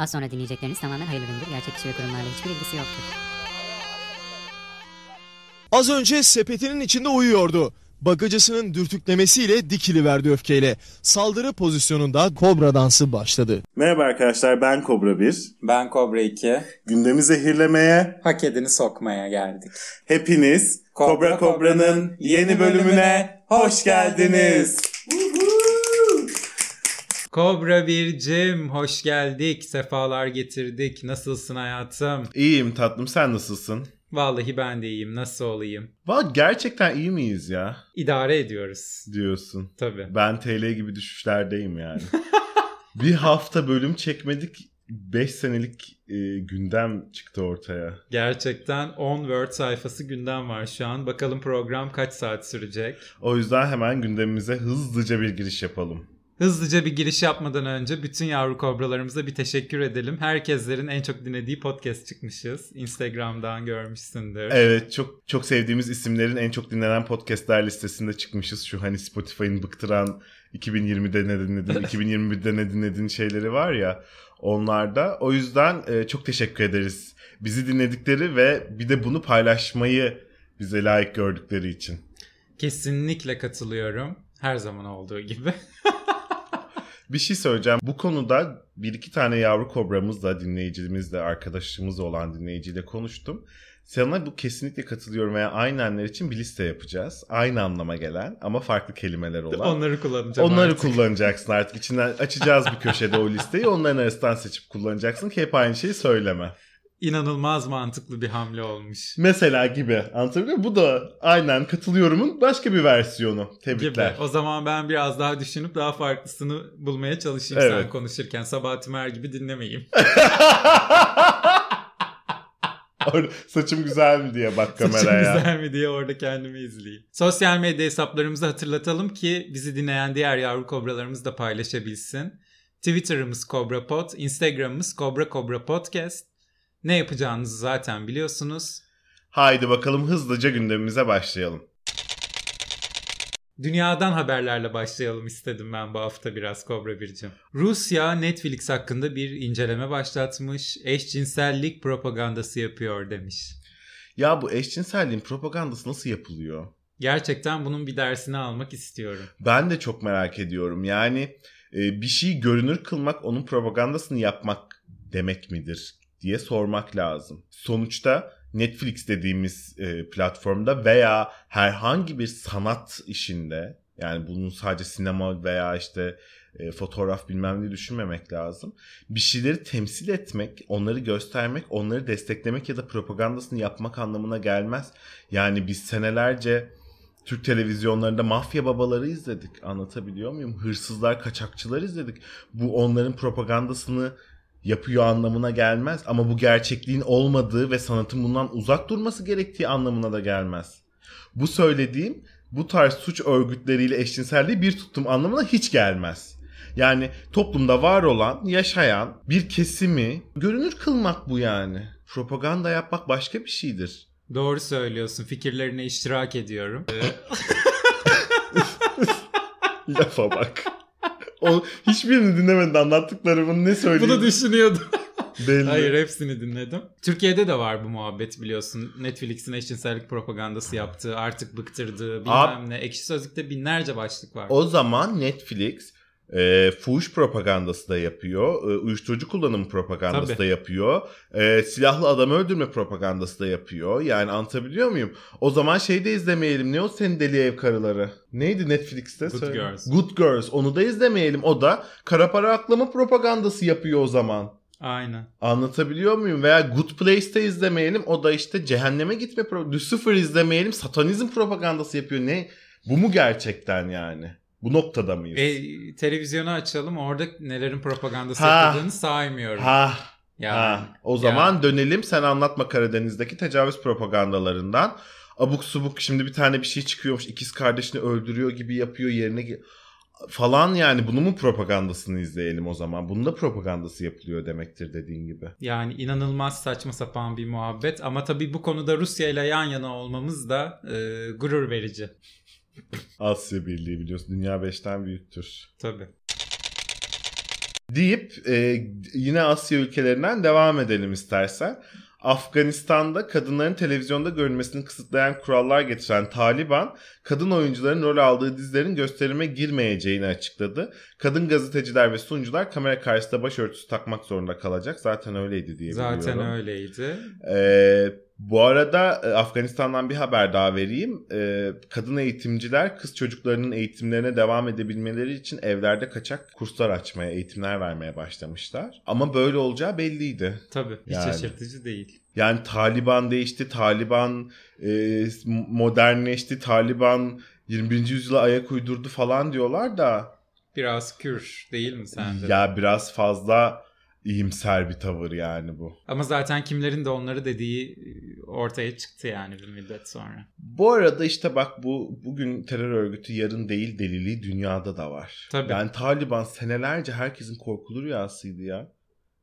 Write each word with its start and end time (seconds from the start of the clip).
Az 0.00 0.10
sonra 0.10 0.30
dinleyecekleriniz 0.30 0.80
tamamen 0.80 1.06
hayırlı 1.06 1.26
üründür. 1.26 1.46
Gerçek 1.50 1.74
kişi 1.74 1.88
ve 1.88 1.92
kurumlarla 1.92 2.28
hiçbir 2.36 2.50
ilgisi 2.50 2.76
yoktur. 2.76 3.02
Az 5.72 5.90
önce 5.90 6.22
sepetinin 6.22 6.80
içinde 6.80 7.08
uyuyordu. 7.08 7.72
Bagacısının 8.00 8.74
dürtüklemesiyle 8.74 9.70
dikili 9.70 10.04
verdi 10.04 10.30
öfkeyle. 10.30 10.76
Saldırı 11.02 11.52
pozisyonunda 11.52 12.34
kobra 12.34 12.74
dansı 12.74 13.12
başladı. 13.12 13.62
Merhaba 13.76 14.02
arkadaşlar 14.02 14.60
ben 14.60 14.82
Kobra 14.82 15.20
1. 15.20 15.36
Ben 15.62 15.90
Kobra 15.90 16.20
2. 16.20 16.60
Gündemi 16.86 17.22
zehirlemeye 17.22 18.20
Hak 18.24 18.44
edeni 18.44 18.68
sokmaya 18.68 19.28
geldik. 19.28 19.72
hepiniz 20.04 20.82
Kobra 20.94 21.38
Kobra'nın 21.38 22.16
yeni 22.18 22.60
bölümüne 22.60 23.40
hoş 23.46 23.84
geldiniz. 23.84 24.76
Kobra 27.30 27.86
bircim 27.86 28.70
hoş 28.70 29.02
geldik. 29.02 29.64
Sefalar 29.64 30.26
getirdik. 30.26 31.04
Nasılsın 31.04 31.56
hayatım? 31.56 32.22
İyiyim 32.34 32.74
tatlım 32.74 33.08
sen 33.08 33.32
nasılsın? 33.34 33.86
Vallahi 34.12 34.56
ben 34.56 34.82
de 34.82 34.88
iyiyim. 34.88 35.14
Nasıl 35.14 35.44
olayım? 35.44 35.90
Valla 36.06 36.30
gerçekten 36.34 36.96
iyi 36.96 37.10
miyiz 37.10 37.50
ya 37.50 37.76
İdare 37.94 38.38
ediyoruz. 38.38 39.04
diyorsun. 39.12 39.72
Tabii. 39.78 40.06
Ben 40.14 40.40
TL 40.40 40.70
gibi 40.72 40.94
düşüşlerdeyim 40.94 41.78
yani. 41.78 42.02
bir 43.02 43.14
hafta 43.14 43.68
bölüm 43.68 43.94
çekmedik 43.94 44.56
5 44.88 45.30
senelik 45.30 45.98
e, 46.08 46.38
gündem 46.38 47.12
çıktı 47.12 47.42
ortaya. 47.42 47.94
Gerçekten 48.10 48.88
10 48.88 49.18
Word 49.18 49.50
sayfası 49.50 50.04
gündem 50.04 50.48
var 50.48 50.66
şu 50.66 50.86
an. 50.86 51.06
Bakalım 51.06 51.40
program 51.40 51.92
kaç 51.92 52.12
saat 52.12 52.48
sürecek? 52.48 52.96
O 53.20 53.36
yüzden 53.36 53.66
hemen 53.66 54.02
gündemimize 54.02 54.54
hızlıca 54.54 55.20
bir 55.20 55.28
giriş 55.36 55.62
yapalım. 55.62 56.06
Hızlıca 56.40 56.84
bir 56.84 56.96
giriş 56.96 57.22
yapmadan 57.22 57.66
önce 57.66 58.02
bütün 58.02 58.24
yavru 58.24 58.58
kobralarımıza 58.58 59.26
bir 59.26 59.34
teşekkür 59.34 59.80
edelim. 59.80 60.16
Herkeslerin 60.20 60.86
en 60.86 61.02
çok 61.02 61.24
dinlediği 61.24 61.60
podcast 61.60 62.06
çıkmışız. 62.06 62.70
Instagram'dan 62.74 63.66
görmüşsündür. 63.66 64.48
Evet 64.50 64.92
çok 64.92 65.28
çok 65.28 65.46
sevdiğimiz 65.46 65.90
isimlerin 65.90 66.36
en 66.36 66.50
çok 66.50 66.70
dinlenen 66.70 67.04
podcastler 67.04 67.66
listesinde 67.66 68.12
çıkmışız. 68.12 68.62
Şu 68.62 68.82
hani 68.82 68.98
Spotify'ın 68.98 69.62
bıktıran 69.62 70.22
2020'de 70.54 71.28
ne 71.28 71.38
dinledin, 71.38 71.74
2021'de 71.82 72.56
ne 72.56 72.70
dinledin 72.70 73.08
şeyleri 73.08 73.52
var 73.52 73.72
ya 73.72 74.04
onlarda. 74.38 75.18
O 75.20 75.32
yüzden 75.32 75.82
e, 75.88 76.06
çok 76.06 76.26
teşekkür 76.26 76.64
ederiz. 76.64 77.14
Bizi 77.40 77.66
dinledikleri 77.66 78.36
ve 78.36 78.66
bir 78.70 78.88
de 78.88 79.04
bunu 79.04 79.22
paylaşmayı 79.22 80.20
bize 80.60 80.84
layık 80.84 81.14
gördükleri 81.14 81.68
için. 81.68 82.00
Kesinlikle 82.58 83.38
katılıyorum. 83.38 84.16
Her 84.40 84.56
zaman 84.56 84.84
olduğu 84.84 85.20
gibi. 85.20 85.54
Bir 87.10 87.18
şey 87.18 87.36
söyleyeceğim. 87.36 87.78
Bu 87.82 87.96
konuda 87.96 88.62
bir 88.76 88.94
iki 88.94 89.10
tane 89.10 89.36
yavru 89.36 89.68
kobramızla, 89.68 90.40
dinleyicimizle, 90.40 91.20
arkadaşımız 91.20 92.00
olan 92.00 92.34
dinleyiciyle 92.34 92.84
konuştum. 92.84 93.44
Sana 93.84 94.26
bu 94.26 94.36
kesinlikle 94.36 94.84
katılıyorum 94.84 95.34
veya 95.34 95.50
aynenler 95.50 96.04
için 96.04 96.30
bir 96.30 96.36
liste 96.36 96.64
yapacağız. 96.64 97.24
Aynı 97.28 97.62
anlama 97.62 97.96
gelen 97.96 98.36
ama 98.40 98.60
farklı 98.60 98.94
kelimeler 98.94 99.42
olan. 99.42 99.76
Onları 99.76 100.00
kullanacağım 100.00 100.52
Onları 100.52 100.72
artık. 100.72 100.80
kullanacaksın 100.80 101.52
artık. 101.52 101.76
İçinden 101.76 102.14
açacağız 102.18 102.66
bir 102.66 102.80
köşede 102.80 103.16
o 103.16 103.30
listeyi. 103.30 103.66
Onların 103.68 103.96
arasından 104.02 104.34
seçip 104.34 104.70
kullanacaksın 104.70 105.28
ki 105.28 105.42
hep 105.42 105.54
aynı 105.54 105.76
şeyi 105.76 105.94
söyleme. 105.94 106.52
İnanılmaz 107.00 107.66
mantıklı 107.66 108.20
bir 108.22 108.28
hamle 108.28 108.62
olmuş. 108.62 109.14
Mesela 109.18 109.66
gibi. 109.66 110.02
Anlatabiliyor 110.14 110.58
muyum? 110.58 110.64
Bu 110.64 110.76
da 110.76 111.02
aynen 111.20 111.66
katılıyorumun 111.66 112.40
başka 112.40 112.72
bir 112.72 112.84
versiyonu. 112.84 113.50
Gibi. 113.50 113.60
Tebrikler. 113.64 114.14
O 114.20 114.28
zaman 114.28 114.66
ben 114.66 114.88
biraz 114.88 115.18
daha 115.18 115.40
düşünüp 115.40 115.74
daha 115.74 115.92
farklısını 115.92 116.62
bulmaya 116.78 117.18
çalışayım 117.18 117.62
sen 117.62 117.70
Evet. 117.70 117.90
konuşurken. 117.90 118.42
Sabah 118.42 118.80
Tümer 118.80 119.08
gibi 119.08 119.32
dinlemeyeyim. 119.32 119.86
Saçım 123.48 123.84
güzel 123.84 124.20
mi 124.20 124.34
diye 124.34 124.56
bak 124.56 124.68
Saçım 124.78 124.92
kameraya. 124.92 125.34
güzel 125.36 125.60
mi 125.60 125.72
diye 125.72 125.88
orada 125.88 126.18
kendimi 126.18 126.58
izleyeyim. 126.58 127.04
Sosyal 127.12 127.58
medya 127.58 127.86
hesaplarımızı 127.86 128.46
hatırlatalım 128.46 129.08
ki 129.08 129.50
bizi 129.54 129.76
dinleyen 129.76 130.14
diğer 130.14 130.36
yavru 130.36 130.66
kobralarımız 130.66 131.24
da 131.24 131.36
paylaşabilsin. 131.36 132.32
Twitter'ımız 132.76 133.44
Kobra 133.44 133.86
Pod, 133.86 134.10
Instagram'ımız 134.16 134.94
Kobra 134.94 135.28
Kobra 135.28 135.64
Podcast. 135.64 136.29
Ne 136.84 136.96
yapacağınızı 136.96 137.58
zaten 137.58 138.08
biliyorsunuz. 138.08 138.82
Haydi 139.30 139.68
bakalım 139.68 140.06
hızlıca 140.06 140.50
gündemimize 140.50 141.06
başlayalım. 141.06 141.62
Dünyadan 143.62 144.12
haberlerle 144.12 144.74
başlayalım 144.74 145.26
istedim 145.26 145.72
ben 145.72 145.94
bu 145.94 145.98
hafta 145.98 146.36
biraz 146.36 146.64
Kobra 146.64 147.00
Bircim. 147.00 147.30
Rusya 147.54 148.12
Netflix 148.12 148.68
hakkında 148.68 149.16
bir 149.16 149.30
inceleme 149.30 149.90
başlatmış. 149.90 150.78
Eşcinsellik 150.84 151.82
propagandası 151.82 152.60
yapıyor 152.60 153.10
demiş. 153.10 153.52
Ya 154.16 154.42
bu 154.42 154.52
eşcinselliğin 154.52 155.20
propagandası 155.20 155.88
nasıl 155.88 156.10
yapılıyor? 156.10 156.66
Gerçekten 157.00 157.64
bunun 157.64 157.86
bir 157.86 157.96
dersini 157.96 158.36
almak 158.36 158.72
istiyorum. 158.72 159.24
Ben 159.40 159.70
de 159.70 159.80
çok 159.80 160.02
merak 160.02 160.38
ediyorum. 160.38 160.84
Yani 160.84 161.36
e, 161.72 162.00
bir 162.00 162.06
şeyi 162.06 162.40
görünür 162.40 162.84
kılmak 162.84 163.24
onun 163.24 163.46
propagandasını 163.46 164.18
yapmak 164.18 164.84
demek 164.88 165.50
midir 165.50 165.99
diye 166.22 166.38
sormak 166.38 166.96
lazım. 166.96 167.42
Sonuçta 167.50 168.32
Netflix 168.54 169.08
dediğimiz 169.08 169.78
e, 169.78 170.10
platformda 170.10 170.84
veya 170.84 171.32
herhangi 171.48 172.18
bir 172.18 172.26
sanat 172.26 173.00
işinde 173.06 173.78
yani 173.98 174.26
bunun 174.26 174.48
sadece 174.48 174.84
sinema 174.84 175.44
veya 175.44 175.76
işte 175.76 176.18
e, 176.58 176.72
fotoğraf 176.72 177.28
bilmem 177.28 177.66
ne 177.66 177.70
düşünmemek 177.70 178.32
lazım. 178.32 178.74
Bir 179.10 179.20
şeyleri 179.20 179.62
temsil 179.62 180.08
etmek, 180.08 180.64
onları 180.68 180.98
göstermek, 180.98 181.64
onları 181.70 182.06
desteklemek 182.06 182.68
ya 182.68 182.76
da 182.76 182.86
propagandasını 182.86 183.58
yapmak 183.58 183.98
anlamına 183.98 184.38
gelmez. 184.38 184.92
Yani 185.30 185.66
biz 185.66 185.84
senelerce 185.84 186.68
Türk 187.24 187.44
televizyonlarında 187.44 188.22
mafya 188.22 188.64
babaları 188.64 189.08
izledik. 189.08 189.50
Anlatabiliyor 189.62 190.32
muyum? 190.32 190.58
Hırsızlar, 190.58 191.22
kaçakçılar 191.22 191.82
izledik. 191.82 192.16
Bu 192.54 192.76
onların 192.84 193.12
propagandasını 193.12 194.12
yapıyor 194.64 195.04
anlamına 195.04 195.50
gelmez. 195.50 196.02
Ama 196.06 196.28
bu 196.28 196.36
gerçekliğin 196.36 197.00
olmadığı 197.00 197.70
ve 197.70 197.78
sanatın 197.78 198.24
bundan 198.24 198.56
uzak 198.56 198.88
durması 198.88 199.24
gerektiği 199.24 199.68
anlamına 199.68 200.12
da 200.12 200.20
gelmez. 200.20 200.74
Bu 201.34 201.46
söylediğim 201.46 202.24
bu 202.52 202.66
tarz 202.66 202.94
suç 202.94 203.20
örgütleriyle 203.20 204.00
eşcinselliği 204.00 204.62
bir 204.62 204.78
tuttum 204.78 205.08
anlamına 205.08 205.42
hiç 205.42 205.72
gelmez. 205.72 206.40
Yani 206.76 207.10
toplumda 207.32 207.82
var 207.82 208.02
olan, 208.02 208.40
yaşayan 208.44 209.16
bir 209.28 209.48
kesimi 209.48 210.22
görünür 210.36 210.72
kılmak 210.72 211.28
bu 211.28 211.38
yani. 211.38 211.88
Propaganda 212.06 212.70
yapmak 212.70 213.08
başka 213.08 213.40
bir 213.40 213.50
şeydir. 213.50 214.08
Doğru 214.34 214.60
söylüyorsun. 214.60 215.24
Fikirlerine 215.24 215.84
iştirak 215.84 216.36
ediyorum. 216.36 216.86
Lafa 219.88 220.30
bak. 220.30 220.64
O 221.40 221.64
hiçbirini 221.86 222.36
dinlemedin 222.36 222.74
anlattıklarımın 222.74 223.64
ne 223.64 223.74
söyleyeyim 223.74 224.12
Bunu 224.12 224.22
düşünüyordum. 224.22 224.82
belli. 225.48 225.64
Hayır 225.68 225.94
hepsini 225.94 226.40
dinledim. 226.40 226.80
Türkiye'de 227.02 227.46
de 227.48 227.58
var 227.58 227.84
bu 227.84 227.88
muhabbet 227.88 228.40
biliyorsun. 228.42 228.92
Netflix'in 229.00 229.52
eşcinsellik 229.52 230.10
propagandası 230.10 230.76
yaptığı, 230.76 231.16
artık 231.16 231.56
bıktırdığı 231.56 232.20
bilmem 232.20 232.34
Ab- 232.34 232.68
ne. 232.70 232.76
Ekşi 232.76 233.06
Sözlük'te 233.06 233.50
binlerce 233.50 233.96
başlık 233.96 234.36
var. 234.36 234.46
O 234.48 234.62
zaman 234.66 235.20
Netflix 235.20 235.92
e, 236.32 236.70
fuhuş 236.80 237.12
propagandası 237.12 237.88
da 237.88 237.98
yapıyor. 237.98 238.70
E, 238.70 238.78
uyuşturucu 238.78 239.28
kullanımı 239.28 239.68
propagandası 239.68 240.26
Tabii. 240.26 240.38
da 240.38 240.44
yapıyor. 240.44 241.02
E, 241.34 241.62
silahlı 241.62 242.08
adam 242.08 242.30
öldürme 242.30 242.70
propagandası 242.70 243.38
da 243.38 243.46
yapıyor. 243.46 244.00
Yani 244.00 244.30
anlatabiliyor 244.30 244.88
muyum? 244.90 245.12
O 245.40 245.50
zaman 245.50 245.78
şey 245.78 246.04
de 246.04 246.12
izlemeyelim. 246.12 246.72
Ne 246.72 246.80
o 246.80 246.88
senin 246.88 247.20
deli 247.20 247.38
ev 247.38 247.56
karıları? 247.56 248.10
Neydi 248.32 248.68
Netflix'te? 248.68 249.26
Good 249.26 249.40
Söyle. 249.40 249.52
Girls. 249.52 249.90
Good 249.90 250.16
Girls. 250.16 250.48
Onu 250.52 250.76
da 250.76 250.82
izlemeyelim. 250.82 251.44
O 251.44 251.60
da 251.60 251.84
kara 252.04 252.30
para 252.30 252.52
aklama 252.52 252.90
propagandası 252.90 253.64
yapıyor 253.64 254.00
o 254.00 254.06
zaman. 254.06 254.60
Aynen. 254.80 255.26
Anlatabiliyor 255.40 256.18
muyum? 256.18 256.42
Veya 256.42 256.60
Good 256.60 256.90
Place'te 256.98 257.44
izlemeyelim. 257.44 258.02
O 258.06 258.22
da 258.22 258.32
işte 258.32 258.66
cehenneme 258.66 259.14
gitme 259.14 259.42
pro 259.42 259.72
Lucifer 259.72 260.12
izlemeyelim. 260.12 260.72
Satanizm 260.72 261.28
propagandası 261.28 261.96
yapıyor. 261.96 262.20
Ne? 262.20 262.48
Bu 262.86 262.96
mu 262.96 263.12
gerçekten 263.12 263.88
yani? 263.88 264.39
Bu 264.62 264.72
noktada 264.72 265.16
mıyız? 265.16 265.38
E, 265.38 265.96
televizyonu 265.96 266.50
açalım 266.50 266.98
orada 266.98 267.24
nelerin 267.40 267.80
propagandası 267.80 268.44
Ha. 268.44 268.64
yapıldığını 268.64 268.90
saymıyorum. 268.90 269.62
ha, 269.62 269.94
yani, 270.38 270.56
ha. 270.56 270.88
O 271.02 271.16
zaman 271.16 271.62
dönelim. 271.62 272.02
Sen 272.02 272.22
anlatma 272.22 272.68
Karadeniz'deki 272.68 273.36
tecavüz 273.36 273.82
propagandalarından. 273.82 274.96
Abuk 275.38 275.64
subuk 275.64 276.00
şimdi 276.00 276.26
bir 276.26 276.32
tane 276.32 276.58
bir 276.58 276.66
şey 276.66 276.82
çıkıyormuş. 276.82 277.26
ikiz 277.26 277.52
kardeşini 277.52 278.00
öldürüyor 278.00 278.50
gibi 278.50 278.76
yapıyor 278.76 279.10
yerine 279.10 279.58
falan 280.28 280.74
yani 280.74 281.06
bunu 281.06 281.20
mu 281.20 281.36
propagandasını 281.36 282.20
izleyelim 282.20 282.66
o 282.66 282.74
zaman? 282.74 283.08
Bunun 283.08 283.26
da 283.26 283.34
propagandası 283.34 284.04
yapılıyor 284.04 284.46
demektir 284.46 284.92
dediğin 284.92 285.26
gibi. 285.26 285.46
Yani 285.60 285.94
inanılmaz 285.94 286.62
saçma 286.62 286.92
sapan 286.92 287.36
bir 287.36 287.48
muhabbet 287.48 288.04
ama 288.04 288.24
tabii 288.24 288.54
bu 288.54 288.62
konuda 288.62 288.96
Rusya 288.96 289.28
ile 289.28 289.46
yan 289.46 289.64
yana 289.64 289.96
olmamız 289.96 290.48
da 290.48 290.82
e, 290.84 291.30
gurur 291.30 291.70
verici. 291.70 292.10
Asya 293.18 293.66
Birliği 293.66 294.00
biliyorsun 294.00 294.28
dünya 294.30 294.62
beşten 294.62 295.06
büyüktür. 295.06 295.64
Tabii. 295.78 296.08
Deyip 297.90 298.48
e, 298.48 298.86
yine 299.14 299.42
Asya 299.42 299.78
ülkelerinden 299.78 300.44
devam 300.44 300.80
edelim 300.80 301.12
istersen. 301.12 301.82
Afganistan'da 302.22 303.26
kadınların 303.26 303.74
televizyonda 303.74 304.28
görünmesini 304.28 304.84
kısıtlayan 304.84 305.38
kurallar 305.38 305.80
getiren 305.80 306.30
Taliban, 306.30 306.96
kadın 307.22 307.50
oyuncuların 307.50 308.02
rol 308.02 308.16
aldığı 308.16 308.56
dizilerin 308.56 308.94
gösterime 308.94 309.46
girmeyeceğini 309.46 310.26
açıkladı. 310.26 310.92
Kadın 311.18 311.48
gazeteciler 311.48 312.12
ve 312.12 312.18
sunucular 312.18 312.70
kamera 312.70 313.00
karşısında 313.00 313.42
başörtüsü 313.42 313.88
takmak 313.88 314.24
zorunda 314.24 314.58
kalacak. 314.58 315.00
Zaten 315.00 315.36
öyleydi 315.36 315.78
diye 315.78 315.90
biliyorum. 315.90 316.22
Zaten 316.22 316.50
öyleydi. 316.52 317.16
Ee, 317.50 318.12
bu 318.48 318.62
arada 318.62 319.20
e, 319.24 319.28
Afganistan'dan 319.28 320.10
bir 320.10 320.14
haber 320.14 320.52
daha 320.52 320.74
vereyim. 320.74 321.26
Ee, 321.32 321.70
kadın 321.88 322.16
eğitimciler 322.16 322.98
kız 322.98 323.16
çocuklarının 323.16 323.72
eğitimlerine 323.72 324.36
devam 324.36 324.68
edebilmeleri 324.68 325.32
için 325.34 325.58
evlerde 325.62 326.08
kaçak 326.08 326.52
kurslar 326.54 326.90
açmaya, 326.90 327.30
eğitimler 327.30 327.80
vermeye 327.80 328.16
başlamışlar. 328.16 329.02
Ama 329.06 329.34
böyle 329.34 329.56
olacağı 329.56 329.98
belliydi. 329.98 330.60
Tabii. 330.70 330.96
Hiç 331.06 331.12
Yani. 331.14 331.24
şaşırtıcı 331.24 331.84
değil. 331.84 332.20
Yani 332.36 332.58
Taliban 332.64 333.30
değişti, 333.30 333.68
Taliban 333.68 334.50
e, 334.82 335.24
modernleşti, 335.68 336.58
Taliban 336.58 337.40
21. 337.68 338.08
yüzyıla 338.08 338.40
ayak 338.40 338.72
uydurdu 338.72 339.08
falan 339.08 339.52
diyorlar 339.52 339.98
da 339.98 340.34
Biraz 340.76 341.18
kür 341.18 341.68
değil 341.72 341.92
mi 341.92 342.08
sende? 342.08 342.46
ya 342.46 342.74
biraz 342.76 343.12
fazla 343.14 343.82
iyimser 344.24 344.88
bir 344.88 344.94
tavır 344.94 345.32
yani 345.32 345.78
bu. 345.78 345.98
Ama 346.08 346.22
zaten 346.22 346.64
kimlerin 346.64 347.04
de 347.04 347.08
onları 347.08 347.44
dediği 347.44 347.96
ortaya 348.46 348.96
çıktı 348.96 349.26
yani 349.28 349.58
bir 349.58 349.68
müddet 349.68 350.08
sonra. 350.08 350.46
Bu 350.58 350.92
arada 350.92 351.24
işte 351.24 351.54
bak 351.54 351.82
bu 351.82 352.20
bugün 352.24 352.62
terör 352.62 352.90
örgütü 352.90 353.32
yarın 353.32 353.68
değil 353.68 353.98
deliliği 353.98 354.42
dünyada 354.42 354.96
da 354.96 355.10
var. 355.10 355.48
Tabii. 355.52 355.72
Yani 355.72 355.92
Taliban 355.92 356.44
senelerce 356.44 357.12
herkesin 357.12 357.58
korkulu 357.58 358.02
rüyasıydı 358.02 358.62
ya. 358.62 358.92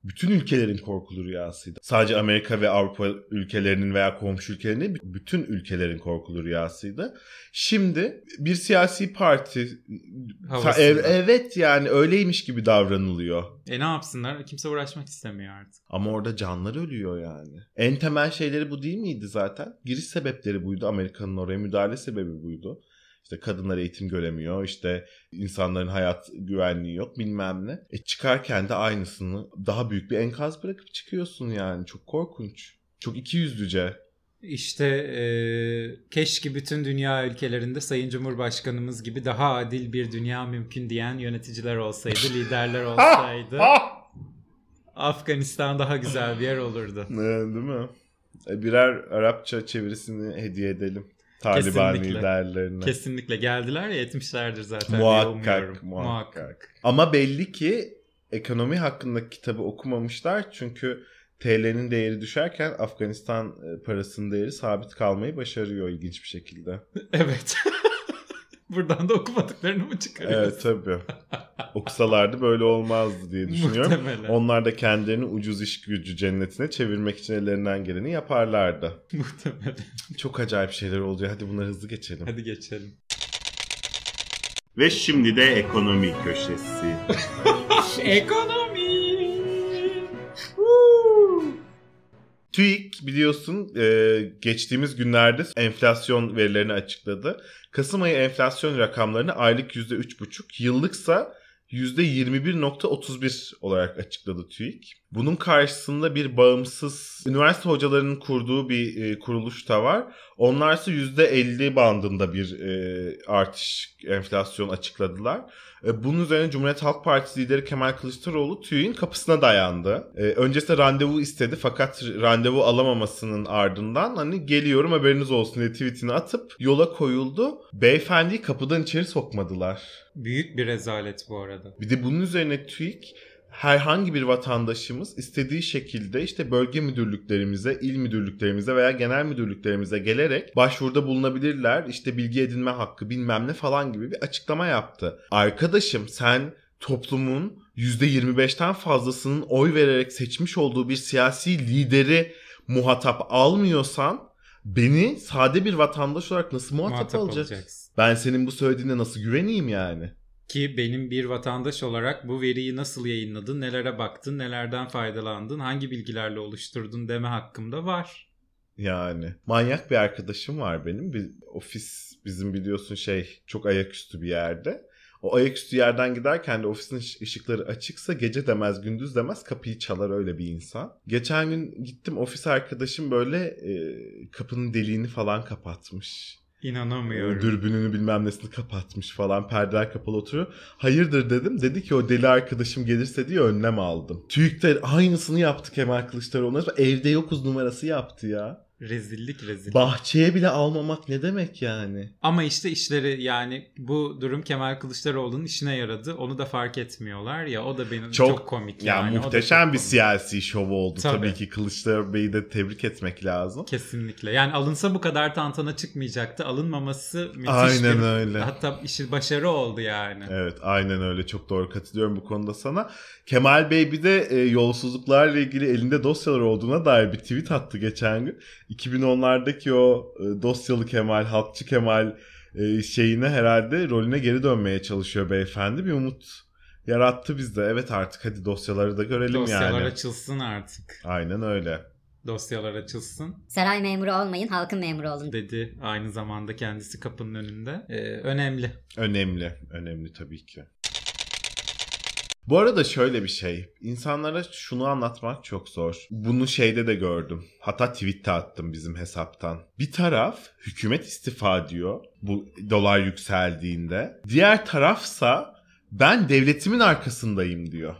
Bütün 0.04 0.32
ülkelerin 0.32 0.78
korkulu 0.78 1.24
rüyasıydı. 1.26 1.80
Sadece 1.82 2.18
Amerika 2.18 2.62
ve 2.62 2.70
Avrupa 2.70 3.08
ülkelerinin 3.32 3.94
veya 3.94 4.18
komşu 4.18 4.54
ülkelerinin 4.54 4.98
bütün 5.04 5.44
ülkelerin 5.44 5.98
korkulu 5.98 6.44
rüyasıydı. 6.44 7.18
Şimdi 7.54 8.24
bir 8.40 8.56
siyasi 8.56 9.14
parti 9.14 9.70
Havasında. 10.50 10.86
ev- 10.86 11.04
evet 11.06 11.58
yani 11.58 11.90
öyleymiş 11.90 12.44
gibi 12.44 12.66
davranılıyor. 12.66 13.44
E 13.70 13.80
ne 13.80 13.84
yapsınlar? 13.84 14.46
Kimse 14.46 14.70
uğraşmak 14.70 15.08
istemiyor 15.08 15.54
artık. 15.54 15.84
Ama 15.90 16.12
orada 16.12 16.36
canlar 16.36 16.76
ölüyor 16.76 17.22
yani. 17.22 17.58
En 17.76 17.96
temel 18.00 18.32
şeyleri 18.32 18.72
bu 18.72 18.84
değil 18.84 18.98
miydi 18.98 19.28
zaten? 19.28 19.74
Giriş 19.86 20.06
sebepleri 20.06 20.66
buydu. 20.66 20.88
Amerika'nın 20.88 21.38
oraya 21.38 21.58
müdahale 21.58 21.98
sebebi 21.98 22.42
buydu. 22.44 22.82
İşte 23.28 23.40
kadınlar 23.40 23.78
eğitim 23.78 24.10
göremiyor. 24.10 24.64
işte 24.64 25.06
insanların 25.32 25.88
hayat 25.88 26.30
güvenliği 26.34 26.96
yok 26.96 27.18
bilmem 27.20 27.68
ne. 27.68 27.80
E 27.90 27.98
çıkarken 27.98 28.70
de 28.70 28.74
aynısını 28.74 29.48
daha 29.66 29.90
büyük 29.90 30.12
bir 30.12 30.18
enkaz 30.18 30.64
bırakıp 30.64 30.94
çıkıyorsun 30.94 31.50
yani. 31.50 31.86
Çok 31.86 32.08
korkunç. 32.08 32.76
Çok 33.00 33.18
ikiyüzlüce. 33.18 33.94
İşte 34.42 34.86
e, 34.88 35.22
keşke 36.12 36.56
bütün 36.56 36.86
dünya 36.86 37.26
ülkelerinde 37.26 37.82
Sayın 37.82 38.10
Cumhurbaşkanımız 38.10 39.04
gibi 39.04 39.26
daha 39.26 39.54
adil 39.54 39.94
bir 39.94 40.12
dünya 40.12 40.46
mümkün 40.46 40.90
diyen 40.90 41.18
yöneticiler 41.18 41.76
olsaydı, 41.76 42.20
liderler 42.34 42.84
olsaydı 42.84 43.60
Afganistan 44.96 45.80
daha 45.80 45.98
güzel 45.98 46.40
bir 46.40 46.44
yer 46.44 46.58
olurdu. 46.58 47.08
Ee, 47.12 47.16
değil 47.16 47.66
mi? 47.66 47.88
E, 48.50 48.64
birer 48.64 48.90
Arapça 48.90 49.66
çevirisini 49.66 50.42
hediye 50.42 50.70
edelim. 50.70 51.08
Taliban 51.40 51.94
Kesinlikle. 51.94 52.20
liderlerine. 52.20 52.86
Kesinlikle 52.86 53.36
geldiler 53.36 53.90
ya 53.90 54.02
etmişlerdir 54.02 54.62
zaten. 54.62 55.00
Muhakkak, 55.00 55.34
umuyorum. 55.36 55.78
muhakkak. 55.82 56.74
Ama 56.84 57.14
belli 57.14 57.52
ki 57.52 57.98
ekonomi 58.32 58.76
hakkındaki 58.78 59.30
kitabı 59.30 59.64
okumamışlar 59.64 60.52
çünkü 60.52 61.04
TL'nin 61.40 61.92
değeri 61.92 62.22
düşerken 62.22 62.74
Afganistan 62.80 63.48
e, 63.48 63.84
parasının 63.84 64.32
değeri 64.32 64.52
sabit 64.52 64.90
kalmayı 64.96 65.38
başarıyor 65.38 65.90
ilginç 65.90 66.24
bir 66.24 66.28
şekilde. 66.28 66.80
Evet. 67.14 67.56
Buradan 68.70 69.10
da 69.10 69.14
okumadıklarını 69.14 69.86
mı 69.86 70.00
çıkarıyorsun? 70.00 70.52
Evet 70.52 70.62
tabii. 70.62 70.98
Okusalardı 71.76 72.42
böyle 72.42 72.64
olmazdı 72.64 73.32
diye 73.32 73.48
düşünüyorum. 73.50 73.92
Muhtemelen. 73.92 74.30
Onlar 74.30 74.66
da 74.66 74.76
kendilerini 74.76 75.26
ucuz 75.26 75.62
iş 75.62 75.82
gücü 75.82 76.18
cennetine 76.18 76.70
çevirmek 76.70 77.20
için 77.20 77.34
ellerinden 77.34 77.84
geleni 77.84 78.12
yaparlardı. 78.12 78.94
Muhtemelen. 79.14 79.76
Çok 80.18 80.40
acayip 80.40 80.72
şeyler 80.72 81.00
oluyor. 81.00 81.32
Hadi 81.32 81.50
bunları 81.50 81.68
hızlı 81.68 81.88
geçelim. 81.88 82.26
Hadi 82.28 82.44
geçelim. 82.44 82.94
Ve 84.78 84.90
şimdi 84.90 85.36
de 85.36 85.56
ekonomi 85.56 86.14
köşesi. 86.24 86.96
Ekonomi. 88.02 88.57
TÜİK 92.58 93.08
biliyorsun 93.08 93.76
e, 93.76 94.20
geçtiğimiz 94.42 94.96
günlerde 94.96 95.44
enflasyon 95.58 96.36
verilerini 96.36 96.74
açıkladı. 96.74 97.42
Kasım 97.72 98.02
ayı 98.02 98.16
enflasyon 98.16 98.78
rakamlarını 98.78 99.32
aylık 99.32 99.76
%3,5, 99.76 100.64
yıllıksa 100.64 101.34
%21.31 101.72 103.54
olarak 103.62 104.00
açıkladı 104.00 104.48
TÜİK. 104.50 104.94
Bunun 105.12 105.36
karşısında 105.36 106.16
bir 106.16 106.38
bağımsız 106.38 107.24
üniversite 107.28 107.70
hocalarının 107.70 108.16
kurduğu 108.16 108.70
bir 108.70 109.04
e, 109.04 109.20
kuruluş 109.20 109.70
da 109.70 109.84
var. 109.84 110.06
Onlarsa 110.38 110.92
%50 110.92 111.76
bandında 111.76 112.34
bir 112.34 112.60
e, 112.60 113.18
artış 113.28 113.96
enflasyon 114.08 114.70
açıkladılar. 114.70 115.42
E, 115.86 116.04
Bunun 116.04 116.24
üzerine 116.24 116.52
Cumhuriyet 116.52 116.84
Halk 116.84 117.04
Partisi 117.04 117.40
lideri 117.42 117.66
Kemal 117.66 117.92
Kılıçdaroğlu 117.92 118.62
TÜİK'in 118.62 118.94
kapısına 118.94 119.42
dayandı. 119.42 120.12
E, 120.18 120.22
öncesinde 120.22 120.78
randevu 120.78 121.22
istedi 121.22 121.56
fakat 121.56 122.04
randevu 122.04 122.64
alamamasının 122.64 123.46
ardından 123.46 124.16
hani 124.16 124.46
geliyorum 124.46 124.92
haberiniz 124.92 125.32
olsun 125.32 125.56
diye 125.56 125.72
tweetini 125.72 126.14
atıp 126.14 126.56
yola 126.60 126.94
koyuldu. 126.94 127.62
Beyefendiyi 127.74 128.42
kapıdan 128.42 128.84
içeri 128.84 129.06
sokmadılar. 129.06 129.82
Büyük 130.16 130.58
bir 130.58 130.68
rezalet 130.68 131.26
bu 131.30 131.40
arada. 131.40 131.76
Bir 131.82 131.90
de 131.90 132.04
bunun 132.04 132.22
üzerine 132.22 132.66
TÜİK 132.66 133.16
herhangi 133.50 134.14
bir 134.14 134.22
vatandaşımız 134.22 135.18
istediği 135.18 135.64
şekilde 135.64 136.24
işte 136.24 136.52
bölge 136.52 136.82
müdürlüklerimize, 136.82 137.80
il 137.82 137.98
müdürlüklerimize 137.98 138.76
veya 138.76 138.92
genel 138.92 139.26
müdürlüklerimize 139.26 140.00
gelerek 140.00 140.56
başvuruda 140.56 141.08
bulunabilirler. 141.08 141.86
İşte 141.90 142.18
bilgi 142.18 142.42
edinme 142.42 142.72
hakkı 142.72 143.10
bilmem 143.10 143.48
ne 143.48 143.54
falan 143.54 143.94
gibi 143.94 144.12
bir 144.12 144.22
açıklama 144.22 144.68
yaptı. 144.68 145.20
Arkadaşım 145.32 146.08
sen 146.10 146.54
toplumun 146.80 147.64
%25'ten 147.78 148.74
fazlasının 148.74 149.42
oy 149.42 149.74
vererek 149.74 150.14
seçmiş 150.14 150.58
olduğu 150.58 150.90
bir 150.90 150.96
siyasi 150.96 151.60
lideri 151.60 152.34
muhatap 152.68 153.22
almıyorsan 153.30 154.28
beni 154.66 155.20
sade 155.20 155.66
bir 155.66 155.74
vatandaş 155.74 156.32
olarak 156.32 156.54
nasıl 156.54 156.76
muhatap, 156.76 156.98
Muhatap 157.00 157.22
alacaksın? 157.22 157.54
olacaksın. 157.56 157.94
Ben 157.98 158.16
senin 158.16 158.48
bu 158.48 158.52
söylediğine 158.52 158.98
nasıl 158.98 159.20
güveneyim 159.20 159.70
yani? 159.70 160.14
Ki 160.48 160.78
benim 160.78 161.12
bir 161.12 161.26
vatandaş 161.26 161.84
olarak 161.84 162.28
bu 162.28 162.42
veriyi 162.42 162.76
nasıl 162.76 163.06
yayınladın, 163.06 163.62
nelere 163.62 163.98
baktın, 163.98 164.38
nelerden 164.38 164.88
faydalandın, 164.88 165.60
hangi 165.60 165.92
bilgilerle 165.92 166.40
oluşturdun 166.40 167.08
deme 167.08 167.28
hakkım 167.28 167.72
da 167.72 167.86
var. 167.86 168.28
Yani 168.78 169.36
manyak 169.46 169.92
bir 169.92 169.96
arkadaşım 169.96 170.60
var 170.60 170.86
benim. 170.86 171.14
Bir 171.14 171.32
ofis 171.48 172.14
bizim 172.26 172.54
biliyorsun 172.54 172.96
şey 172.96 173.42
çok 173.48 173.66
ayaküstü 173.66 174.22
bir 174.22 174.28
yerde. 174.28 174.88
O 175.22 175.36
ayaküstü 175.36 175.76
yerden 175.78 176.14
giderken 176.14 176.64
de 176.64 176.68
ofisin 176.68 176.98
ış- 176.98 177.22
ışıkları 177.22 177.66
açıksa 177.66 178.14
gece 178.14 178.48
demez 178.48 178.82
gündüz 178.82 179.16
demez 179.16 179.44
kapıyı 179.44 179.80
çalar 179.80 180.18
öyle 180.18 180.38
bir 180.38 180.48
insan. 180.48 181.00
Geçen 181.08 181.50
gün 181.50 181.84
gittim 181.84 182.18
ofis 182.18 182.48
arkadaşım 182.48 183.12
böyle 183.12 183.38
e, 183.38 183.72
kapının 184.32 184.74
deliğini 184.74 185.08
falan 185.08 185.46
kapatmış. 185.46 186.40
İnanamıyorum. 186.64 187.42
Dürbününü 187.42 187.94
bilmem 187.94 188.26
nesini 188.26 188.50
kapatmış 188.50 189.12
falan 189.12 189.48
perdeler 189.48 189.94
kapalı 189.94 190.18
oturuyor. 190.18 190.48
Hayırdır 190.78 191.30
dedim. 191.30 191.62
Dedi 191.62 191.84
ki 191.84 191.96
o 191.96 192.10
deli 192.10 192.28
arkadaşım 192.28 192.86
gelirse 192.86 193.28
diye 193.28 193.40
önlem 193.40 193.80
aldım. 193.80 194.26
TÜİK'te 194.30 194.82
aynısını 194.82 195.40
yaptı 195.40 195.72
Kemal 195.72 196.08
Kılıçdaroğlu. 196.08 196.66
Evde 196.78 197.10
yokuz 197.10 197.46
numarası 197.46 197.86
yaptı 197.86 198.28
ya. 198.28 198.67
Rezillik 198.82 199.44
rezillik. 199.48 199.74
Bahçeye 199.74 200.36
bile 200.36 200.50
almamak 200.50 201.10
ne 201.10 201.22
demek 201.22 201.62
yani? 201.62 202.10
Ama 202.22 202.44
işte 202.44 202.70
işleri 202.70 203.24
yani 203.24 203.68
bu 203.78 204.18
durum 204.22 204.42
Kemal 204.42 204.80
Kılıçdaroğlu'nun 204.80 205.46
işine 205.46 205.76
yaradı. 205.76 206.14
Onu 206.14 206.38
da 206.38 206.46
fark 206.46 206.78
etmiyorlar 206.78 207.46
ya 207.46 207.64
o 207.66 207.78
da 207.78 207.92
benim 207.92 208.12
çok, 208.12 208.28
Çok- 208.28 208.48
komik 208.48 208.84
Ya 208.84 208.96
yani. 208.96 209.18
Muhteşem 209.18 209.66
çok 209.66 209.74
bir 209.74 209.78
komik. 209.78 209.90
siyasi 209.90 210.42
şov 210.42 210.70
oldu. 210.70 211.00
Tabii. 211.02 211.18
Tabii. 211.18 211.34
ki 211.34 211.50
Kılıçdaroğlu 211.50 212.14
Bey'i 212.14 212.34
de 212.34 212.50
tebrik 212.50 212.84
etmek 212.84 213.26
lazım. 213.26 213.66
Kesinlikle. 213.66 214.32
Yani 214.32 214.54
alınsa 214.54 214.94
bu 214.96 215.02
kadar 215.02 215.36
tantana 215.36 215.76
çıkmayacaktı. 215.76 216.46
Alınmaması 216.46 217.32
müthiş 217.36 217.50
Aynen 217.56 217.98
bir... 217.98 218.04
öyle. 218.04 218.40
Hatta 218.40 218.80
işi 218.84 219.12
başarı 219.12 219.50
oldu 219.50 219.82
yani. 219.82 220.24
Evet 220.30 220.58
aynen 220.62 221.02
öyle 221.02 221.28
çok 221.28 221.50
doğru 221.50 221.70
katılıyorum 221.70 222.16
bu 222.16 222.24
konuda 222.24 222.54
sana. 222.54 222.90
Kemal 223.26 223.72
Bey 223.72 223.92
bir 223.92 224.04
de 224.04 224.28
e, 224.30 224.36
yolsuzluklarla 224.38 225.40
ilgili 225.40 225.66
elinde 225.70 226.04
dosyalar 226.04 226.40
olduğuna 226.40 226.86
dair 226.86 227.14
bir 227.14 227.18
tweet 227.18 227.52
attı 227.52 227.78
geçen 227.78 228.26
gün. 228.26 228.40
2010'lardaki 228.70 229.72
o 229.72 230.14
e, 230.20 230.42
dosyalı 230.42 230.86
Kemal, 230.86 231.26
halkçı 231.26 231.66
Kemal 231.66 232.16
e, 232.56 232.82
şeyine 232.84 233.30
herhalde 233.30 233.90
rolüne 233.90 234.20
geri 234.20 234.44
dönmeye 234.44 234.82
çalışıyor 234.82 235.30
beyefendi. 235.30 235.86
Bir 235.86 235.92
umut 235.92 236.48
Yarattı 236.88 237.38
bizde. 237.38 237.62
Evet 237.62 237.92
artık 237.92 238.26
hadi 238.26 238.46
dosyaları 238.46 238.98
da 238.98 239.04
görelim 239.04 239.34
Dosyalar 239.34 239.72
yani. 239.72 239.84
açılsın 239.84 240.40
artık. 240.40 241.02
Aynen 241.04 241.42
öyle. 241.42 241.82
Dosyalar 242.28 242.74
açılsın 242.74 243.36
Saray 243.48 243.82
memuru 243.82 244.14
olmayın, 244.14 244.48
halkın 244.48 244.80
memuru 244.80 245.10
olun. 245.10 245.32
dedi 245.32 245.78
aynı 245.82 246.12
zamanda 246.12 246.56
kendisi 246.56 247.00
kapının 247.00 247.36
önünde. 247.36 247.86
Ee, 247.90 248.02
önemli. 248.04 248.72
Önemli. 248.98 249.54
Önemli 249.72 250.14
tabii 250.14 250.46
ki. 250.46 250.64
Bu 252.48 252.60
arada 252.60 252.84
şöyle 252.84 253.24
bir 253.24 253.28
şey. 253.28 253.74
İnsanlara 253.82 254.44
şunu 254.52 254.88
anlatmak 254.88 255.44
çok 255.44 255.70
zor. 255.70 256.08
Bunu 256.10 256.48
şeyde 256.48 256.88
de 256.88 256.96
gördüm. 256.96 257.46
Hatta 257.62 257.94
tweette 257.94 258.32
attım 258.32 258.74
bizim 258.74 258.96
hesaptan. 258.96 259.60
Bir 259.80 259.92
taraf 259.92 260.40
hükümet 260.60 261.06
istifa 261.06 261.70
diyor. 261.70 262.04
Bu 262.22 262.50
dolar 262.70 263.00
yükseldiğinde. 263.00 264.22
Diğer 264.28 264.66
tarafsa 264.66 265.56
ben 265.92 266.30
devletimin 266.30 266.80
arkasındayım 266.80 267.72
diyor. 267.72 267.96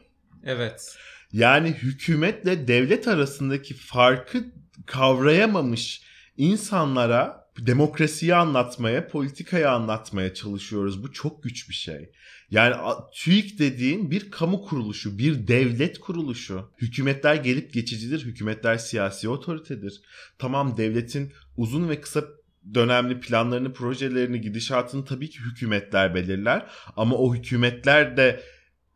Evet. 0.46 0.98
Yani 1.32 1.70
hükümetle 1.70 2.68
devlet 2.68 3.08
arasındaki 3.08 3.74
farkı 3.74 4.46
kavrayamamış 4.86 6.02
insanlara 6.38 7.48
demokrasiyi 7.60 8.36
anlatmaya, 8.36 9.08
politikayı 9.08 9.70
anlatmaya 9.72 10.34
çalışıyoruz. 10.34 11.04
Bu 11.04 11.12
çok 11.12 11.44
güç 11.44 11.70
bir 11.70 11.74
şey. 11.74 12.12
Yani 12.52 12.76
TÜİK 13.14 13.60
dediğin 13.60 14.12
bir 14.12 14.32
kamu 14.32 14.62
kuruluşu, 14.62 15.18
bir 15.18 15.48
devlet 15.48 16.00
kuruluşu. 16.00 16.72
Hükümetler 16.78 17.36
gelip 17.36 17.74
geçicidir, 17.74 18.26
hükümetler 18.26 18.78
siyasi 18.78 19.30
otoritedir. 19.30 20.02
Tamam 20.40 20.78
devletin 20.78 21.34
uzun 21.58 21.90
ve 21.90 22.02
kısa 22.02 22.24
dönemli 22.74 23.20
planlarını, 23.20 23.74
projelerini, 23.74 24.42
gidişatını 24.42 25.06
tabii 25.06 25.30
ki 25.30 25.40
hükümetler 25.40 26.16
belirler. 26.16 26.66
Ama 26.98 27.16
o 27.16 27.36
hükümetler 27.36 28.18
de 28.18 28.44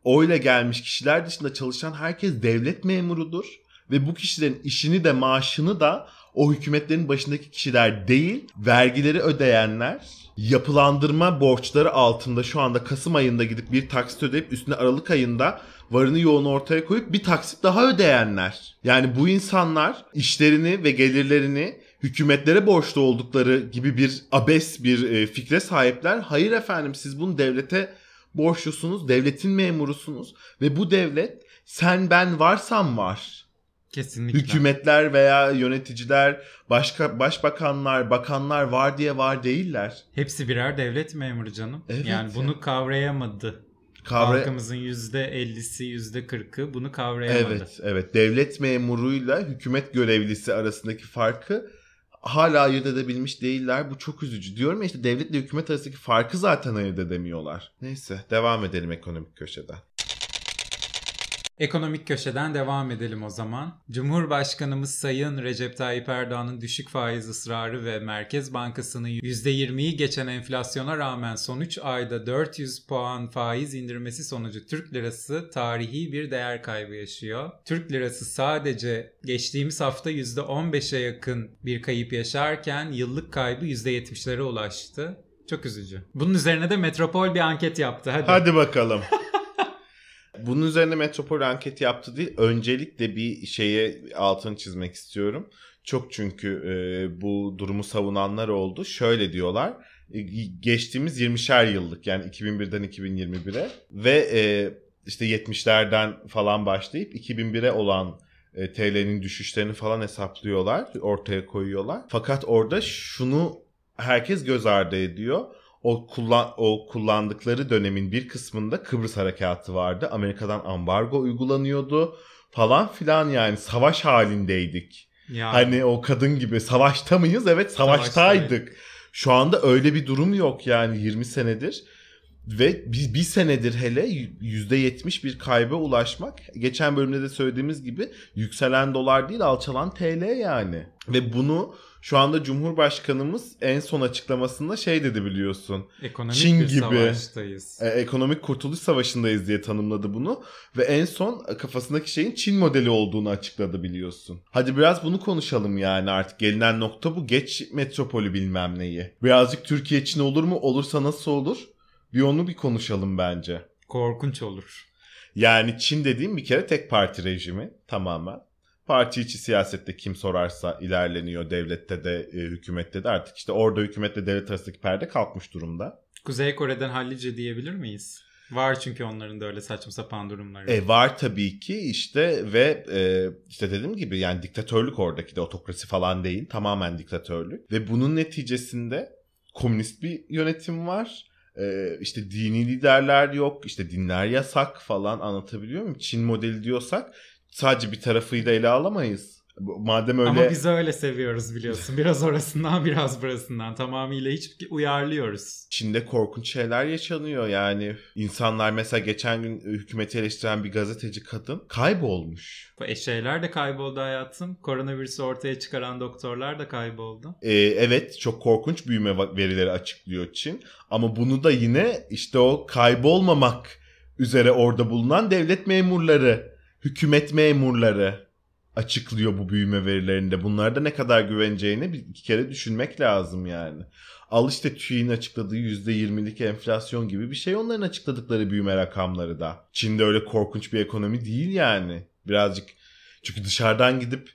oyla 0.04 0.36
gelmiş 0.36 0.82
kişiler 0.82 1.26
dışında 1.26 1.54
çalışan 1.54 1.92
herkes 1.92 2.42
devlet 2.42 2.84
memurudur. 2.84 3.44
Ve 3.90 4.06
bu 4.06 4.14
kişilerin 4.14 4.60
işini 4.64 5.04
de 5.04 5.12
maaşını 5.12 5.80
da 5.80 6.08
o 6.34 6.52
hükümetlerin 6.52 7.08
başındaki 7.08 7.50
kişiler 7.50 8.08
değil, 8.08 8.44
vergileri 8.56 9.20
ödeyenler, 9.20 10.06
yapılandırma 10.36 11.40
borçları 11.40 11.92
altında 11.92 12.42
şu 12.42 12.60
anda 12.60 12.84
Kasım 12.84 13.14
ayında 13.14 13.44
gidip 13.44 13.72
bir 13.72 13.88
taksit 13.88 14.22
ödeyip 14.22 14.52
üstüne 14.52 14.74
Aralık 14.74 15.10
ayında 15.10 15.60
varını 15.90 16.18
yoğunu 16.18 16.48
ortaya 16.48 16.84
koyup 16.84 17.12
bir 17.12 17.22
taksit 17.22 17.62
daha 17.62 17.88
ödeyenler. 17.88 18.76
Yani 18.84 19.16
bu 19.16 19.28
insanlar 19.28 20.04
işlerini 20.14 20.84
ve 20.84 20.90
gelirlerini 20.90 21.78
hükümetlere 22.02 22.66
borçlu 22.66 23.00
oldukları 23.00 23.60
gibi 23.72 23.96
bir 23.96 24.22
abes 24.32 24.84
bir 24.84 25.10
e, 25.10 25.26
fikre 25.26 25.60
sahipler. 25.60 26.18
Hayır 26.18 26.52
efendim 26.52 26.94
siz 26.94 27.20
bunu 27.20 27.38
devlete 27.38 27.94
borçlusunuz, 28.34 29.08
devletin 29.08 29.50
memurusunuz 29.50 30.34
ve 30.60 30.76
bu 30.76 30.90
devlet 30.90 31.42
sen 31.64 32.10
ben 32.10 32.38
varsam 32.38 32.96
var. 32.96 33.46
Kesinlikle. 33.92 34.38
Hükümetler 34.38 35.12
veya 35.12 35.50
yöneticiler, 35.50 36.42
başka 36.70 37.18
başbakanlar, 37.18 38.10
bakanlar 38.10 38.62
var 38.62 38.98
diye 38.98 39.16
var 39.16 39.42
değiller. 39.42 40.04
Hepsi 40.14 40.48
birer 40.48 40.78
devlet 40.78 41.14
memuru 41.14 41.52
canım. 41.52 41.84
Evet 41.88 42.06
yani 42.06 42.28
ya. 42.28 42.34
bunu 42.34 42.60
kavrayamadı. 42.60 43.64
Kavra 44.04 44.38
Halkımızın 44.38 44.76
%50'si, 44.76 45.84
%40'ı 45.84 46.74
bunu 46.74 46.92
kavrayamadı. 46.92 47.54
Evet, 47.54 47.80
evet. 47.82 48.14
Devlet 48.14 48.60
memuruyla 48.60 49.40
hükümet 49.40 49.94
görevlisi 49.94 50.54
arasındaki 50.54 51.04
farkı 51.04 51.70
hala 52.22 52.60
ayırt 52.60 52.86
edebilmiş 52.86 53.42
değiller. 53.42 53.90
Bu 53.90 53.98
çok 53.98 54.22
üzücü. 54.22 54.56
Diyorum 54.56 54.82
ya 54.82 54.86
işte 54.86 55.04
devletle 55.04 55.38
hükümet 55.38 55.70
arasındaki 55.70 55.96
farkı 55.96 56.38
zaten 56.38 56.74
ayırt 56.74 56.98
edemiyorlar. 56.98 57.72
Neyse, 57.82 58.24
devam 58.30 58.64
edelim 58.64 58.92
ekonomik 58.92 59.36
köşeden. 59.36 59.76
Ekonomik 61.58 62.06
köşeden 62.06 62.54
devam 62.54 62.90
edelim 62.90 63.22
o 63.22 63.30
zaman. 63.30 63.80
Cumhurbaşkanımız 63.90 64.94
Sayın 64.94 65.42
Recep 65.42 65.76
Tayyip 65.76 66.08
Erdoğan'ın 66.08 66.60
düşük 66.60 66.88
faiz 66.88 67.28
ısrarı 67.28 67.84
ve 67.84 67.98
Merkez 67.98 68.54
Bankası'nın 68.54 69.08
%20'yi 69.08 69.96
geçen 69.96 70.26
enflasyona 70.26 70.98
rağmen 70.98 71.36
son 71.36 71.60
3 71.60 71.78
ayda 71.78 72.26
400 72.26 72.86
puan 72.86 73.30
faiz 73.30 73.74
indirmesi 73.74 74.24
sonucu 74.24 74.66
Türk 74.66 74.94
lirası 74.94 75.50
tarihi 75.50 76.12
bir 76.12 76.30
değer 76.30 76.62
kaybı 76.62 76.94
yaşıyor. 76.94 77.50
Türk 77.64 77.92
lirası 77.92 78.24
sadece 78.24 79.12
geçtiğimiz 79.24 79.80
hafta 79.80 80.10
%15'e 80.10 80.98
yakın 80.98 81.50
bir 81.64 81.82
kayıp 81.82 82.12
yaşarken 82.12 82.92
yıllık 82.92 83.32
kaybı 83.32 83.66
%70'lere 83.66 84.40
ulaştı. 84.40 85.16
Çok 85.50 85.66
üzücü. 85.66 86.02
Bunun 86.14 86.34
üzerine 86.34 86.70
de 86.70 86.76
Metropol 86.76 87.34
bir 87.34 87.40
anket 87.40 87.78
yaptı. 87.78 88.10
Hadi. 88.10 88.26
Hadi 88.26 88.54
bakalım. 88.54 89.00
Bunun 90.38 90.66
üzerine 90.66 90.94
Metropol 90.94 91.40
anket 91.40 91.80
yaptı 91.80 92.16
değil. 92.16 92.34
Öncelikle 92.36 93.16
bir 93.16 93.46
şeye 93.46 94.02
altını 94.14 94.56
çizmek 94.56 94.94
istiyorum. 94.94 95.50
Çok 95.84 96.12
çünkü 96.12 96.62
e, 96.66 97.20
bu 97.20 97.54
durumu 97.58 97.84
savunanlar 97.84 98.48
oldu. 98.48 98.84
Şöyle 98.84 99.32
diyorlar. 99.32 99.72
e, 100.12 100.20
geçtiğimiz 100.60 101.20
20'şer 101.20 101.72
yıllık 101.72 102.06
yani 102.06 102.24
2001'den 102.24 102.84
2021'e 102.84 103.70
ve 103.90 104.28
e, 104.32 104.42
işte 105.06 105.26
70'lerden 105.26 106.28
falan 106.28 106.66
başlayıp 106.66 107.14
2001'e 107.14 107.72
olan 107.72 108.20
e, 108.54 108.72
TL'nin 108.72 109.22
düşüşlerini 109.22 109.72
falan 109.72 110.00
hesaplıyorlar, 110.00 110.88
ortaya 111.00 111.46
koyuyorlar. 111.46 112.02
Fakat 112.08 112.44
orada 112.46 112.80
şunu 112.80 113.60
herkes 113.96 114.44
göz 114.44 114.66
ardı 114.66 114.96
ediyor 114.96 115.44
o 115.82 116.06
kullan 116.06 116.48
o 116.56 116.86
kullandıkları 116.86 117.70
dönemin 117.70 118.12
bir 118.12 118.28
kısmında 118.28 118.82
Kıbrıs 118.82 119.16
harekatı 119.16 119.74
vardı. 119.74 120.08
Amerika'dan 120.12 120.60
ambargo 120.64 121.18
uygulanıyordu 121.20 122.16
falan 122.50 122.92
filan 122.92 123.28
yani 123.28 123.56
savaş 123.56 124.04
halindeydik. 124.04 125.08
Yani. 125.28 125.52
Hani 125.52 125.84
o 125.84 126.00
kadın 126.00 126.38
gibi 126.38 126.60
savaşta 126.60 127.18
mıyız? 127.18 127.46
Evet 127.46 127.72
savaştaydık. 127.72 128.12
Savaştaydık. 128.12 128.76
Şu 129.12 129.32
anda 129.32 129.62
öyle 129.62 129.94
bir 129.94 130.06
durum 130.06 130.34
yok 130.34 130.66
yani 130.66 130.98
20 130.98 131.24
senedir. 131.24 131.84
Ve 132.46 132.92
bir, 132.92 133.14
bir 133.14 133.22
senedir 133.22 133.74
hele 133.74 134.06
%70 134.06 135.24
bir 135.24 135.38
kayba 135.38 135.74
ulaşmak. 135.74 136.38
Geçen 136.58 136.96
bölümde 136.96 137.22
de 137.22 137.28
söylediğimiz 137.28 137.82
gibi 137.82 138.08
yükselen 138.34 138.94
dolar 138.94 139.28
değil 139.28 139.40
alçalan 139.40 139.94
TL 139.94 140.38
yani. 140.38 140.86
Ve 141.08 141.32
bunu 141.32 141.74
şu 142.02 142.18
anda 142.18 142.44
Cumhurbaşkanımız 142.44 143.52
en 143.60 143.80
son 143.80 144.00
açıklamasında 144.00 144.76
şey 144.76 145.04
dedi 145.04 145.24
biliyorsun. 145.24 145.86
Ekonomik 146.02 146.36
Çin 146.36 146.60
bir 146.60 146.68
gibi. 146.68 146.80
savaştayız. 146.80 147.78
E, 147.82 147.88
ekonomik 147.88 148.42
kurtuluş 148.42 148.78
savaşındayız 148.78 149.48
diye 149.48 149.60
tanımladı 149.60 150.14
bunu. 150.14 150.42
Ve 150.76 150.84
en 150.84 151.04
son 151.04 151.44
kafasındaki 151.58 152.12
şeyin 152.12 152.34
Çin 152.34 152.58
modeli 152.58 152.90
olduğunu 152.90 153.28
açıkladı 153.28 153.82
biliyorsun. 153.82 154.40
Hadi 154.50 154.76
biraz 154.76 155.04
bunu 155.04 155.20
konuşalım 155.20 155.78
yani 155.78 156.10
artık 156.10 156.38
gelinen 156.38 156.80
nokta 156.80 157.16
bu. 157.16 157.26
Geç 157.26 157.62
metropolü 157.72 158.34
bilmem 158.34 158.78
neyi. 158.78 159.10
Birazcık 159.22 159.64
Türkiye 159.64 160.04
Çin 160.04 160.20
olur 160.20 160.44
mu? 160.44 160.56
Olursa 160.56 161.02
nasıl 161.02 161.30
olur? 161.30 161.58
Bir 162.14 162.20
onu 162.20 162.48
bir 162.48 162.54
konuşalım 162.54 163.18
bence. 163.18 163.62
Korkunç 163.88 164.42
olur. 164.42 164.86
Yani 165.34 165.78
Çin 165.78 166.04
dediğim 166.04 166.36
bir 166.36 166.44
kere 166.44 166.66
tek 166.66 166.90
parti 166.90 167.24
rejimi 167.24 167.70
tamamen. 167.88 168.40
Parti 168.86 169.20
içi 169.20 169.38
siyasette 169.38 169.96
kim 169.96 170.16
sorarsa 170.16 170.78
ilerleniyor. 170.80 171.50
Devlette 171.50 172.04
de 172.04 172.28
e, 172.32 172.36
hükümette 172.36 173.04
de 173.04 173.08
artık 173.08 173.36
işte 173.36 173.52
orada 173.52 173.80
hükümetle 173.80 174.26
devlet 174.26 174.50
arasındaki 174.50 174.80
perde 174.80 175.08
kalkmış 175.08 175.54
durumda. 175.54 176.02
Kuzey 176.24 176.54
Kore'den 176.54 176.88
hallice 176.88 177.36
diyebilir 177.36 177.74
miyiz? 177.74 178.22
Var 178.50 178.80
çünkü 178.80 179.04
onların 179.04 179.40
da 179.40 179.46
öyle 179.46 179.60
saçma 179.60 179.92
sapan 179.92 180.30
durumları. 180.30 180.70
E 180.70 180.88
var 180.88 181.18
tabii 181.18 181.60
ki 181.60 181.78
işte 181.78 182.52
ve 182.52 182.84
e, 182.92 183.30
işte 183.48 183.70
dediğim 183.70 183.96
gibi 183.96 184.18
yani 184.18 184.42
diktatörlük 184.42 184.98
oradaki 184.98 185.36
de 185.36 185.40
otokrasi 185.40 185.86
falan 185.86 186.24
değil 186.24 186.48
tamamen 186.48 186.98
diktatörlük 186.98 187.72
ve 187.72 187.88
bunun 187.88 188.16
neticesinde 188.16 189.12
komünist 189.54 190.02
bir 190.02 190.24
yönetim 190.28 190.86
var. 190.86 191.26
E, 191.56 191.96
işte 192.00 192.30
dini 192.30 192.66
liderler 192.66 193.32
yok 193.32 193.66
işte 193.66 193.90
dinler 193.90 194.26
yasak 194.26 194.82
falan 194.82 195.20
anlatabiliyor 195.20 195.82
muyum? 195.82 195.98
Çin 195.98 196.24
modeli 196.24 196.64
diyorsak 196.64 197.14
sadece 197.52 197.92
bir 197.92 198.00
tarafıyla 198.00 198.52
ele 198.52 198.68
alamayız. 198.68 199.42
Madem 199.60 200.18
öyle 200.18 200.30
Ama 200.30 200.50
biz 200.50 200.66
öyle 200.66 200.92
seviyoruz 200.92 201.54
biliyorsun. 201.54 201.96
Biraz 201.96 202.22
orasından 202.22 202.84
biraz 202.84 203.22
burasından. 203.22 203.74
Tamamıyla 203.74 204.30
hiç 204.30 204.50
uyarlıyoruz. 204.70 205.66
Çin'de 205.70 206.06
korkunç 206.06 206.52
şeyler 206.52 206.84
yaşanıyor 206.84 207.48
yani. 207.48 207.96
insanlar 208.14 208.70
mesela 208.70 209.00
geçen 209.00 209.42
gün 209.42 209.60
hükümeti 209.60 210.18
eleştiren 210.18 210.64
bir 210.64 210.72
gazeteci 210.72 211.22
kadın 211.22 211.62
kaybolmuş. 211.68 212.74
Bu 212.80 212.84
eşeğler 212.84 213.42
de 213.42 213.50
kayboldu 213.50 214.00
hayatım. 214.00 214.54
Koronavirüsü 214.54 215.22
ortaya 215.22 215.58
çıkaran 215.58 216.00
doktorlar 216.00 216.58
da 216.58 216.68
kayboldu. 216.68 217.34
Ee, 217.42 217.52
evet 217.54 218.18
çok 218.20 218.42
korkunç 218.42 218.86
büyüme 218.86 219.18
verileri 219.18 219.70
açıklıyor 219.70 220.32
Çin. 220.32 220.62
Ama 220.90 221.16
bunu 221.16 221.44
da 221.44 221.50
yine 221.50 222.06
işte 222.10 222.38
o 222.38 222.66
kaybolmamak 222.66 223.78
üzere 224.18 224.50
orada 224.52 224.90
bulunan 224.90 225.30
devlet 225.30 225.66
memurları, 225.66 226.51
hükümet 226.84 227.32
memurları 227.32 228.26
açıklıyor 228.76 229.38
bu 229.38 229.48
büyüme 229.48 229.86
verilerinde. 229.86 230.42
Bunlara 230.42 230.76
da 230.76 230.80
ne 230.80 230.94
kadar 230.94 231.20
güveneceğini 231.20 231.92
bir 231.92 231.98
iki 231.98 232.22
kere 232.22 232.50
düşünmek 232.50 233.00
lazım 233.00 233.46
yani. 233.46 233.82
Al 234.30 234.48
işte 234.48 234.74
TÜİ'nin 234.74 235.10
açıkladığı 235.10 235.56
%20'lik 235.56 236.40
enflasyon 236.40 237.08
gibi 237.08 237.30
bir 237.30 237.36
şey 237.36 237.56
onların 237.56 237.82
açıkladıkları 237.82 238.50
büyüme 238.50 238.76
rakamları 238.76 239.40
da. 239.40 239.64
Çin'de 239.72 240.04
öyle 240.04 240.24
korkunç 240.24 240.72
bir 240.72 240.80
ekonomi 240.80 241.24
değil 241.24 241.52
yani. 241.52 242.06
Birazcık 242.26 242.68
çünkü 243.22 243.44
dışarıdan 243.44 244.00
gidip 244.00 244.30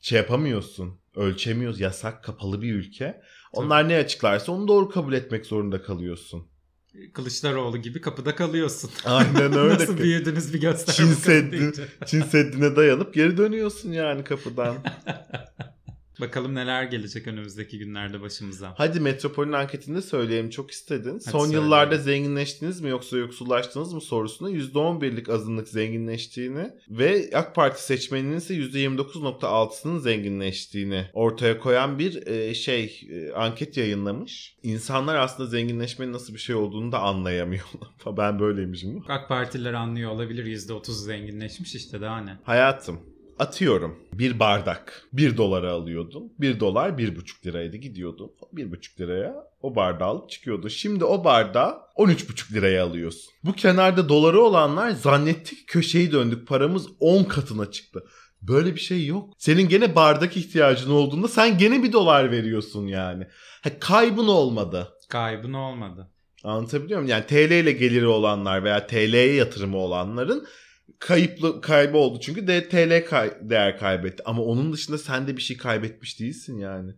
şey 0.00 0.18
yapamıyorsun. 0.18 0.98
Ölçemiyoruz. 1.16 1.80
Yasak, 1.80 2.24
kapalı 2.24 2.62
bir 2.62 2.74
ülke. 2.74 3.22
Onlar 3.52 3.88
ne 3.88 3.96
açıklarsa 3.96 4.52
onu 4.52 4.68
doğru 4.68 4.88
kabul 4.88 5.12
etmek 5.12 5.46
zorunda 5.46 5.82
kalıyorsun. 5.82 6.48
Kılıçdaroğlu 7.12 7.78
gibi 7.78 8.00
kapıda 8.00 8.34
kalıyorsun. 8.34 8.90
Aynen 9.04 9.54
öyle. 9.58 9.74
Nasıl 9.74 9.98
büyüdünüz 9.98 10.54
bir 10.54 10.60
göster 10.60 10.94
Çin 10.94 11.06
Seddi. 11.12 11.72
Çin 12.06 12.22
Seddi'ne 12.22 12.76
dayanıp 12.76 13.14
geri 13.14 13.36
dönüyorsun 13.36 13.92
yani 13.92 14.24
kapıdan. 14.24 14.76
Bakalım 16.24 16.54
neler 16.54 16.82
gelecek 16.82 17.26
önümüzdeki 17.26 17.78
günlerde 17.78 18.20
başımıza. 18.20 18.74
Hadi 18.76 19.00
Metropol'ün 19.00 19.52
anketinde 19.52 20.02
söyleyeyim 20.02 20.50
çok 20.50 20.70
istedin. 20.70 21.18
Son 21.18 21.44
söyle. 21.44 21.54
yıllarda 21.54 21.96
zenginleştiniz 21.96 22.80
mi 22.80 22.90
yoksa 22.90 23.16
yoksullaştınız 23.16 23.92
mı 23.92 24.00
sorusuna 24.00 24.50
%11'lik 24.50 25.28
azınlık 25.28 25.68
zenginleştiğini 25.68 26.70
ve 26.90 27.30
AK 27.34 27.54
Parti 27.54 27.84
seçmeninin 27.84 28.36
ise 28.36 28.54
%29.6'sının 28.54 29.98
zenginleştiğini 29.98 31.06
ortaya 31.12 31.58
koyan 31.58 31.98
bir 31.98 32.26
e, 32.26 32.54
şey 32.54 33.08
e, 33.10 33.32
anket 33.32 33.76
yayınlamış. 33.76 34.56
İnsanlar 34.62 35.16
aslında 35.16 35.48
zenginleşmenin 35.48 36.12
nasıl 36.12 36.34
bir 36.34 36.38
şey 36.38 36.54
olduğunu 36.54 36.92
da 36.92 36.98
anlayamıyorlar. 36.98 37.88
ben 38.16 38.38
böyleymişim. 38.38 39.04
AK 39.08 39.28
Partililer 39.28 39.72
anlıyor 39.72 40.10
olabilir 40.10 40.44
%30 40.44 40.92
zenginleşmiş 40.92 41.74
işte 41.74 42.00
daha 42.00 42.20
ne. 42.20 42.38
Hayatım 42.42 43.13
atıyorum 43.38 43.98
bir 44.12 44.38
bardak 44.38 45.08
1 45.12 45.36
dolara 45.36 45.72
alıyordun. 45.72 46.32
1 46.40 46.60
dolar 46.60 46.90
1,5 46.90 47.46
liraydı 47.46 47.76
gidiyordun. 47.76 48.30
1,5 48.54 49.00
liraya 49.00 49.34
o 49.62 49.76
bardağı 49.76 50.08
alıp 50.08 50.30
çıkıyordun. 50.30 50.68
Şimdi 50.68 51.04
o 51.04 51.24
bardağı 51.24 51.78
13,5 51.96 52.54
liraya 52.54 52.84
alıyorsun. 52.84 53.32
Bu 53.44 53.52
kenarda 53.52 54.08
doları 54.08 54.40
olanlar 54.40 54.90
zannetti 54.90 55.56
ki 55.56 55.66
köşeyi 55.66 56.12
döndük 56.12 56.48
paramız 56.48 56.86
10 57.00 57.24
katına 57.24 57.70
çıktı. 57.70 58.04
Böyle 58.42 58.74
bir 58.74 58.80
şey 58.80 59.06
yok. 59.06 59.34
Senin 59.38 59.68
gene 59.68 59.94
bardak 59.94 60.36
ihtiyacın 60.36 60.90
olduğunda 60.90 61.28
sen 61.28 61.58
gene 61.58 61.82
bir 61.82 61.92
dolar 61.92 62.30
veriyorsun 62.30 62.86
yani. 62.86 63.26
Ha, 63.62 63.70
kaybın 63.80 64.28
olmadı. 64.28 64.88
Kaybın 65.08 65.52
olmadı. 65.52 66.10
Anlatabiliyor 66.44 67.00
muyum? 67.00 67.10
Yani 67.10 67.26
TL 67.26 67.52
ile 67.52 67.72
geliri 67.72 68.06
olanlar 68.06 68.64
veya 68.64 68.86
TL'ye 68.86 69.34
yatırımı 69.34 69.76
olanların 69.76 70.46
kayıplı 70.98 71.60
kaybı 71.60 71.96
oldu 71.96 72.20
çünkü 72.22 72.46
de 72.46 72.68
TL 72.68 73.08
kay- 73.08 73.38
değer 73.40 73.78
kaybetti. 73.78 74.22
Ama 74.26 74.42
onun 74.42 74.72
dışında 74.72 74.98
sen 74.98 75.26
de 75.26 75.36
bir 75.36 75.42
şey 75.42 75.56
kaybetmiş 75.56 76.20
değilsin 76.20 76.58
yani. 76.58 76.92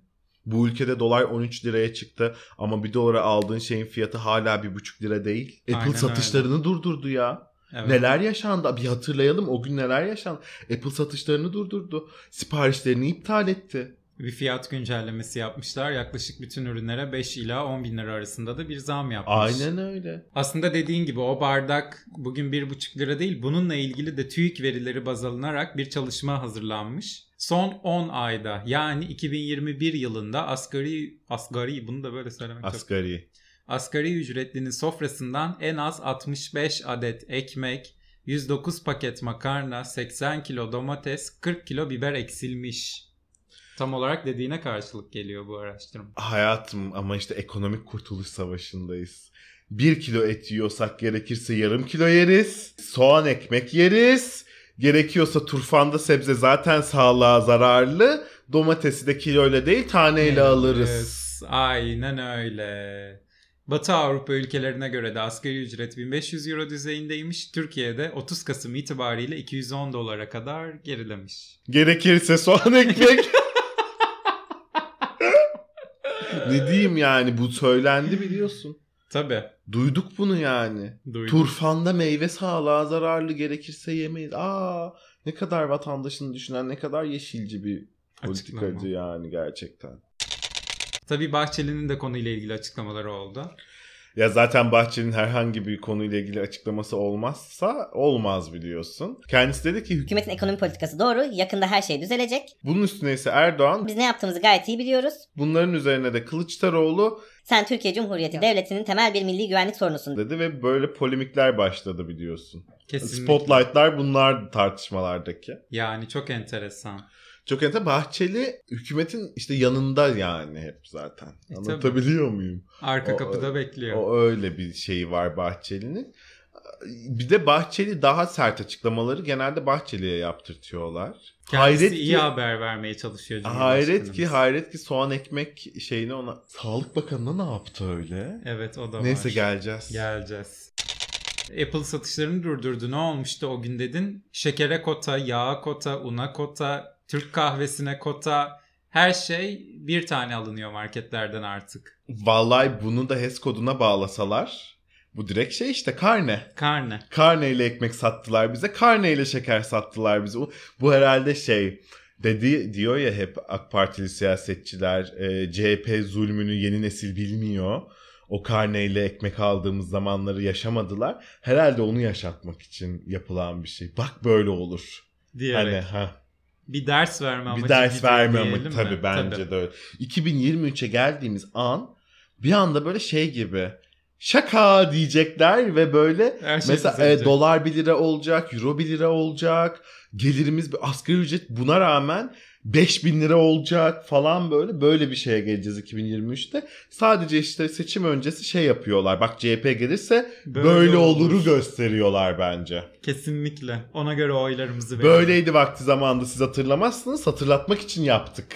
Bu 0.47 0.69
ülkede 0.69 0.99
dolar 0.99 1.23
13 1.23 1.65
liraya 1.65 1.95
çıktı 1.95 2.35
ama 2.59 2.85
bir 2.85 2.93
dolara 2.93 3.23
aldığın 3.23 3.59
şeyin 3.59 3.87
fiyatı 3.87 4.19
hala 4.19 4.63
1,5 4.63 5.03
lira 5.03 5.25
değil. 5.25 5.61
Apple 5.63 5.77
Aynen 5.77 5.93
satışlarını 5.93 6.65
durdurdu 6.65 7.09
ya. 7.09 7.51
Evet. 7.73 7.89
Neler 7.89 8.21
yaşandı? 8.21 8.77
Bir 8.77 8.87
hatırlayalım 8.87 9.49
o 9.49 9.63
gün 9.63 9.77
neler 9.77 10.07
yaşandı. 10.07 10.41
Apple 10.63 10.91
satışlarını 10.91 11.53
durdurdu. 11.53 12.11
Siparişlerini 12.31 13.09
iptal 13.09 13.49
etti. 13.49 13.96
Bir 14.19 14.31
fiyat 14.31 14.71
güncellemesi 14.71 15.39
yapmışlar. 15.39 15.91
Yaklaşık 15.91 16.41
bütün 16.41 16.65
ürünlere 16.65 17.13
5 17.13 17.37
ila 17.37 17.67
10 17.67 17.85
bin 17.85 17.99
lira 17.99 18.13
arasında 18.13 18.59
da 18.59 18.69
bir 18.69 18.79
zam 18.79 19.11
yapmış. 19.11 19.35
Aynen 19.37 19.79
öyle. 19.79 20.27
Aslında 20.35 20.75
dediğin 20.75 21.07
gibi 21.07 21.21
o 21.21 21.41
bardak 21.41 22.07
bugün 22.17 22.53
1,5 22.53 22.99
lira 22.99 23.19
değil. 23.19 23.43
Bununla 23.43 23.75
ilgili 23.75 24.17
de 24.17 24.29
TÜİK 24.29 24.61
verileri 24.61 25.07
baz 25.07 25.25
alınarak 25.25 25.77
bir 25.77 25.91
çalışma 25.91 26.43
hazırlanmış. 26.43 27.27
Son 27.39 27.69
10 27.69 28.09
ayda 28.09 28.63
yani 28.67 29.05
2021 29.05 29.93
yılında 29.93 30.47
asgari 30.47 31.21
asgari 31.29 31.87
bunu 31.87 32.05
da 32.05 32.13
böyle 32.13 32.31
söylemek 32.31 32.65
çok 32.65 32.75
Asgari. 32.75 33.29
Asgari 33.69 34.15
ücretlinin 34.15 34.71
sofrasından 34.71 35.59
en 35.61 35.77
az 35.77 36.01
65 36.01 36.83
adet 36.87 37.31
ekmek, 37.31 37.95
109 38.27 38.85
paket 38.85 39.23
makarna, 39.23 39.85
80 39.85 40.43
kilo 40.43 40.73
domates, 40.73 41.41
40 41.41 41.67
kilo 41.67 41.91
biber 41.91 42.13
eksilmiş. 42.13 43.06
Tam 43.77 43.95
olarak 43.95 44.27
dediğine 44.27 44.61
karşılık 44.61 45.13
geliyor 45.13 45.47
bu 45.47 45.59
araştırma. 45.59 46.07
Hayatım 46.15 46.93
ama 46.93 47.17
işte 47.17 47.35
ekonomik 47.35 47.87
kurtuluş 47.87 48.27
savaşındayız. 48.27 49.31
Bir 49.71 50.01
kilo 50.01 50.23
et 50.25 50.51
yiyorsak 50.51 50.99
gerekirse 50.99 51.55
yarım 51.55 51.87
kilo 51.87 52.07
yeriz. 52.07 52.75
Soğan 52.79 53.27
ekmek 53.27 53.75
yeriz. 53.75 54.45
Gerekiyorsa 54.79 55.45
turfanda 55.45 55.99
sebze 55.99 56.35
zaten 56.35 56.81
sağlığa 56.81 57.41
zararlı. 57.41 58.27
Domatesi 58.53 59.07
de 59.07 59.19
kiloyla 59.19 59.67
değil 59.67 59.89
taneyle 59.89 60.43
alırız. 60.43 60.91
Evet, 61.43 61.53
Aynen 61.53 62.19
öyle. 62.39 63.27
Batı 63.67 63.93
Avrupa 63.93 64.33
ülkelerine 64.33 64.89
göre 64.89 65.15
de 65.15 65.21
asgari 65.21 65.63
ücret 65.63 65.97
1500 65.97 66.49
euro 66.49 66.71
düzeyindeymiş. 66.71 67.51
Türkiye'de 67.51 68.11
30 68.15 68.43
Kasım 68.45 68.75
itibariyle 68.75 69.37
210 69.37 69.93
dolara 69.93 70.29
kadar 70.29 70.71
gerilemiş. 70.85 71.61
Gerekirse 71.71 72.39
soğan 72.39 72.73
ekmek. 72.73 73.29
ne 76.53 76.67
diyeyim 76.67 76.97
yani 76.97 77.39
bu 77.39 77.49
söylendi 77.49 78.21
biliyorsun. 78.21 78.79
Tabii. 79.11 79.43
Duyduk 79.73 80.19
bunu 80.19 80.37
yani. 80.37 80.93
Duydum. 81.13 81.39
Turfanda 81.39 81.93
meyve 81.93 82.29
sağlığa 82.29 82.85
zararlı 82.85 83.33
gerekirse 83.33 83.93
yemeyiz. 83.93 84.33
Aa 84.35 84.93
ne 85.27 85.35
kadar 85.35 85.63
vatandaşını 85.63 86.35
düşünen 86.35 86.69
ne 86.69 86.77
kadar 86.79 87.05
yeşilci 87.05 87.65
bir 87.65 87.89
politikacı 88.23 88.67
Açıklama. 88.67 88.89
yani 88.89 89.31
gerçekten. 89.31 90.01
Tabii 91.09 91.33
Bahçeli'nin 91.33 91.89
de 91.89 91.99
konuyla 91.99 92.31
ilgili 92.31 92.53
açıklamaları 92.53 93.13
oldu. 93.13 93.51
Ya 94.17 94.29
zaten 94.29 94.73
Bahçeli'nin 94.73 95.13
herhangi 95.13 95.67
bir 95.67 95.81
konuyla 95.81 96.19
ilgili 96.19 96.41
açıklaması 96.41 96.97
olmazsa 96.97 97.91
olmaz 97.93 98.53
biliyorsun. 98.53 99.21
Kendisi 99.29 99.65
dedi 99.65 99.85
ki 99.85 99.95
Hükümetin 99.95 100.31
ekonomi 100.31 100.59
politikası 100.59 100.99
doğru. 100.99 101.25
Yakında 101.33 101.67
her 101.67 101.83
şey 101.83 102.01
düzelecek. 102.01 102.43
bunun 102.65 102.83
üstüne 102.83 103.13
ise 103.13 103.31
Erdoğan 103.31 103.87
Biz 103.87 103.97
ne 103.97 104.05
yaptığımızı 104.05 104.41
gayet 104.41 104.69
iyi 104.69 104.79
biliyoruz. 104.79 105.15
bunların 105.37 105.75
üzerine 105.75 106.15
de 106.15 106.25
Kılıçdaroğlu 106.25 107.21
Sen 107.45 107.67
Türkiye 107.67 107.95
Cumhuriyeti 107.95 108.43
Devleti'nin 108.43 108.85
temel 108.85 109.15
bir 109.15 109.23
milli 109.25 109.49
güvenlik 109.49 109.77
sorunusun. 109.77 110.17
dedi 110.17 110.39
ve 110.39 110.63
böyle 110.63 110.93
polemikler 110.93 111.59
başladı 111.59 112.09
biliyorsun. 112.09 112.65
Kesinlikle. 112.89 113.23
Spotlight'lar 113.25 113.99
bunlar 113.99 114.53
tartışmalardaki. 114.53 115.53
Yani 115.71 116.09
çok 116.09 116.31
enteresan. 116.31 117.01
Çok 117.47 117.63
ente 117.63 117.87
Bahçeli 117.87 118.63
hükümetin 118.71 119.33
işte 119.37 119.55
yanında 119.55 120.09
yani 120.09 120.61
hep 120.61 120.81
zaten. 120.89 121.27
E, 121.29 121.55
tabii. 121.55 121.59
Anlatabiliyor 121.59 122.29
muyum? 122.29 122.65
Arka 122.83 123.15
O- 123.15 123.17
kapıda 123.17 123.55
bekliyor. 123.55 123.97
O 123.97 124.19
öyle 124.21 124.59
bir 124.59 124.73
şeyi 124.75 125.11
var 125.11 125.37
Bahçeli'nin. 125.37 126.15
Bir 127.09 127.31
de 127.31 127.47
Bahçeli 127.47 128.03
daha 128.03 128.27
sert 128.27 128.61
açıklamaları 128.61 129.23
genelde 129.23 129.67
Bahçeli'ye 129.67 130.17
yaptırtıyorlar. 130.17 131.13
Kendisi 131.51 131.59
hayret 131.85 131.93
iyi 131.93 132.11
ki, 132.11 132.17
haber 132.17 132.61
vermeye 132.61 132.97
çalışıyor 132.97 133.43
hayret 133.43 134.13
ki 134.13 134.27
hayret 134.27 134.71
ki 134.73 134.79
soğan 134.79 135.11
ekmek 135.11 135.69
şeyini 135.81 136.15
ona 136.15 136.43
Sağlık 136.47 136.97
Bakanı'na 136.97 137.45
ne 137.45 137.53
yaptı 137.53 137.93
öyle? 137.97 138.41
Evet 138.45 138.79
o 138.79 138.93
da 138.93 139.01
Neyse 139.01 139.29
var. 139.29 139.35
geleceğiz. 139.35 139.93
Geleceğiz. 139.93 140.73
Apple 141.51 141.85
satışlarını 141.85 142.43
durdurdu. 142.43 142.91
Ne 142.91 142.97
olmuştu 142.97 143.47
o 143.47 143.63
gün 143.63 143.79
dedin? 143.79 144.25
Şekere 144.33 144.83
kota, 144.83 145.19
yağa 145.19 145.61
kota, 145.61 146.01
una 146.01 146.33
kota, 146.33 146.96
Türk 147.09 147.33
kahvesine 147.33 147.99
kota. 147.99 148.61
Her 148.91 149.13
şey 149.13 149.67
bir 149.79 150.07
tane 150.07 150.35
alınıyor 150.35 150.73
marketlerden 150.73 151.43
artık. 151.43 152.01
Vallahi 152.09 152.71
bunu 152.83 153.09
da 153.09 153.17
HES 153.17 153.39
koduna 153.39 153.81
bağlasalar 153.81 154.77
bu 155.17 155.29
direkt 155.29 155.55
şey 155.55 155.71
işte 155.71 155.97
karne. 155.97 156.41
Karne. 156.55 157.01
Karneyle 157.11 157.65
ekmek 157.65 157.95
sattılar 157.95 158.53
bize. 158.53 158.73
Karneyle 158.73 159.25
şeker 159.25 159.61
sattılar 159.61 160.25
bize. 160.25 160.39
Bu, 160.39 160.53
bu 160.81 160.93
herhalde 160.93 161.35
şey 161.35 161.83
dedi 162.19 162.75
diyor 162.75 162.97
ya 162.97 163.13
hep 163.13 163.37
AK 163.49 163.73
Partili 163.73 164.09
siyasetçiler 164.09 165.03
e, 165.19 165.53
CHP 165.53 166.09
zulmünü 166.09 166.53
yeni 166.53 166.83
nesil 166.83 167.17
bilmiyor. 167.17 167.83
O 168.29 168.43
karneyle 168.43 169.05
ekmek 169.05 169.41
aldığımız 169.41 169.89
zamanları 169.89 170.43
yaşamadılar. 170.43 171.25
Herhalde 171.41 171.83
onu 171.83 172.01
yaşatmak 172.01 172.63
için 172.63 173.03
yapılan 173.07 173.65
bir 173.65 173.69
şey. 173.69 173.97
Bak 173.97 174.25
böyle 174.25 174.51
olur. 174.51 175.05
Diyerek. 175.39 175.75
Hani 175.75 175.81
ha 175.81 176.26
Bir 176.69 176.87
ders 176.87 177.23
verme 177.23 177.51
amacı 177.51 177.65
bir 177.65 177.69
ders 177.69 178.05
verme 178.05 178.33
diyelim 178.33 178.55
ama 178.55 178.69
mi? 178.69 178.75
tabii 178.75 179.03
bence 179.03 179.51
de 179.51 179.55
öyle. 179.55 179.71
2023'e 180.01 180.89
geldiğimiz 180.89 181.47
an 181.55 181.91
bir 182.39 182.53
anda 182.53 182.85
böyle 182.85 182.99
şey 182.99 183.33
gibi 183.33 183.71
şaka 184.19 184.93
diyecekler 184.93 185.77
ve 185.77 185.93
böyle 185.93 186.37
Her 186.41 186.61
şey 186.61 186.75
mesela 186.75 187.07
e, 187.07 187.25
dolar 187.25 187.65
1 187.65 187.75
lira 187.75 187.97
olacak, 187.97 188.55
euro 188.55 188.79
1 188.79 188.89
lira 188.89 189.09
olacak. 189.09 189.83
Gelirimiz 190.17 190.71
asgari 190.81 191.17
ücret 191.17 191.51
buna 191.51 191.81
rağmen 191.81 192.35
5000 192.75 193.21
lira 193.21 193.37
olacak 193.37 194.09
falan 194.09 194.51
böyle 194.51 194.81
böyle 194.81 195.11
bir 195.11 195.17
şeye 195.17 195.41
geleceğiz 195.41 195.79
2023'te. 195.79 196.67
Sadece 196.91 197.39
işte 197.39 197.69
seçim 197.69 198.05
öncesi 198.05 198.45
şey 198.45 198.65
yapıyorlar. 198.65 199.21
Bak 199.21 199.41
CHP 199.41 199.63
gelirse 199.65 200.31
böyle, 200.47 200.97
oluru 200.97 201.45
gösteriyorlar 201.45 202.39
bence. 202.39 202.85
Kesinlikle. 203.03 203.85
Ona 203.95 204.15
göre 204.15 204.33
oylarımızı 204.33 204.99
verelim. 204.99 205.13
Böyleydi 205.13 205.55
vakti 205.55 205.85
zamanında 205.85 206.25
siz 206.25 206.41
hatırlamazsınız. 206.41 207.27
Hatırlatmak 207.27 207.81
için 207.81 208.03
yaptık 208.03 208.47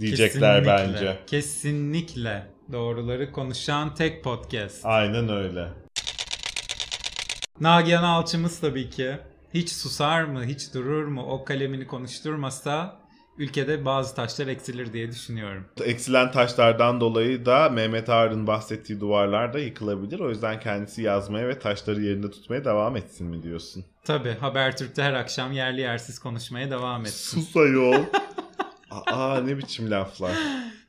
diyecekler 0.00 0.64
Kesinlikle, 0.64 0.94
bence. 0.94 1.18
Kesinlikle. 1.26 2.46
Doğruları 2.72 3.32
konuşan 3.32 3.94
tek 3.94 4.24
podcast. 4.24 4.80
Aynen 4.84 5.28
öyle. 5.28 5.68
Nagihan 7.60 8.04
Alçımız 8.04 8.60
tabii 8.60 8.90
ki. 8.90 9.16
Hiç 9.54 9.70
susar 9.70 10.24
mı, 10.24 10.44
hiç 10.44 10.74
durur 10.74 11.04
mu, 11.04 11.22
o 11.22 11.44
kalemini 11.44 11.86
konuşturmasa 11.86 12.99
ülkede 13.40 13.84
bazı 13.84 14.14
taşlar 14.14 14.46
eksilir 14.46 14.92
diye 14.92 15.10
düşünüyorum. 15.10 15.64
Eksilen 15.84 16.32
taşlardan 16.32 17.00
dolayı 17.00 17.46
da 17.46 17.68
Mehmet 17.68 18.08
Ağar'ın 18.08 18.46
bahsettiği 18.46 19.00
duvarlar 19.00 19.54
da 19.54 19.58
yıkılabilir. 19.58 20.20
O 20.20 20.30
yüzden 20.30 20.60
kendisi 20.60 21.02
yazmaya 21.02 21.48
ve 21.48 21.58
taşları 21.58 22.00
yerinde 22.00 22.30
tutmaya 22.30 22.64
devam 22.64 22.96
etsin 22.96 23.26
mi 23.26 23.42
diyorsun? 23.42 23.84
Tabii 24.04 24.36
Habertürk'te 24.40 25.02
her 25.02 25.12
akşam 25.12 25.52
yerli 25.52 25.80
yersiz 25.80 26.18
konuşmaya 26.18 26.70
devam 26.70 27.02
etsin. 27.02 27.40
Sus 27.40 27.56
ayol. 27.56 28.04
Aa 28.90 29.40
ne 29.40 29.58
biçim 29.58 29.90
laflar. 29.90 30.32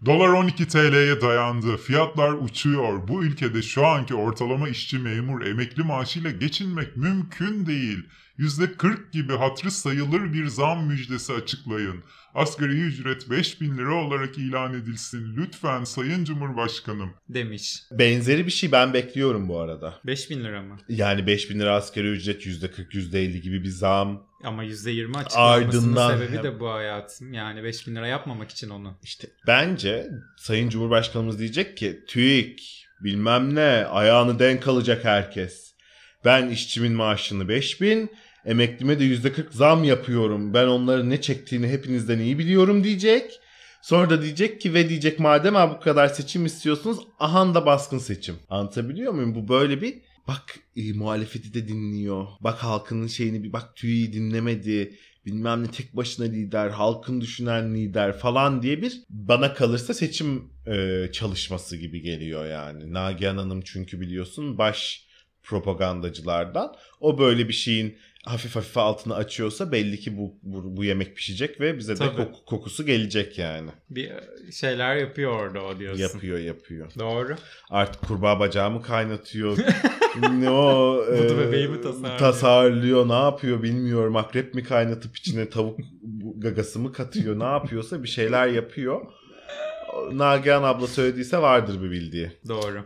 Dolar 0.06 0.28
12 0.28 0.68
TL'ye 0.68 1.22
dayandı. 1.22 1.78
Fiyatlar 1.78 2.32
uçuyor. 2.32 3.08
Bu 3.08 3.24
ülkede 3.24 3.62
şu 3.62 3.86
anki 3.86 4.16
ortalama 4.16 4.70
işçi 4.70 5.00
memur 5.00 5.46
emekli 5.46 5.84
maaşıyla 5.84 6.32
geçinmek 6.32 6.98
mümkün 6.98 7.66
değil. 7.66 8.00
%40 8.40 9.12
gibi 9.12 9.34
hatrı 9.34 9.72
sayılır 9.72 10.34
bir 10.34 10.48
zam 10.48 10.88
müjdesi 10.88 11.34
açıklayın. 11.34 12.04
Asgari 12.36 12.82
ücret 12.82 13.30
5000 13.30 13.78
lira 13.78 13.94
olarak 13.94 14.38
ilan 14.38 14.74
edilsin. 14.74 15.38
Lütfen 15.38 15.84
Sayın 15.84 16.24
Cumhurbaşkanım. 16.24 17.14
Demiş. 17.30 17.84
Benzeri 17.92 18.46
bir 18.46 18.52
şey 18.52 18.72
ben 18.72 18.94
bekliyorum 18.94 19.50
bu 19.50 19.60
arada. 19.60 20.00
5000 20.06 20.44
lira 20.44 20.62
mı? 20.62 20.78
Yani 20.90 21.28
5000 21.28 21.60
lira 21.60 21.76
asgari 21.76 22.08
ücret 22.08 22.46
%40 22.46 22.94
%50 22.94 23.42
gibi 23.42 23.64
bir 23.64 23.70
zam. 23.70 24.28
Ama 24.44 24.64
%20 24.64 25.18
açıklanmasının 25.18 25.94
Ardından 25.94 26.18
sebebi 26.18 26.44
de 26.44 26.60
bu 26.60 26.70
hayatım. 26.70 27.34
Yani 27.34 27.64
5000 27.64 27.96
lira 27.96 28.08
yapmamak 28.08 28.52
için 28.52 28.70
onu. 28.70 28.98
İşte 29.04 29.28
bence 29.48 30.08
Sayın 30.38 30.70
Cumhurbaşkanımız 30.70 31.40
diyecek 31.40 31.78
ki 31.78 32.04
TÜİK 32.08 32.88
bilmem 33.04 33.56
ne 33.56 33.86
ayağını 33.86 34.40
denk 34.40 34.68
alacak 34.68 35.06
herkes. 35.06 35.71
Ben 36.26 36.50
işçimin 36.50 36.94
maaşını 36.94 37.48
5000 37.50 38.10
emeklime 38.46 39.00
de 39.00 39.04
%40 39.04 39.52
zam 39.52 39.84
yapıyorum. 39.84 40.54
Ben 40.54 40.68
onların 40.68 41.10
ne 41.10 41.22
çektiğini 41.22 41.68
hepinizden 41.68 42.20
iyi 42.20 42.40
biliyorum 42.40 42.84
diyecek. 42.84 43.40
Sonra 43.82 44.10
da 44.10 44.22
diyecek 44.22 44.62
ki 44.62 44.74
ve 44.74 44.90
diyecek 44.90 45.20
madem 45.20 45.56
ha 45.56 45.76
bu 45.76 45.80
kadar 45.80 46.08
seçim 46.08 46.46
istiyorsunuz 46.46 46.98
ahan 47.20 47.56
da 47.56 47.66
baskın 47.66 47.98
seçim. 47.98 48.36
Anlatabiliyor 48.50 49.14
muyum? 49.14 49.36
Bu 49.36 49.48
böyle 49.48 49.82
bir 49.82 49.96
bak 50.28 50.60
e, 50.76 50.94
muhalefeti 50.94 51.54
de 51.54 51.68
dinliyor. 51.68 52.28
Bak 52.40 52.58
halkının 52.58 53.08
şeyini 53.08 53.44
bir 53.44 53.54
bak 53.54 53.76
TÜİ'yi 53.76 54.14
dinlemedi 54.14 54.96
bilmem 55.26 55.64
ne 55.64 55.72
tek 55.72 55.96
başına 55.96 56.26
lider, 56.26 56.70
halkın 56.70 57.22
düşünen 57.22 57.76
lider 57.76 58.18
falan 58.18 58.62
diye 58.62 58.82
bir 58.82 59.02
bana 59.10 59.54
kalırsa 59.54 59.94
seçim 59.94 60.44
e, 60.68 61.08
çalışması 61.12 61.78
gibi 61.78 62.02
geliyor 62.02 62.46
yani. 62.46 62.94
Nagihan 62.94 63.38
Hanım 63.38 63.62
çünkü 63.62 64.02
biliyorsun 64.02 64.58
baş 64.58 65.06
propagandacılardan. 65.44 66.76
O 67.00 67.20
böyle 67.20 67.48
bir 67.48 67.54
şeyin 67.54 67.98
hafif 68.26 68.56
hafif 68.56 68.78
altını 68.78 69.16
açıyorsa 69.16 69.72
belli 69.72 70.00
ki 70.00 70.18
bu, 70.18 70.34
bu, 70.44 70.78
bu 70.78 70.84
yemek 70.84 71.16
pişecek 71.16 71.62
ve 71.62 71.78
bize 71.78 71.94
de 71.94 71.98
Tabii. 71.98 72.18
koku- 72.18 72.46
kokusu 72.46 72.86
gelecek 72.86 73.38
yani. 73.38 73.70
Bir 73.90 74.12
şeyler 74.52 74.96
yapıyor 74.96 75.32
orada 75.32 75.64
o 75.64 75.80
diyorsun. 75.80 76.02
Yapıyor 76.02 76.40
yapıyor. 76.40 76.92
Doğru. 77.00 77.36
Artık 77.70 78.02
kurbağa 78.02 78.40
bacağımı 78.40 78.82
kaynatıyor. 78.82 79.58
ne 80.32 80.50
o 80.50 80.96
Vudu 80.98 81.34
e, 81.34 81.38
bebeği 81.38 81.68
mi 81.68 81.82
tasarlıyor? 81.82 82.18
tasarlıyor 82.18 83.10
ne 83.10 83.14
yapıyor 83.14 83.64
bilmiyorum. 83.64 84.16
Akrep 84.16 84.54
mi 84.54 84.64
kaynatıp 84.64 85.18
içine 85.18 85.50
tavuk 85.50 85.80
gagası 86.38 86.80
mı 86.80 86.94
katıyor 86.94 87.40
ne 87.40 87.44
yapıyorsa 87.44 88.04
bir 88.04 88.08
şeyler 88.08 88.48
yapıyor. 88.48 89.02
Nagihan 90.12 90.64
abla 90.64 90.88
söylediyse 90.88 91.38
vardır 91.38 91.84
bir 91.84 91.92
bildiği. 91.92 92.32
Doğru. 92.48 92.84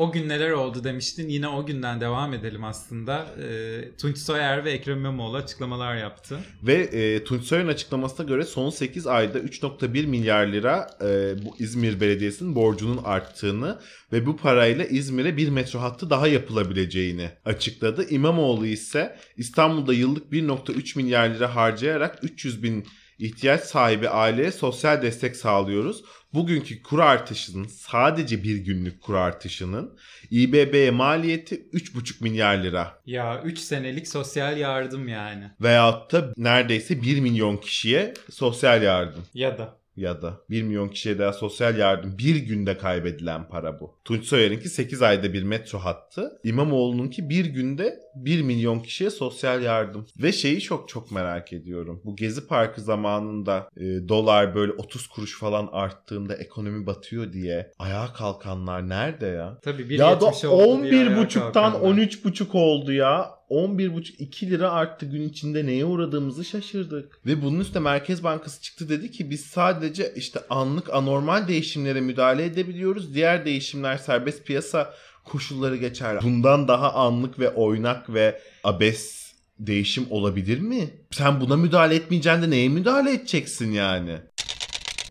O 0.00 0.12
gün 0.12 0.28
neler 0.28 0.50
oldu 0.50 0.84
demiştin. 0.84 1.28
Yine 1.28 1.48
o 1.48 1.66
günden 1.66 2.00
devam 2.00 2.34
edelim 2.34 2.64
aslında. 2.64 3.26
Ee, 3.42 3.96
Tunç 3.98 4.18
Soyer 4.18 4.64
ve 4.64 4.70
Ekrem 4.70 4.98
İmamoğlu 4.98 5.36
açıklamalar 5.36 5.96
yaptı. 5.96 6.38
Ve 6.62 6.74
e, 6.74 7.24
Tunç 7.24 7.44
Soyer'in 7.44 7.68
açıklamasına 7.68 8.26
göre 8.26 8.44
son 8.44 8.70
8 8.70 9.06
ayda 9.06 9.38
3.1 9.38 10.06
milyar 10.06 10.46
lira 10.46 10.90
e, 11.00 11.34
bu 11.44 11.56
İzmir 11.58 12.00
Belediyesi'nin 12.00 12.54
borcunun 12.54 13.00
arttığını 13.04 13.78
ve 14.12 14.26
bu 14.26 14.36
parayla 14.36 14.84
İzmir'e 14.84 15.36
bir 15.36 15.48
metro 15.48 15.80
hattı 15.80 16.10
daha 16.10 16.28
yapılabileceğini 16.28 17.30
açıkladı. 17.44 18.06
İmamoğlu 18.10 18.66
ise 18.66 19.16
İstanbul'da 19.36 19.92
yıllık 19.92 20.32
1.3 20.32 20.98
milyar 20.98 21.28
lira 21.28 21.56
harcayarak 21.56 22.18
300 22.22 22.62
bin 22.62 22.86
ihtiyaç 23.18 23.60
sahibi 23.60 24.08
aileye 24.08 24.52
sosyal 24.52 25.02
destek 25.02 25.36
sağlıyoruz. 25.36 26.04
Bugünkü 26.34 26.82
kur 26.82 26.98
artışının 26.98 27.64
sadece 27.64 28.42
bir 28.42 28.56
günlük 28.56 29.02
kur 29.02 29.14
artışının 29.14 29.98
İBB'ye 30.30 30.90
maliyeti 30.90 31.54
3,5 31.72 32.22
milyar 32.22 32.62
lira. 32.62 33.00
Ya 33.06 33.42
3 33.42 33.58
senelik 33.58 34.08
sosyal 34.08 34.58
yardım 34.58 35.08
yani. 35.08 35.50
Veyahut 35.60 36.12
da 36.12 36.32
neredeyse 36.36 37.02
1 37.02 37.20
milyon 37.20 37.56
kişiye 37.56 38.14
sosyal 38.30 38.82
yardım. 38.82 39.22
Ya 39.34 39.58
da. 39.58 39.80
Ya 39.96 40.22
da 40.22 40.40
1 40.50 40.62
milyon 40.62 40.88
kişiye 40.88 41.18
daha 41.18 41.32
sosyal 41.32 41.78
yardım 41.78 42.18
bir 42.18 42.36
günde 42.36 42.78
kaybedilen 42.78 43.48
para 43.48 43.80
bu. 43.80 43.98
Tunç 44.04 44.24
Soyer'inki 44.24 44.68
8 44.68 45.02
ayda 45.02 45.32
bir 45.32 45.42
metro 45.42 45.78
hattı. 45.78 46.40
İmamoğlu'nunki 46.44 47.28
bir 47.28 47.44
günde 47.44 47.98
1 48.24 48.42
milyon 48.42 48.80
kişiye 48.80 49.10
sosyal 49.10 49.62
yardım. 49.62 50.06
Ve 50.22 50.32
şeyi 50.32 50.60
çok 50.60 50.88
çok 50.88 51.10
merak 51.10 51.52
ediyorum. 51.52 52.00
Bu 52.04 52.16
Gezi 52.16 52.46
Parkı 52.46 52.80
zamanında 52.80 53.68
e, 53.76 54.08
dolar 54.08 54.54
böyle 54.54 54.72
30 54.72 55.06
kuruş 55.06 55.38
falan 55.38 55.68
arttığında 55.72 56.34
ekonomi 56.34 56.86
batıyor 56.86 57.32
diye 57.32 57.72
ayağa 57.78 58.12
kalkanlar 58.12 58.88
nerede 58.88 59.26
ya? 59.26 59.58
Tabii 59.62 59.88
bir 59.90 59.98
ya 59.98 60.20
da 60.20 60.26
70 60.26 60.44
oldu 60.44 60.82
diye 60.82 61.00
ayağa 61.00 61.10
11.5'tan 61.10 61.52
kalkanlar. 61.52 61.80
13.5 61.80 62.56
oldu 62.58 62.92
ya. 62.92 63.40
11.5 63.50 64.16
2 64.18 64.50
lira 64.50 64.70
arttı 64.70 65.06
gün 65.06 65.28
içinde 65.28 65.66
neye 65.66 65.84
uğradığımızı 65.84 66.44
şaşırdık. 66.44 67.26
Ve 67.26 67.42
bunun 67.42 67.60
üstüne 67.60 67.82
Merkez 67.82 68.24
Bankası 68.24 68.62
çıktı 68.62 68.88
dedi 68.88 69.10
ki 69.10 69.30
biz 69.30 69.40
sadece 69.40 70.12
işte 70.16 70.40
anlık 70.50 70.94
anormal 70.94 71.48
değişimlere 71.48 72.00
müdahale 72.00 72.44
edebiliyoruz. 72.44 73.14
Diğer 73.14 73.44
değişimler 73.44 73.96
serbest 73.96 74.46
piyasa 74.46 74.94
koşulları 75.32 75.76
geçer. 75.76 76.18
Bundan 76.22 76.68
daha 76.68 76.92
anlık 76.92 77.38
ve 77.38 77.50
oynak 77.50 78.14
ve 78.14 78.40
abes 78.64 79.32
değişim 79.58 80.06
olabilir 80.10 80.60
mi? 80.60 80.90
Sen 81.10 81.40
buna 81.40 81.56
müdahale 81.56 81.94
etmeyeceksin 81.94 82.42
de 82.42 82.50
neye 82.50 82.68
müdahale 82.68 83.12
edeceksin 83.12 83.72
yani? 83.72 84.16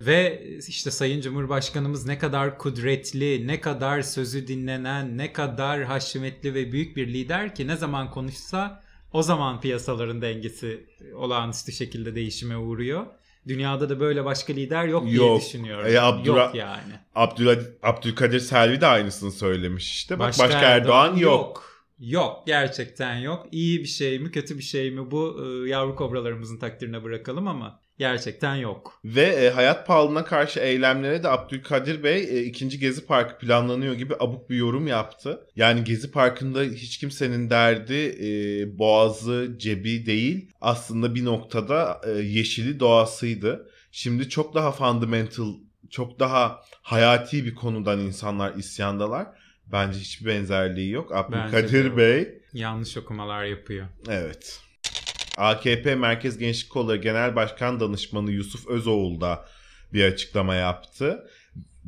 Ve 0.02 0.44
işte 0.68 0.92
Sayın 0.92 1.22
Cumhurbaşkanımız 1.22 2.06
ne 2.06 2.18
kadar 2.18 2.58
kudretli, 2.58 3.48
ne 3.48 3.62
kadar 3.62 4.02
sözü 4.02 4.48
dinlenen, 4.48 5.18
ne 5.18 5.34
kadar 5.34 5.84
haşmetli 5.84 6.54
ve 6.54 6.72
büyük 6.72 6.98
bir 6.98 7.08
lider 7.08 7.56
ki 7.56 7.68
ne 7.68 7.76
zaman 7.76 8.12
konuşsa 8.12 8.84
o 9.14 9.24
zaman 9.24 9.62
piyasaların 9.62 10.22
dengesi 10.22 10.88
olağanüstü 11.16 11.72
şekilde 11.72 12.16
değişime 12.16 12.58
uğruyor. 12.58 13.06
Dünyada 13.48 13.90
da 13.90 14.00
böyle 14.00 14.26
başka 14.26 14.54
lider 14.54 14.86
yok, 14.86 15.06
diye 15.06 15.16
Yok. 15.16 15.42
düşünüyorum. 15.42 15.86
E, 15.88 15.90
Abdurra- 15.90 16.46
Yok 16.46 16.56
yani. 16.56 16.94
Abdülkadir, 17.16 17.68
Abdülkadir 17.84 18.40
Selvi 18.40 18.82
de 18.82 18.86
aynısını 18.88 19.32
söylemiş 19.32 19.92
işte. 19.92 20.20
Bak 20.20 20.28
başka, 20.40 20.60
Erdoğan, 20.60 21.08
yok. 21.08 21.22
yok. 21.22 21.70
Yok 22.00 22.44
gerçekten 22.48 23.16
yok. 23.18 23.48
İyi 23.52 23.80
bir 23.80 23.88
şey 23.88 24.20
mi 24.20 24.32
kötü 24.32 24.58
bir 24.58 24.64
şey 24.64 24.92
mi 24.92 25.12
bu 25.12 25.46
e, 25.46 25.70
yavru 25.70 25.96
kobralarımızın 25.96 26.60
takdirine 26.60 27.04
bırakalım 27.04 27.48
ama 27.48 27.80
gerçekten 28.00 28.56
yok. 28.56 29.00
Ve 29.06 29.22
e, 29.22 29.50
hayat 29.50 29.88
pahalılığına 29.88 30.26
karşı 30.26 30.60
eylemlere 30.60 31.24
de 31.24 31.30
Abdülkadir 31.30 32.04
Bey 32.04 32.24
e, 32.24 32.44
ikinci 32.44 32.80
Gezi 32.80 33.06
Parkı 33.06 33.38
planlanıyor 33.38 33.94
gibi 33.94 34.14
abuk 34.20 34.50
bir 34.50 34.56
yorum 34.56 34.88
yaptı. 34.88 35.48
Yani 35.56 35.84
Gezi 35.84 36.12
Parkı'nda 36.12 36.62
hiç 36.62 36.98
kimsenin 36.98 37.50
derdi 37.50 38.18
e, 38.22 38.30
boğazı, 38.80 39.56
cebi 39.58 40.06
değil. 40.06 40.52
Aslında 40.62 41.16
bir 41.16 41.26
noktada 41.26 42.02
e, 42.08 42.12
yeşili 42.12 42.80
doğasıydı. 42.80 43.70
Şimdi 43.92 44.30
çok 44.30 44.56
daha 44.56 44.72
fundamental, 44.72 45.54
çok 45.90 46.20
daha 46.20 46.62
hayati 46.82 47.46
bir 47.46 47.56
konudan 47.56 48.00
insanlar 48.00 48.56
isyandalar. 48.56 49.28
Bence 49.72 50.00
hiçbir 50.00 50.26
benzerliği 50.26 50.92
yok. 50.92 51.16
Abdülkadir. 51.16 51.98
Bey 51.98 52.40
Yanlış 52.54 52.98
okumalar 52.98 53.44
yapıyor. 53.44 53.88
Evet. 54.10 54.62
AKP 55.40 55.96
Merkez 55.96 56.38
Gençlik 56.38 56.72
Kolları 56.72 56.98
Genel 56.98 57.36
Başkan 57.36 57.80
Danışmanı 57.80 58.32
Yusuf 58.32 58.68
Özoğlu 58.68 59.22
da 59.22 59.46
bir 59.94 60.04
açıklama 60.04 60.56
yaptı. 60.56 61.28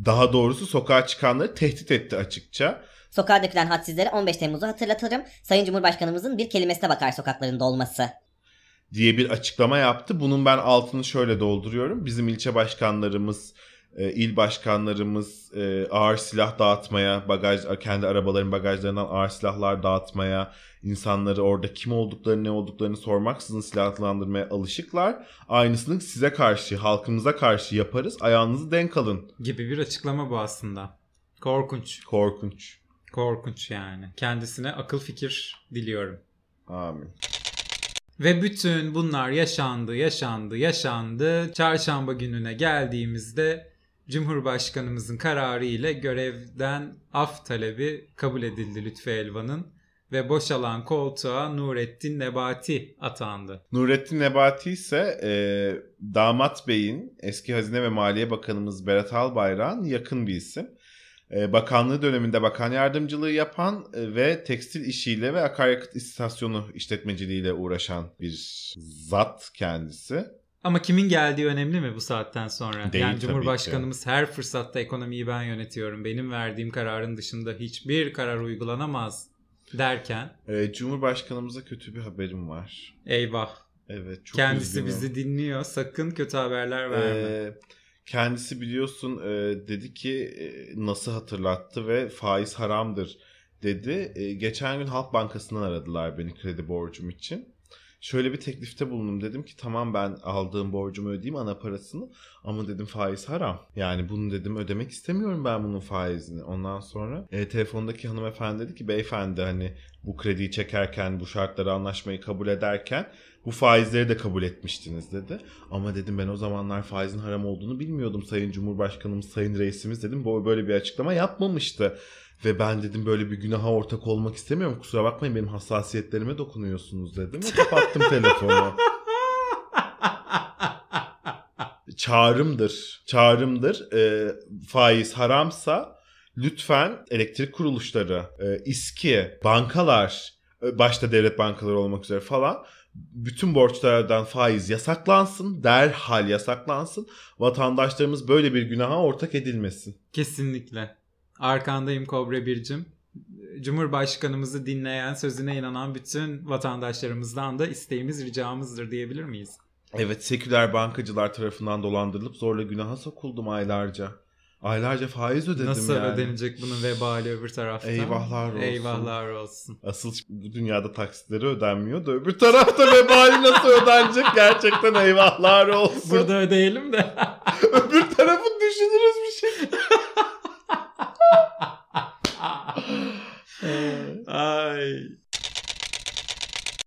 Daha 0.06 0.34
doğrusu 0.34 0.66
sokağa 0.66 1.08
çıkanları 1.08 1.56
tehdit 1.56 1.92
etti 1.92 2.16
açıkça. 2.18 2.82
Sokağa 3.12 3.44
dökülen 3.44 3.66
hadsizlere 3.66 4.10
15 4.10 4.38
Temmuz'u 4.38 4.68
hatırlatırım. 4.68 5.22
Sayın 5.44 5.66
Cumhurbaşkanımızın 5.66 6.38
bir 6.38 6.50
kelimesine 6.50 6.90
bakar 6.90 7.12
sokakların 7.12 7.60
dolması. 7.60 8.10
diye 8.94 9.18
bir 9.18 9.30
açıklama 9.30 9.78
yaptı. 9.78 10.20
Bunun 10.20 10.46
ben 10.46 10.58
altını 10.58 11.04
şöyle 11.04 11.40
dolduruyorum. 11.40 12.06
Bizim 12.06 12.28
ilçe 12.28 12.56
başkanlarımız, 12.56 13.54
e, 13.96 14.12
il 14.12 14.36
başkanlarımız 14.36 15.54
e, 15.56 15.88
ağır 15.92 16.18
silah 16.18 16.60
dağıtmaya, 16.60 17.28
bagaj 17.28 17.62
kendi 17.80 18.08
arabaların 18.08 18.52
bagajlarından 18.52 19.08
ağır 19.10 19.30
silahlar 19.30 19.84
dağıtmaya, 19.84 20.54
insanları 20.84 21.42
orada 21.42 21.74
kim 21.74 21.92
olduklarını, 21.92 22.44
ne 22.44 22.52
olduklarını 22.52 22.98
sormaksızın 22.98 23.62
silahlandırmaya 23.62 24.50
alışıklar. 24.50 25.28
Aynısını 25.50 26.02
size 26.02 26.34
karşı, 26.34 26.78
halkımıza 26.78 27.36
karşı 27.36 27.76
yaparız. 27.76 28.18
Ayağınızı 28.22 28.72
denk 28.72 28.98
alın. 28.98 29.32
Gibi 29.40 29.70
bir 29.70 29.78
açıklama 29.78 30.30
bu 30.30 30.40
aslında. 30.40 30.98
Korkunç. 31.42 32.04
Korkunç. 32.04 32.80
Korkunç 33.12 33.72
yani. 33.72 34.10
Kendisine 34.18 34.72
akıl 34.72 35.00
fikir 35.00 35.66
diliyorum. 35.74 36.20
Amin. 36.68 37.10
Ve 38.20 38.42
bütün 38.42 38.96
bunlar 38.96 39.30
yaşandı, 39.30 39.96
yaşandı, 39.96 40.58
yaşandı. 40.58 41.54
Çarşamba 41.54 42.14
gününe 42.14 42.54
geldiğimizde 42.54 43.71
Cumhurbaşkanımızın 44.12 45.18
kararı 45.18 45.66
ile 45.66 45.94
görevden 45.94 46.96
af 47.14 47.46
talebi 47.46 48.10
kabul 48.16 48.44
edildi 48.44 48.86
Lütfü 48.86 49.10
Elvan'ın 49.12 49.68
ve 50.12 50.30
boşalan 50.30 50.86
koltuğa 50.86 51.50
Nurettin 51.50 52.20
Nebati 52.20 52.96
atandı. 53.00 53.66
Nurettin 53.72 54.20
Nebati 54.20 54.72
ise 54.72 55.20
e, 55.24 55.32
Damat 56.14 56.68
Bey'in 56.68 57.18
eski 57.20 57.54
Hazine 57.54 57.84
ve 57.84 57.90
Maliye 57.90 58.32
Bakanımız 58.32 58.88
Berat 58.88 59.14
Albayrak'ın 59.14 59.84
yakın 59.84 60.28
bir 60.28 60.36
isim. 60.36 60.70
E, 61.32 61.54
bakanlığı 61.54 62.02
döneminde 62.02 62.42
bakan 62.42 62.72
yardımcılığı 62.72 63.32
yapan 63.32 63.86
e, 63.94 64.16
ve 64.16 64.44
tekstil 64.44 64.86
işiyle 64.86 65.34
ve 65.34 65.42
akaryakıt 65.42 65.96
istasyonu 65.96 66.68
işletmeciliğiyle 66.74 67.54
uğraşan 67.54 68.14
bir 68.20 68.34
zat 69.08 69.52
kendisi. 69.54 70.41
Ama 70.64 70.82
kimin 70.82 71.10
geldiği 71.10 71.46
önemli 71.46 71.82
mi 71.82 71.96
bu 71.96 72.02
saatten 72.02 72.48
sonra? 72.48 72.94
Değil 72.94 73.04
yani 73.04 73.20
Cumhurbaşkanımız 73.20 74.06
her 74.06 74.26
fırsatta 74.26 74.80
ekonomiyi 74.80 75.28
ben 75.28 75.44
yönetiyorum. 75.44 76.06
Benim 76.06 76.32
verdiğim 76.32 76.70
kararın 76.70 77.18
dışında 77.18 77.52
hiçbir 77.54 78.14
karar 78.14 78.38
uygulanamaz 78.38 79.28
derken 79.74 80.34
E, 80.48 80.74
Cumhurbaşkanımıza 80.74 81.66
kötü 81.66 81.96
bir 81.96 82.00
haberim 82.00 82.50
var. 82.50 82.96
eyvah 83.06 83.56
Evet 83.90 84.26
çok 84.26 84.36
kendisi 84.36 84.68
üzgünüm. 84.70 84.88
bizi 84.88 85.16
dinliyor. 85.16 85.64
Sakın 85.64 86.12
kötü 86.12 86.38
haberler 86.38 86.92
verme. 86.92 87.20
Ee, 87.30 87.54
kendisi 88.06 88.62
biliyorsun 88.62 89.18
e, 89.18 89.28
dedi 89.68 89.94
ki 89.94 90.24
e, 90.40 90.46
nasıl 90.86 91.12
hatırlattı 91.12 91.88
ve 91.88 92.10
faiz 92.10 92.54
haramdır 92.54 93.18
dedi. 93.64 94.12
E, 94.16 94.34
geçen 94.34 94.80
gün 94.80 94.88
Halk 94.88 95.14
Bankası'ndan 95.14 95.62
aradılar 95.62 96.18
beni 96.18 96.36
kredi 96.36 96.68
borcum 96.68 97.10
için. 97.10 97.50
Şöyle 98.02 98.34
bir 98.34 98.40
teklifte 98.40 98.90
bulundum. 98.90 99.22
Dedim 99.22 99.44
ki 99.44 99.58
tamam 99.58 99.94
ben 99.94 100.18
aldığım 100.24 100.74
borcumu 100.74 101.10
ödeyeyim 101.10 101.36
ana 101.36 101.58
parasını 101.58 102.10
ama 102.44 102.68
dedim 102.68 102.86
faiz 102.86 103.30
haram. 103.30 103.62
Yani 103.76 104.10
bunu 104.10 104.32
dedim 104.32 104.58
ödemek 104.58 104.92
istemiyorum 104.92 105.46
ben 105.46 105.64
bunun 105.64 105.80
faizini. 105.80 106.44
Ondan 106.44 106.80
sonra 106.80 107.28
e, 107.32 107.48
telefondaki 107.48 108.08
hanımefendi 108.08 108.64
dedi 108.64 108.76
ki 108.76 108.88
beyefendi 108.88 109.42
hani 109.42 109.74
bu 110.04 110.18
krediyi 110.18 110.52
çekerken 110.52 111.20
bu 111.20 111.26
şartları 111.26 111.72
anlaşmayı 111.72 112.22
kabul 112.22 112.48
ederken 112.48 113.12
bu 113.46 113.52
faizleri 113.52 114.10
de 114.10 114.18
kabul 114.18 114.44
etmiştiniz 114.44 115.12
dedi. 115.12 115.40
Ama 115.72 115.96
dedim 115.96 116.18
ben 116.18 116.28
o 116.28 116.36
zamanlar 116.36 116.84
faizin 116.84 117.20
haram 117.20 117.46
olduğunu 117.46 117.80
bilmiyordum. 117.80 118.24
Sayın 118.24 118.52
Cumhurbaşkanımız, 118.52 119.30
Sayın 119.30 119.60
Reisimiz 119.60 120.04
dedim 120.04 120.26
böyle 120.26 120.68
bir 120.68 120.74
açıklama 120.74 121.14
yapmamıştı. 121.14 121.98
Ve 122.46 122.60
ben 122.60 122.84
dedim 122.84 123.06
böyle 123.06 123.32
bir 123.32 123.38
günaha 123.38 123.72
ortak 123.72 124.08
olmak 124.08 124.36
istemiyorum. 124.36 124.80
Kusura 124.80 125.04
bakmayın 125.04 125.36
benim 125.36 125.48
hassasiyetlerime 125.48 126.38
dokunuyorsunuz 126.38 127.18
dedim. 127.18 127.42
Ve 127.44 127.52
kapattım 127.52 128.02
telefonu. 128.10 128.76
Çağrımdır. 131.98 133.04
Çağrımdır. 133.06 133.94
Ee, 133.94 134.36
faiz 134.68 135.14
haramsa 135.14 135.96
lütfen 136.38 137.06
elektrik 137.12 137.54
kuruluşları, 137.54 138.26
e, 138.40 138.64
İSKİ, 138.66 139.40
bankalar, 139.44 140.34
e, 140.64 140.80
başta 140.80 141.12
devlet 141.12 141.40
bankaları 141.40 141.80
olmak 141.80 142.04
üzere 142.04 142.20
falan 142.20 142.66
bütün 142.96 143.56
borçlardan 143.56 144.26
faiz 144.26 144.70
yasaklansın, 144.70 145.64
derhal 145.64 146.30
yasaklansın. 146.30 147.08
Vatandaşlarımız 147.40 148.28
böyle 148.28 148.54
bir 148.54 148.62
günaha 148.62 148.98
ortak 148.98 149.36
edilmesin. 149.36 149.98
Kesinlikle. 150.14 151.01
Arkandayım 151.42 152.06
Kobra 152.06 152.46
Bircim. 152.46 152.86
Cumhurbaşkanımızı 153.62 154.66
dinleyen, 154.66 155.14
sözüne 155.14 155.58
inanan 155.58 155.96
bütün 155.96 156.50
vatandaşlarımızdan 156.50 157.60
da 157.60 157.68
isteğimiz, 157.68 158.26
ricamızdır 158.26 158.92
diyebilir 158.92 159.24
miyiz? 159.24 159.58
Evet, 159.94 160.24
seküler 160.26 160.74
bankacılar 160.74 161.34
tarafından 161.34 161.84
dolandırılıp 161.84 162.36
zorla 162.36 162.64
günaha 162.64 162.98
sokuldum 162.98 163.50
aylarca. 163.50 164.12
Aylarca 164.62 165.08
faiz 165.08 165.50
ödedim 165.50 165.66
Nasıl 165.66 165.96
yani. 165.96 166.08
ödenecek 166.08 166.62
bunun 166.62 166.84
vebali 166.84 167.30
öbür 167.30 167.50
tarafta? 167.50 167.92
Eyvahlar 167.92 168.48
olsun. 168.50 168.62
Eyvahlar 168.62 169.30
olsun. 169.30 169.80
Asıl 169.84 170.14
bu 170.30 170.54
dünyada 170.54 170.92
taksitleri 170.92 171.46
ödenmiyor 171.46 172.06
da 172.06 172.12
öbür 172.12 172.40
tarafta 172.40 172.88
vebali 172.88 173.44
nasıl 173.44 173.70
ödenecek 173.70 174.26
gerçekten 174.36 174.94
eyvahlar 174.94 175.68
olsun. 175.68 176.12
Burada 176.12 176.42
ödeyelim 176.42 176.94
de. 176.94 176.98
öbür 177.72 178.10
tarafı 178.16 178.44
düşünürüz 178.62 179.16
bir 179.28 179.40
şey. 179.40 179.70
Ay. 184.32 185.04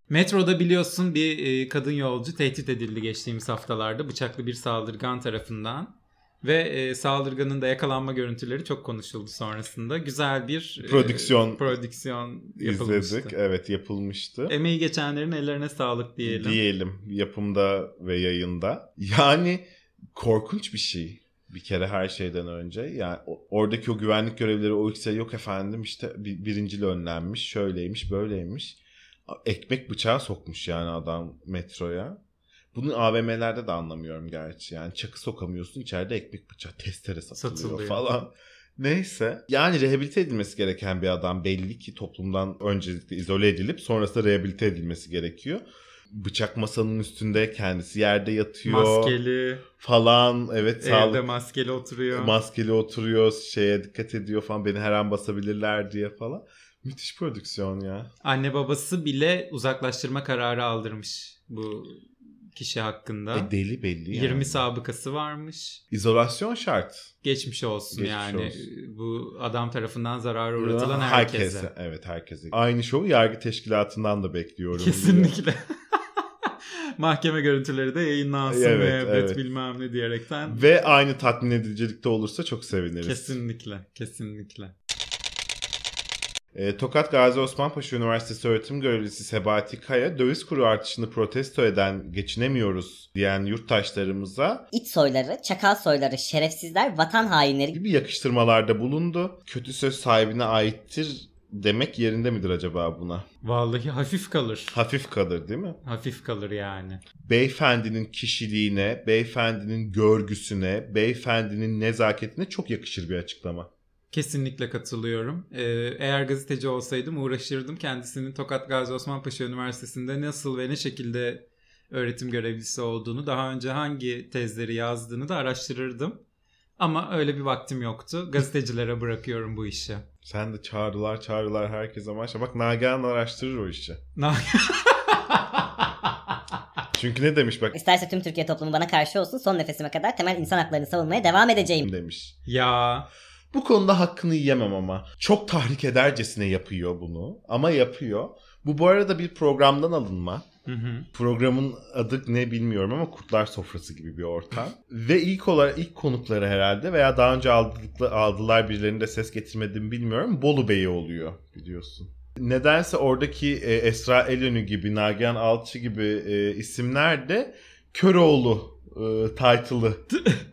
Metroda 0.08 0.60
biliyorsun 0.60 1.14
bir 1.14 1.46
e, 1.46 1.68
kadın 1.68 1.92
yolcu 1.92 2.36
tehdit 2.36 2.68
edildi 2.68 3.02
geçtiğimiz 3.02 3.48
haftalarda 3.48 4.08
bıçaklı 4.08 4.46
bir 4.46 4.52
saldırgan 4.52 5.20
tarafından. 5.20 5.96
Ve 6.44 6.62
e, 6.62 6.94
saldırganın 6.94 7.62
da 7.62 7.66
yakalanma 7.66 8.12
görüntüleri 8.12 8.64
çok 8.64 8.84
konuşuldu 8.86 9.30
sonrasında. 9.30 9.98
Güzel 9.98 10.48
bir 10.48 10.80
e, 10.84 10.86
Prodüksiyon 10.86 11.56
prodüksiyon 11.56 12.42
yapılmıştı. 12.60 12.98
İzledik. 12.98 13.32
Evet 13.32 13.70
yapılmıştı. 13.70 14.48
Emeği 14.50 14.78
geçenlerin 14.78 15.32
ellerine 15.32 15.68
sağlık 15.68 16.18
diyelim. 16.18 16.52
Diyelim 16.52 16.92
yapımda 17.08 17.92
ve 18.00 18.16
yayında. 18.16 18.94
Yani 19.18 19.64
korkunç 20.14 20.72
bir 20.74 20.78
şey. 20.78 21.23
Bir 21.54 21.60
kere 21.60 21.86
her 21.86 22.08
şeyden 22.08 22.48
önce. 22.48 22.80
Yani 22.82 23.18
oradaki 23.50 23.90
o 23.90 23.98
güvenlik 23.98 24.38
görevlileri 24.38 24.72
o 24.72 24.90
ikisi 24.90 25.10
yok 25.14 25.34
efendim 25.34 25.82
işte 25.82 26.12
bir, 26.16 26.44
birincil 26.44 26.82
önlenmiş, 26.82 27.48
şöyleymiş, 27.48 28.10
böyleymiş. 28.10 28.78
Ekmek 29.46 29.90
bıçağı 29.90 30.20
sokmuş 30.20 30.68
yani 30.68 30.90
adam 30.90 31.38
metroya. 31.46 32.24
Bunu 32.74 33.00
AVM'lerde 33.00 33.66
de 33.66 33.72
anlamıyorum 33.72 34.28
gerçi. 34.28 34.74
Yani 34.74 34.94
çakı 34.94 35.20
sokamıyorsun 35.20 35.80
içeride 35.80 36.16
ekmek 36.16 36.50
bıçağı 36.50 36.72
testere 36.78 37.20
satılıyor, 37.20 37.56
Satılıyor. 37.58 37.88
falan. 37.88 38.32
Neyse. 38.78 39.44
Yani 39.48 39.80
rehabilite 39.80 40.20
edilmesi 40.20 40.56
gereken 40.56 41.02
bir 41.02 41.08
adam 41.08 41.44
belli 41.44 41.78
ki 41.78 41.94
toplumdan 41.94 42.56
öncelikle 42.60 43.16
izole 43.16 43.48
edilip 43.48 43.80
sonrasında 43.80 44.24
rehabilite 44.24 44.66
edilmesi 44.66 45.10
gerekiyor. 45.10 45.60
Bıçak 46.14 46.56
masanın 46.56 46.98
üstünde 46.98 47.52
kendisi 47.52 48.00
yerde 48.00 48.32
yatıyor 48.32 48.82
Maskeli, 48.82 49.58
falan. 49.78 50.48
Evet 50.54 50.76
evde 50.76 50.90
sağlık 50.90 51.24
maskeli 51.24 51.72
oturuyor. 51.72 52.24
maskeli 52.24 52.72
oturuyor 52.72 53.32
şeye 53.32 53.84
dikkat 53.84 54.14
ediyor 54.14 54.42
falan 54.42 54.64
beni 54.64 54.78
her 54.78 54.92
an 54.92 55.10
basabilirler 55.10 55.90
diye 55.90 56.10
falan. 56.10 56.42
Müthiş 56.84 57.18
prodüksiyon 57.18 57.80
ya. 57.80 58.10
Anne 58.24 58.54
babası 58.54 59.04
bile 59.04 59.48
uzaklaştırma 59.52 60.24
kararı 60.24 60.64
aldırmış 60.64 61.38
bu 61.48 61.86
kişi 62.54 62.80
hakkında. 62.80 63.38
E 63.38 63.50
deli 63.50 63.82
belli 63.82 64.16
yani. 64.16 64.24
20 64.24 64.44
sabıkası 64.44 65.14
varmış. 65.14 65.82
İzolasyon 65.90 66.54
şart. 66.54 67.14
Geçmiş 67.22 67.64
olsun 67.64 67.96
Geçmiş 67.96 68.10
yani. 68.10 68.46
olsun. 68.46 68.60
Bu 68.96 69.36
adam 69.40 69.70
tarafından 69.70 70.18
zarara 70.18 70.58
uğratılan 70.58 71.00
herkese. 71.00 71.72
Evet 71.76 72.06
herkese. 72.06 72.48
Aynı 72.52 72.82
şovu 72.82 73.06
yargı 73.06 73.40
teşkilatından 73.40 74.22
da 74.22 74.34
bekliyorum. 74.34 74.84
Kesinlikle. 74.84 75.54
Mahkeme 76.98 77.40
görüntüleri 77.40 77.94
de 77.94 78.00
yayınlansın 78.00 78.62
Evet, 78.62 78.80
ve 78.80 78.86
evet, 78.86 79.24
evet. 79.24 79.36
bilmem 79.36 79.80
ne 79.80 79.92
diyerekten. 79.92 80.62
Ve 80.62 80.84
aynı 80.84 81.18
tatmin 81.18 81.50
edicilikte 81.50 82.08
olursa 82.08 82.42
çok 82.42 82.64
seviniriz. 82.64 83.06
Kesinlikle, 83.08 83.76
kesinlikle. 83.94 84.70
E, 86.54 86.76
Tokat 86.76 87.10
Gazi 87.10 87.40
Osman 87.40 87.74
Paşa 87.74 87.96
Üniversitesi 87.96 88.48
öğretim 88.48 88.80
görevlisi 88.80 89.24
Sebati 89.24 89.80
Kaya 89.80 90.18
döviz 90.18 90.46
kuru 90.46 90.66
artışını 90.66 91.10
protesto 91.10 91.64
eden 91.64 92.12
geçinemiyoruz 92.12 93.10
diyen 93.14 93.44
yurttaşlarımıza 93.44 94.68
İç 94.72 94.88
soyları, 94.88 95.38
çakal 95.44 95.74
soyları, 95.74 96.18
şerefsizler, 96.18 96.98
vatan 96.98 97.26
hainleri 97.26 97.72
gibi 97.72 97.90
yakıştırmalarda 97.90 98.80
bulundu. 98.80 99.40
Kötü 99.46 99.72
söz 99.72 99.96
sahibine 99.96 100.44
aittir 100.44 101.28
demek 101.54 101.98
yerinde 101.98 102.30
midir 102.30 102.50
acaba 102.50 103.00
buna? 103.00 103.24
Vallahi 103.42 103.90
hafif 103.90 104.30
kalır. 104.30 104.66
Hafif 104.72 105.10
kalır 105.10 105.48
değil 105.48 105.60
mi? 105.60 105.74
Hafif 105.84 106.24
kalır 106.24 106.50
yani. 106.50 107.00
Beyefendinin 107.30 108.04
kişiliğine, 108.04 109.04
beyefendinin 109.06 109.92
görgüsüne, 109.92 110.94
beyefendinin 110.94 111.80
nezaketine 111.80 112.48
çok 112.48 112.70
yakışır 112.70 113.08
bir 113.08 113.16
açıklama. 113.16 113.70
Kesinlikle 114.12 114.70
katılıyorum. 114.70 115.46
Ee, 115.52 115.62
eğer 115.98 116.22
gazeteci 116.22 116.68
olsaydım 116.68 117.22
uğraşırdım. 117.22 117.76
Kendisinin 117.76 118.32
Tokat 118.32 118.68
Gazi 118.68 118.92
Osman 118.92 119.22
Paşa 119.22 119.44
Üniversitesi'nde 119.44 120.20
nasıl 120.20 120.58
ve 120.58 120.68
ne 120.68 120.76
şekilde 120.76 121.48
öğretim 121.90 122.30
görevlisi 122.30 122.80
olduğunu, 122.80 123.26
daha 123.26 123.52
önce 123.52 123.70
hangi 123.70 124.30
tezleri 124.30 124.74
yazdığını 124.74 125.28
da 125.28 125.36
araştırırdım. 125.36 126.20
Ama 126.78 127.10
öyle 127.12 127.36
bir 127.36 127.40
vaktim 127.40 127.82
yoktu. 127.82 128.28
Gazetecilere 128.32 129.00
bırakıyorum 129.00 129.56
bu 129.56 129.66
işi. 129.66 129.94
Sen 130.22 130.54
de 130.54 130.62
çağrılar 130.62 131.20
çağrılar 131.20 131.70
herkese 131.70 132.12
maşallah. 132.12 132.44
Bak 132.44 132.54
Nagihan 132.54 133.02
araştırır 133.02 133.58
o 133.58 133.68
işi. 133.68 133.92
Çünkü 136.92 137.22
ne 137.22 137.36
demiş 137.36 137.62
bak 137.62 137.76
İsterse 137.76 138.08
tüm 138.08 138.22
Türkiye 138.22 138.46
toplumu 138.46 138.72
bana 138.72 138.86
karşı 138.88 139.20
olsun 139.20 139.38
son 139.38 139.58
nefesime 139.58 139.90
kadar 139.90 140.16
temel 140.16 140.38
insan 140.38 140.58
haklarını 140.58 140.86
savunmaya 140.86 141.24
devam 141.24 141.50
edeceğim. 141.50 141.92
demiş. 141.92 142.36
ya 142.46 143.08
Bu 143.54 143.64
konuda 143.64 144.00
hakkını 144.00 144.34
yiyemem 144.34 144.74
ama. 144.74 145.04
Çok 145.18 145.48
tahrik 145.48 145.84
edercesine 145.84 146.44
yapıyor 146.44 147.00
bunu. 147.00 147.38
Ama 147.48 147.70
yapıyor. 147.70 148.28
Bu 148.66 148.78
bu 148.78 148.88
arada 148.88 149.18
bir 149.18 149.34
programdan 149.34 149.92
alınma. 149.92 150.42
Hı 150.64 150.72
hı. 150.72 151.04
Programın 151.12 151.74
adı 151.94 152.22
ne 152.26 152.50
bilmiyorum 152.50 152.92
ama 152.92 153.10
Kurtlar 153.10 153.46
Sofrası 153.46 153.94
gibi 153.94 154.18
bir 154.18 154.22
ortam. 154.22 154.68
Ve 154.90 155.22
ilk 155.22 155.48
olarak 155.48 155.78
ilk 155.78 155.94
konukları 155.94 156.48
herhalde 156.48 156.92
veya 156.92 157.16
daha 157.16 157.34
önce 157.34 157.50
aldıkla, 157.50 158.10
aldılar 158.10 158.68
birilerinin 158.68 159.00
de 159.00 159.06
ses 159.06 159.30
getirmediğimi 159.30 159.90
bilmiyorum. 159.90 160.42
Bolu 160.42 160.68
Bey'i 160.68 160.88
oluyor 160.88 161.32
biliyorsun. 161.54 162.08
Nedense 162.38 162.96
oradaki 162.96 163.54
e, 163.54 163.74
Esra 163.74 164.22
Elönü 164.22 164.60
gibi, 164.60 164.94
Nagihan 164.94 165.34
Alçı 165.34 165.78
gibi 165.78 166.22
e, 166.26 166.54
isimler 166.54 167.28
de 167.28 167.54
Köroğlu 167.94 168.80
e, 168.96 169.28
title'ı 169.28 169.94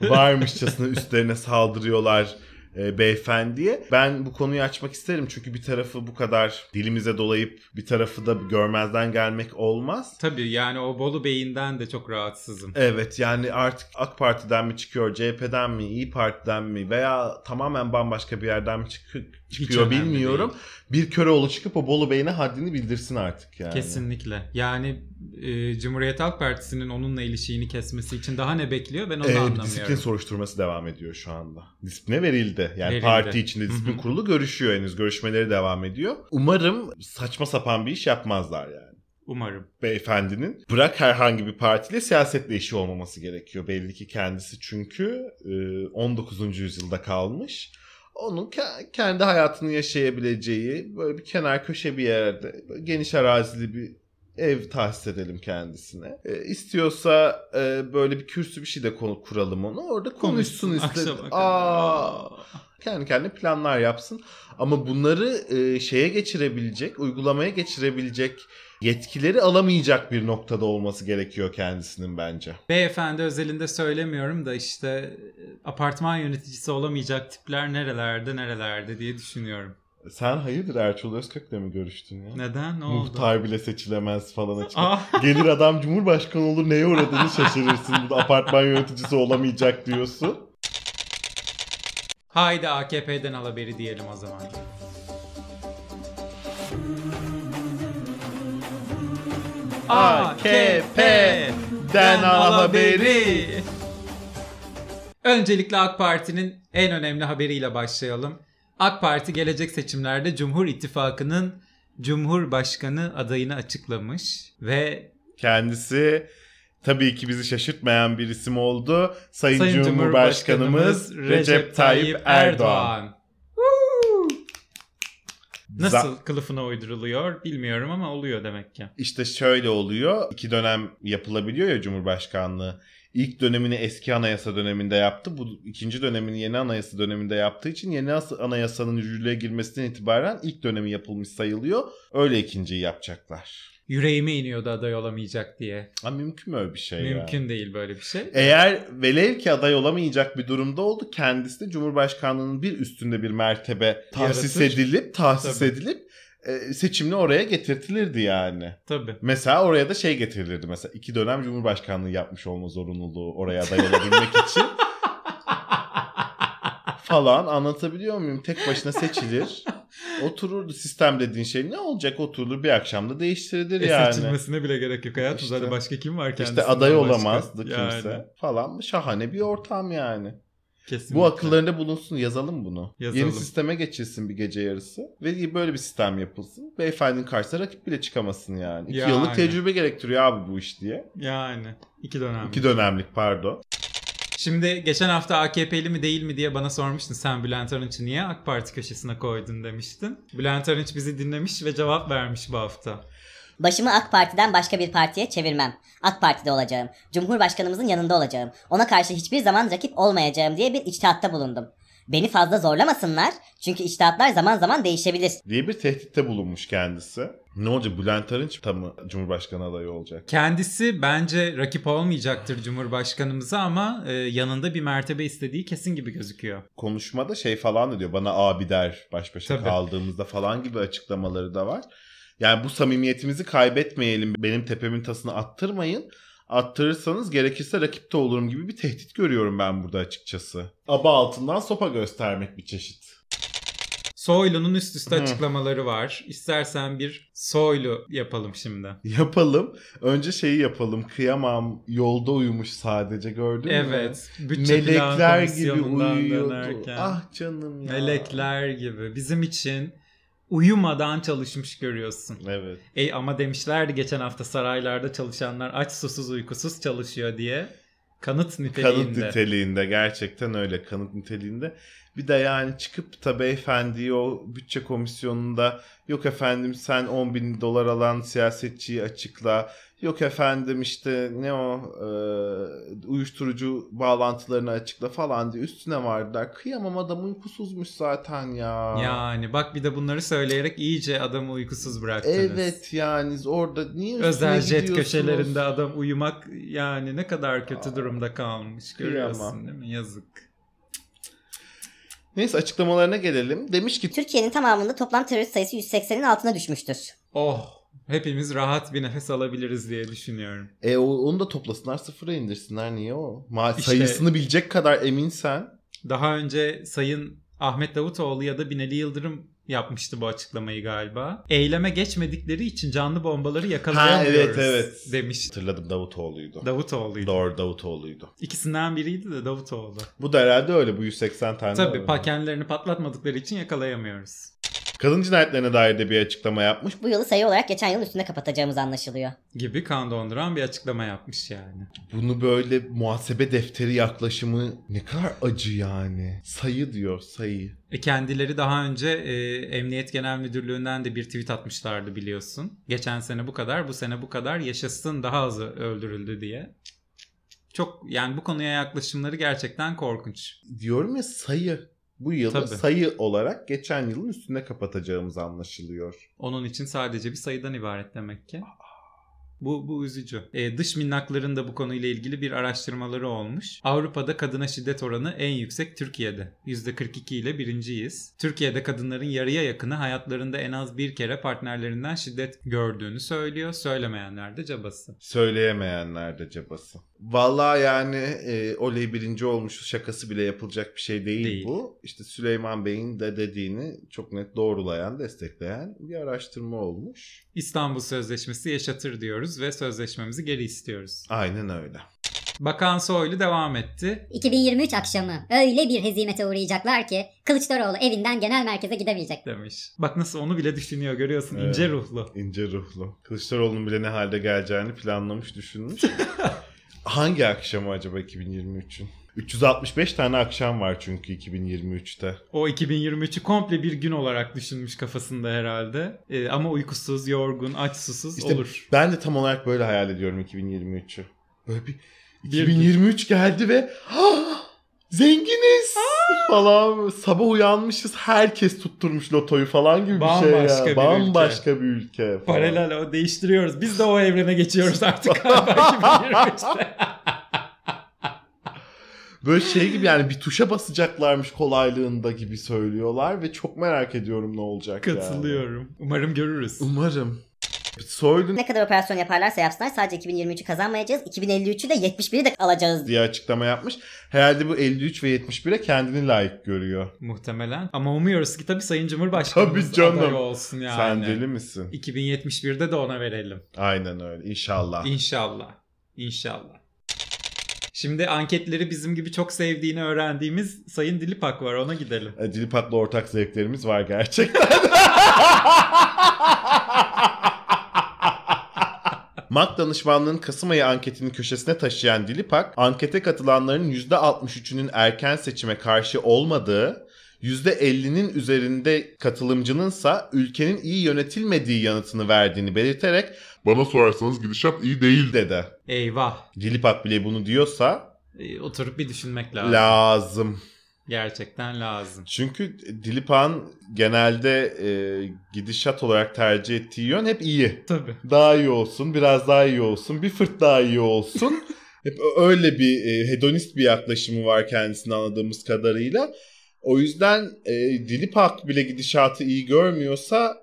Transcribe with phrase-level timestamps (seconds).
[0.10, 2.36] varmışçasına üstlerine saldırıyorlar
[2.78, 3.84] e, beyefendiye.
[3.92, 8.34] Ben bu konuyu açmak isterim çünkü bir tarafı bu kadar dilimize dolayıp bir tarafı da
[8.34, 10.18] görmezden gelmek olmaz.
[10.18, 12.72] tabii yani o Bolu Bey'inden de çok rahatsızım.
[12.76, 18.42] Evet yani artık AK Parti'den mi çıkıyor, CHP'den mi, İyi Parti'den mi veya tamamen bambaşka
[18.42, 20.54] bir yerden mi çıkıyor, çıkıyor bilmiyorum.
[20.92, 23.74] Bir Köroğlu çıkıp o Bolu Bey'ine haddini bildirsin artık yani.
[23.74, 24.50] Kesinlikle.
[24.54, 25.00] Yani
[25.42, 29.64] e, Cumhuriyet Halk Partisi'nin onunla ilişiğini kesmesi için daha ne bekliyor ben onu Ee, anlamıyorum.
[29.66, 31.64] disiplin soruşturması devam ediyor şu anda.
[31.86, 32.72] Disipline verildi.
[32.78, 33.06] Yani Verildi.
[33.06, 34.96] parti içinde disiplin kurulu görüşüyor henüz.
[34.96, 36.16] Görüşmeleri devam ediyor.
[36.32, 38.92] Umarım saçma sapan bir iş yapmazlar yani.
[39.26, 39.68] Umarım.
[39.84, 43.68] Beyefendinin bırak herhangi bir partiyle siyasetle işi olmaması gerekiyor.
[43.68, 46.58] Belli ki kendisi çünkü e, 19.
[46.60, 47.72] yüzyılda kalmış.
[48.15, 53.91] Onun ke- kendi hayatını yaşayabileceği böyle bir kenar köşe bir yerde geniş arazili bir
[54.38, 56.17] ev tahsis edelim kendisine.
[56.26, 59.82] E, istiyorsa e, böyle bir kürsü bir şey de konu kuralım onu.
[59.82, 60.89] Orada konuşsun istedi.
[61.00, 61.30] akşama kadar.
[61.32, 62.30] Aa,
[62.82, 64.21] kendi kendine planlar yapsın.
[64.60, 68.39] Ama bunları e, şeye geçirebilecek, uygulamaya geçirebilecek
[68.82, 72.56] yetkileri alamayacak bir noktada olması gerekiyor kendisinin bence.
[72.70, 79.76] Beyefendi özelinde söylemiyorum da işte e, apartman yöneticisi olamayacak tipler nerelerde nerelerde diye düşünüyorum.
[80.10, 82.36] Sen hayırdır Ertuğrul Özkök'le mi görüştün ya?
[82.36, 82.80] Neden?
[82.80, 82.94] Ne oldu?
[82.96, 84.78] Muhtar bile seçilemez falan açık.
[84.78, 87.96] Ah, Gelir adam cumhurbaşkanı olur neye uğradığını şaşırırsın.
[88.12, 90.38] Apartman yöneticisi olamayacak diyorsun.
[92.28, 94.41] haydi AKP'den al haberi diyelim o zaman.
[99.91, 101.43] AKP'den
[102.23, 103.47] al haberi.
[105.23, 108.39] Öncelikle AK Parti'nin en önemli haberiyle başlayalım.
[108.80, 111.54] AK Parti gelecek seçimlerde Cumhur İttifakı'nın
[112.01, 116.27] Cumhurbaşkanı adayını açıklamış ve Kendisi
[116.84, 119.15] tabii ki bizi şaşırtmayan bir isim oldu.
[119.32, 123.01] Sayın, Sayın Cumhurbaşkanımız, Cumhurbaşkanımız Recep Tayyip Erdoğan.
[123.01, 123.21] Woo!
[125.82, 128.86] Nasıl Za- kılıfına uyduruluyor bilmiyorum ama oluyor demek ki.
[128.98, 130.32] İşte şöyle oluyor.
[130.32, 132.82] İki dönem yapılabiliyor ya Cumhurbaşkanlığı.
[133.13, 135.38] İlk dönemini eski anayasa döneminde yaptı.
[135.38, 140.63] Bu ikinci dönemini yeni anayasa döneminde yaptığı için yeni as- anayasanın yürürlüğe girmesinden itibaren ilk
[140.63, 141.84] dönemi yapılmış sayılıyor.
[142.13, 143.71] Öyle ikinciyi yapacaklar.
[143.88, 145.91] Yüreğime iniyordu aday olamayacak diye.
[146.04, 147.17] Ha, mümkün mü öyle bir şey ya?
[147.17, 148.22] Mümkün değil böyle bir şey.
[148.34, 154.06] Eğer velev ki aday olamayacak bir durumda oldu kendisi de Cumhurbaşkanlığının bir üstünde bir mertebe
[154.13, 154.76] tahsis Yaratır.
[154.78, 155.70] edilip tahsis Tabii.
[155.70, 156.12] edilip
[156.46, 158.72] e, seçimle oraya getirtilirdi yani.
[158.86, 159.15] Tabii.
[159.22, 164.30] Mesela oraya da şey getirilirdi mesela iki dönem Cumhurbaşkanlığı yapmış olma zorunluluğu oraya aday olabilmek
[164.50, 164.63] için
[167.04, 168.44] falan anlatabiliyor muyum?
[168.44, 169.63] Tek başına seçilir.
[170.24, 174.13] Otururdu sistem dediğin şey ne olacak oturulur bir akşamda değiştirilir E, yani.
[174.13, 175.36] seçilmesine bile gerek yok hayatım.
[175.38, 175.47] İşte.
[175.47, 176.97] Zaten başka kim var İşte kendisinden aday başka?
[176.97, 178.80] olamazdı Yani, kimse falan.
[178.80, 180.34] Şahane bir ortam yani.
[180.88, 181.15] kesinlikle.
[181.15, 182.95] Bu akıllarında bulunsun yazalım bunu.
[183.00, 183.19] Yazalım.
[183.26, 185.02] Yeni sisteme geçilsin bir gece yarısı.
[185.21, 186.74] Ve böyle bir sistem yapılsın.
[186.80, 188.89] Beyefendinin karşısına rakip bile çıkamasın yani.
[188.89, 189.12] İki Yani.
[189.12, 191.06] yıllık tecrübe gerektiriyor abi bu iş diye.
[191.15, 191.67] Yani.
[192.02, 192.47] iki dönem.
[192.47, 193.62] İki dönemlik pardon.
[194.43, 197.13] Şimdi geçen hafta AKP'li mi değil mi diye bana sormuştun.
[197.13, 200.19] Sen Bülent Arınç'ı niye AK Parti köşesine koydun demiştin.
[200.34, 203.01] Bülent Arınç bizi dinlemiş ve cevap vermiş bu hafta.
[203.60, 205.77] Başımı AK Parti'den başka bir partiye çevirmem.
[206.01, 206.89] AK Parti'de olacağım.
[207.12, 208.51] Cumhurbaşkanımızın yanında olacağım.
[208.69, 211.65] Ona karşı hiçbir zaman rakip olmayacağım diye bir içtihatta bulundum.
[212.08, 215.32] Beni fazla zorlamasınlar çünkü içtihatlar zaman zaman değişebilir.
[215.49, 217.30] Diye bir tehditte bulunmuş kendisi.
[217.56, 220.28] Ne olacak Bülent Arınç tam Cumhurbaşkanı adayı olacak?
[220.28, 226.62] Kendisi bence rakip olmayacaktır Cumhurbaşkanımıza ama e, yanında bir mertebe istediği kesin gibi gözüküyor.
[226.78, 229.66] Konuşmada şey falan da diyor bana abi der baş başa Tabii.
[229.66, 231.82] kaldığımızda falan gibi açıklamaları da var.
[232.40, 236.12] Yani bu samimiyetimizi kaybetmeyelim benim tepemin tasını attırmayın.
[236.50, 240.71] Attırırsanız gerekirse rakipte olurum gibi bir tehdit görüyorum ben burada açıkçası.
[240.88, 243.21] Aba altından sopa göstermek bir çeşit.
[244.22, 245.22] Soylu'nun üst üste Hı.
[245.22, 246.24] açıklamaları var.
[246.28, 248.88] İstersen bir Soylu yapalım şimdi.
[249.04, 249.76] Yapalım.
[250.02, 251.08] Önce şeyi yapalım.
[251.15, 253.86] Kıyamam yolda uyumuş sadece gördün mü?
[253.88, 254.32] Evet.
[254.40, 256.50] Bütçe Melekler gibi uyuyordu.
[256.50, 256.98] dönerken.
[257.00, 257.92] Ah canım ya.
[257.92, 259.15] Melekler gibi.
[259.15, 259.94] Bizim için
[260.50, 262.38] uyumadan çalışmış görüyorsun.
[262.48, 262.80] Evet.
[262.96, 267.67] E ama demişlerdi geçen hafta saraylarda çalışanlar aç susuz uykusuz çalışıyor diye.
[268.22, 269.13] Kanıt niteliğinde.
[269.13, 271.76] Kanıt niteliğinde gerçekten öyle kanıt niteliğinde.
[272.18, 277.86] Bir de yani çıkıp da beyefendiyi o bütçe komisyonunda yok efendim sen 10 bin dolar
[277.86, 279.72] alan siyasetçiyi açıkla.
[280.02, 282.08] Yok efendim işte ne o e,
[283.08, 286.54] uyuşturucu bağlantılarını açıkla falan diye üstüne vardılar.
[286.54, 288.98] Kıyamam adam uykusuzmuş zaten ya.
[289.04, 292.38] Yani bak bir de bunları söyleyerek iyice adamı uykusuz bıraktınız.
[292.38, 298.34] Evet yani orada niye üstüne Özel jet köşelerinde adam uyumak yani ne kadar kötü durumda
[298.34, 299.68] kalmış görüyorsun kıyamam.
[299.68, 299.90] değil mi?
[299.90, 300.50] Yazık.
[302.36, 303.73] Neyse açıklamalarına gelelim.
[303.73, 306.98] Demiş ki Türkiye'nin tamamında toplam terörist sayısı 180'in altına düşmüştür.
[307.34, 310.69] Oh hepimiz rahat bir nefes alabiliriz diye düşünüyorum.
[310.82, 313.46] E o, onu da toplasınlar sıfıra indirsinler niye o?
[313.50, 315.67] Ma İşte- sayısını bilecek kadar eminsen.
[316.10, 321.46] Daha önce Sayın Ahmet Davutoğlu ya da Binali Yıldırım yapmıştı bu açıklamayı galiba.
[321.50, 325.12] Eyleme geçmedikleri için canlı bombaları yakalayamıyoruz Ha, evet, evet.
[325.12, 325.50] demiş.
[325.50, 326.65] Hatırladım Davutoğlu'ydu.
[326.65, 327.28] Davutoğlu'ydu.
[327.28, 328.30] Doğru Davutoğlu'ydu.
[328.42, 329.98] İkisinden biriydi de Davutoğlu.
[330.19, 331.74] Bu da herhalde öyle bu 180 tane.
[331.74, 334.52] Tabii pakenlerini patlatmadıkları için yakalayamıyoruz.
[335.02, 337.04] Kadın cinayetlerine dair de bir açıklama yapmış.
[337.04, 339.31] Bu yılı sayı olarak geçen yılın üstünde kapatacağımız anlaşılıyor.
[339.56, 341.87] Gibi kan donduran bir açıklama yapmış yani.
[342.13, 346.41] Bunu böyle muhasebe defteri yaklaşımı ne kadar acı yani.
[346.43, 347.71] Sayı diyor sayı.
[347.91, 352.79] E kendileri daha önce e, Emniyet Genel Müdürlüğü'nden de bir tweet atmışlardı biliyorsun.
[352.87, 356.75] Geçen sene bu kadar, bu sene bu kadar yaşasın daha azı öldürüldü diye.
[357.73, 360.54] Çok yani bu konuya yaklaşımları gerçekten korkunç.
[360.79, 361.91] Diyorum ya sayı.
[362.22, 362.67] Bu yılı Tabii.
[362.67, 366.30] sayı olarak geçen yılın üstüne kapatacağımız anlaşılıyor.
[366.40, 368.62] Onun için sadece bir sayıdan ibaret demek ki.
[369.62, 370.42] Bu, bu üzücü.
[370.54, 373.80] E, dış minnakların da bu konuyla ilgili bir araştırmaları olmuş.
[373.84, 376.54] Avrupa'da kadına şiddet oranı en yüksek Türkiye'de.
[376.68, 378.34] %42 ile birinciyiz.
[378.38, 383.74] Türkiye'de kadınların yarıya yakını hayatlarında en az bir kere partnerlerinden şiddet gördüğünü söylüyor.
[383.74, 385.16] Söylemeyenler de cabası.
[385.20, 387.00] Söyleyemeyenler de cabası.
[387.22, 391.66] Vallahi yani e, oley birinci olmuş şakası bile yapılacak bir şey değil, Değil.
[391.66, 392.00] bu.
[392.04, 397.46] İşte Süleyman Bey'in de dediğini çok net doğrulayan, destekleyen bir araştırma olmuş.
[397.56, 401.23] İstanbul Sözleşmesi yaşatır diyoruz ve sözleşmemizi geri istiyoruz.
[401.29, 401.97] Aynen öyle.
[402.60, 404.27] Bakan Soylu devam etti.
[404.31, 409.45] 2023 akşamı öyle bir hezimete uğrayacaklar ki Kılıçdaroğlu evinden genel merkeze gidemeyecek.
[409.45, 409.89] demiş.
[409.99, 411.67] Bak nasıl onu bile düşünüyor görüyorsun Evet.
[411.67, 412.31] ince ruhlu.
[412.35, 413.17] İnce ruhlu.
[413.23, 416.02] Kılıçdaroğlu'nun bile ne halde geleceğini planlamış, düşünmüş.
[417.04, 419.10] Hangi akşamı acaba 2023'ün?
[419.36, 422.36] 365 tane akşam var çünkü 2023'te.
[422.54, 426.19] O 2023'ü komple bir gün olarak düşünmüş kafasında herhalde.
[426.29, 428.88] Ee, ama uykusuz, yorgun, aç, susuz İşte olur.
[428.92, 431.23] ben de tam olarak böyle hayal ediyorum 2023'ü.
[431.67, 431.96] Böyle bir
[432.44, 434.62] Bir 2023 geldi ve "Ah,
[435.10, 435.94] zenginiz
[436.50, 440.92] falan sabah uyanmışız herkes tutturmuş lotoyu falan gibi bir şey Bambaşka ya.
[440.92, 442.23] bir Bambaşka bir ülke.
[442.23, 442.46] falan.
[442.46, 443.82] Paralel o değiştiriyoruz.
[443.82, 446.88] Biz de o evrene geçiyoruz artık galiba 2023'te.
[449.46, 454.62] Böyle şey gibi yani bir tuşa basacaklarmış kolaylığında gibi söylüyorlar ve çok merak ediyorum ne
[454.62, 455.19] olacak yani.
[455.19, 455.92] Katılıyorum.
[456.00, 456.77] Umarım görürüz.
[456.81, 457.42] Umarım.
[458.08, 461.21] Soylu Ne kadar operasyon yaparlarsa yapsınlar sadece 2023'ü kazanmayacağız.
[461.21, 463.08] 2053'ü de 71'i de alacağız.
[463.08, 463.98] diye açıklama yapmış.
[464.29, 467.10] Herhalde bu 53 ve 71'e kendini layık görüyor.
[467.19, 467.89] Muhtemelen.
[467.94, 470.19] Ama umuyoruz ki tabii Sayın Cumhurbaşkanımız Tabii canım.
[470.19, 470.96] aday olsun yani.
[470.96, 471.89] Sen deli misin?
[471.94, 473.63] 2071'de de ona verelim.
[473.77, 474.50] Aynen öyle.
[474.50, 475.06] İnşallah.
[475.06, 475.71] İnşallah.
[476.17, 476.81] İnşallah.
[478.02, 482.33] Şimdi anketleri bizim gibi çok sevdiğini öğrendiğimiz Sayın Dilipak var ona gidelim.
[482.39, 484.62] E, Dilipak'la ortak zevklerimiz var gerçekten.
[489.49, 497.08] MAK danışmanlığın Kasım ayı anketinin köşesine taşıyan Dilipak, ankete katılanların %63'ünün erken seçime karşı olmadığı,
[497.44, 503.25] %50'nin üzerinde katılımcınınsa ülkenin iyi yönetilmediği yanıtını verdiğini belirterek
[503.65, 505.33] Bana sorarsanız gidişat iyi değil.
[505.33, 505.65] dedi.
[505.87, 506.37] Eyvah.
[506.60, 509.71] Dilipak bile bunu diyorsa Ee, oturup bir düşünmek lazım.
[509.73, 510.62] lazım.
[511.10, 512.23] Gerçekten lazım.
[512.27, 514.89] Çünkü Dilipan genelde e,
[515.54, 517.83] gidişat olarak tercih ettiği yön hep iyi.
[517.87, 518.15] Tabii.
[518.29, 521.63] Daha iyi olsun, biraz daha iyi olsun, bir fırt daha iyi olsun.
[522.04, 526.31] hep öyle bir e, hedonist bir yaklaşımı var kendisine anladığımız kadarıyla.
[526.82, 527.71] O yüzden e,
[528.08, 530.58] Dilip Halk bile gidişatı iyi görmüyorsa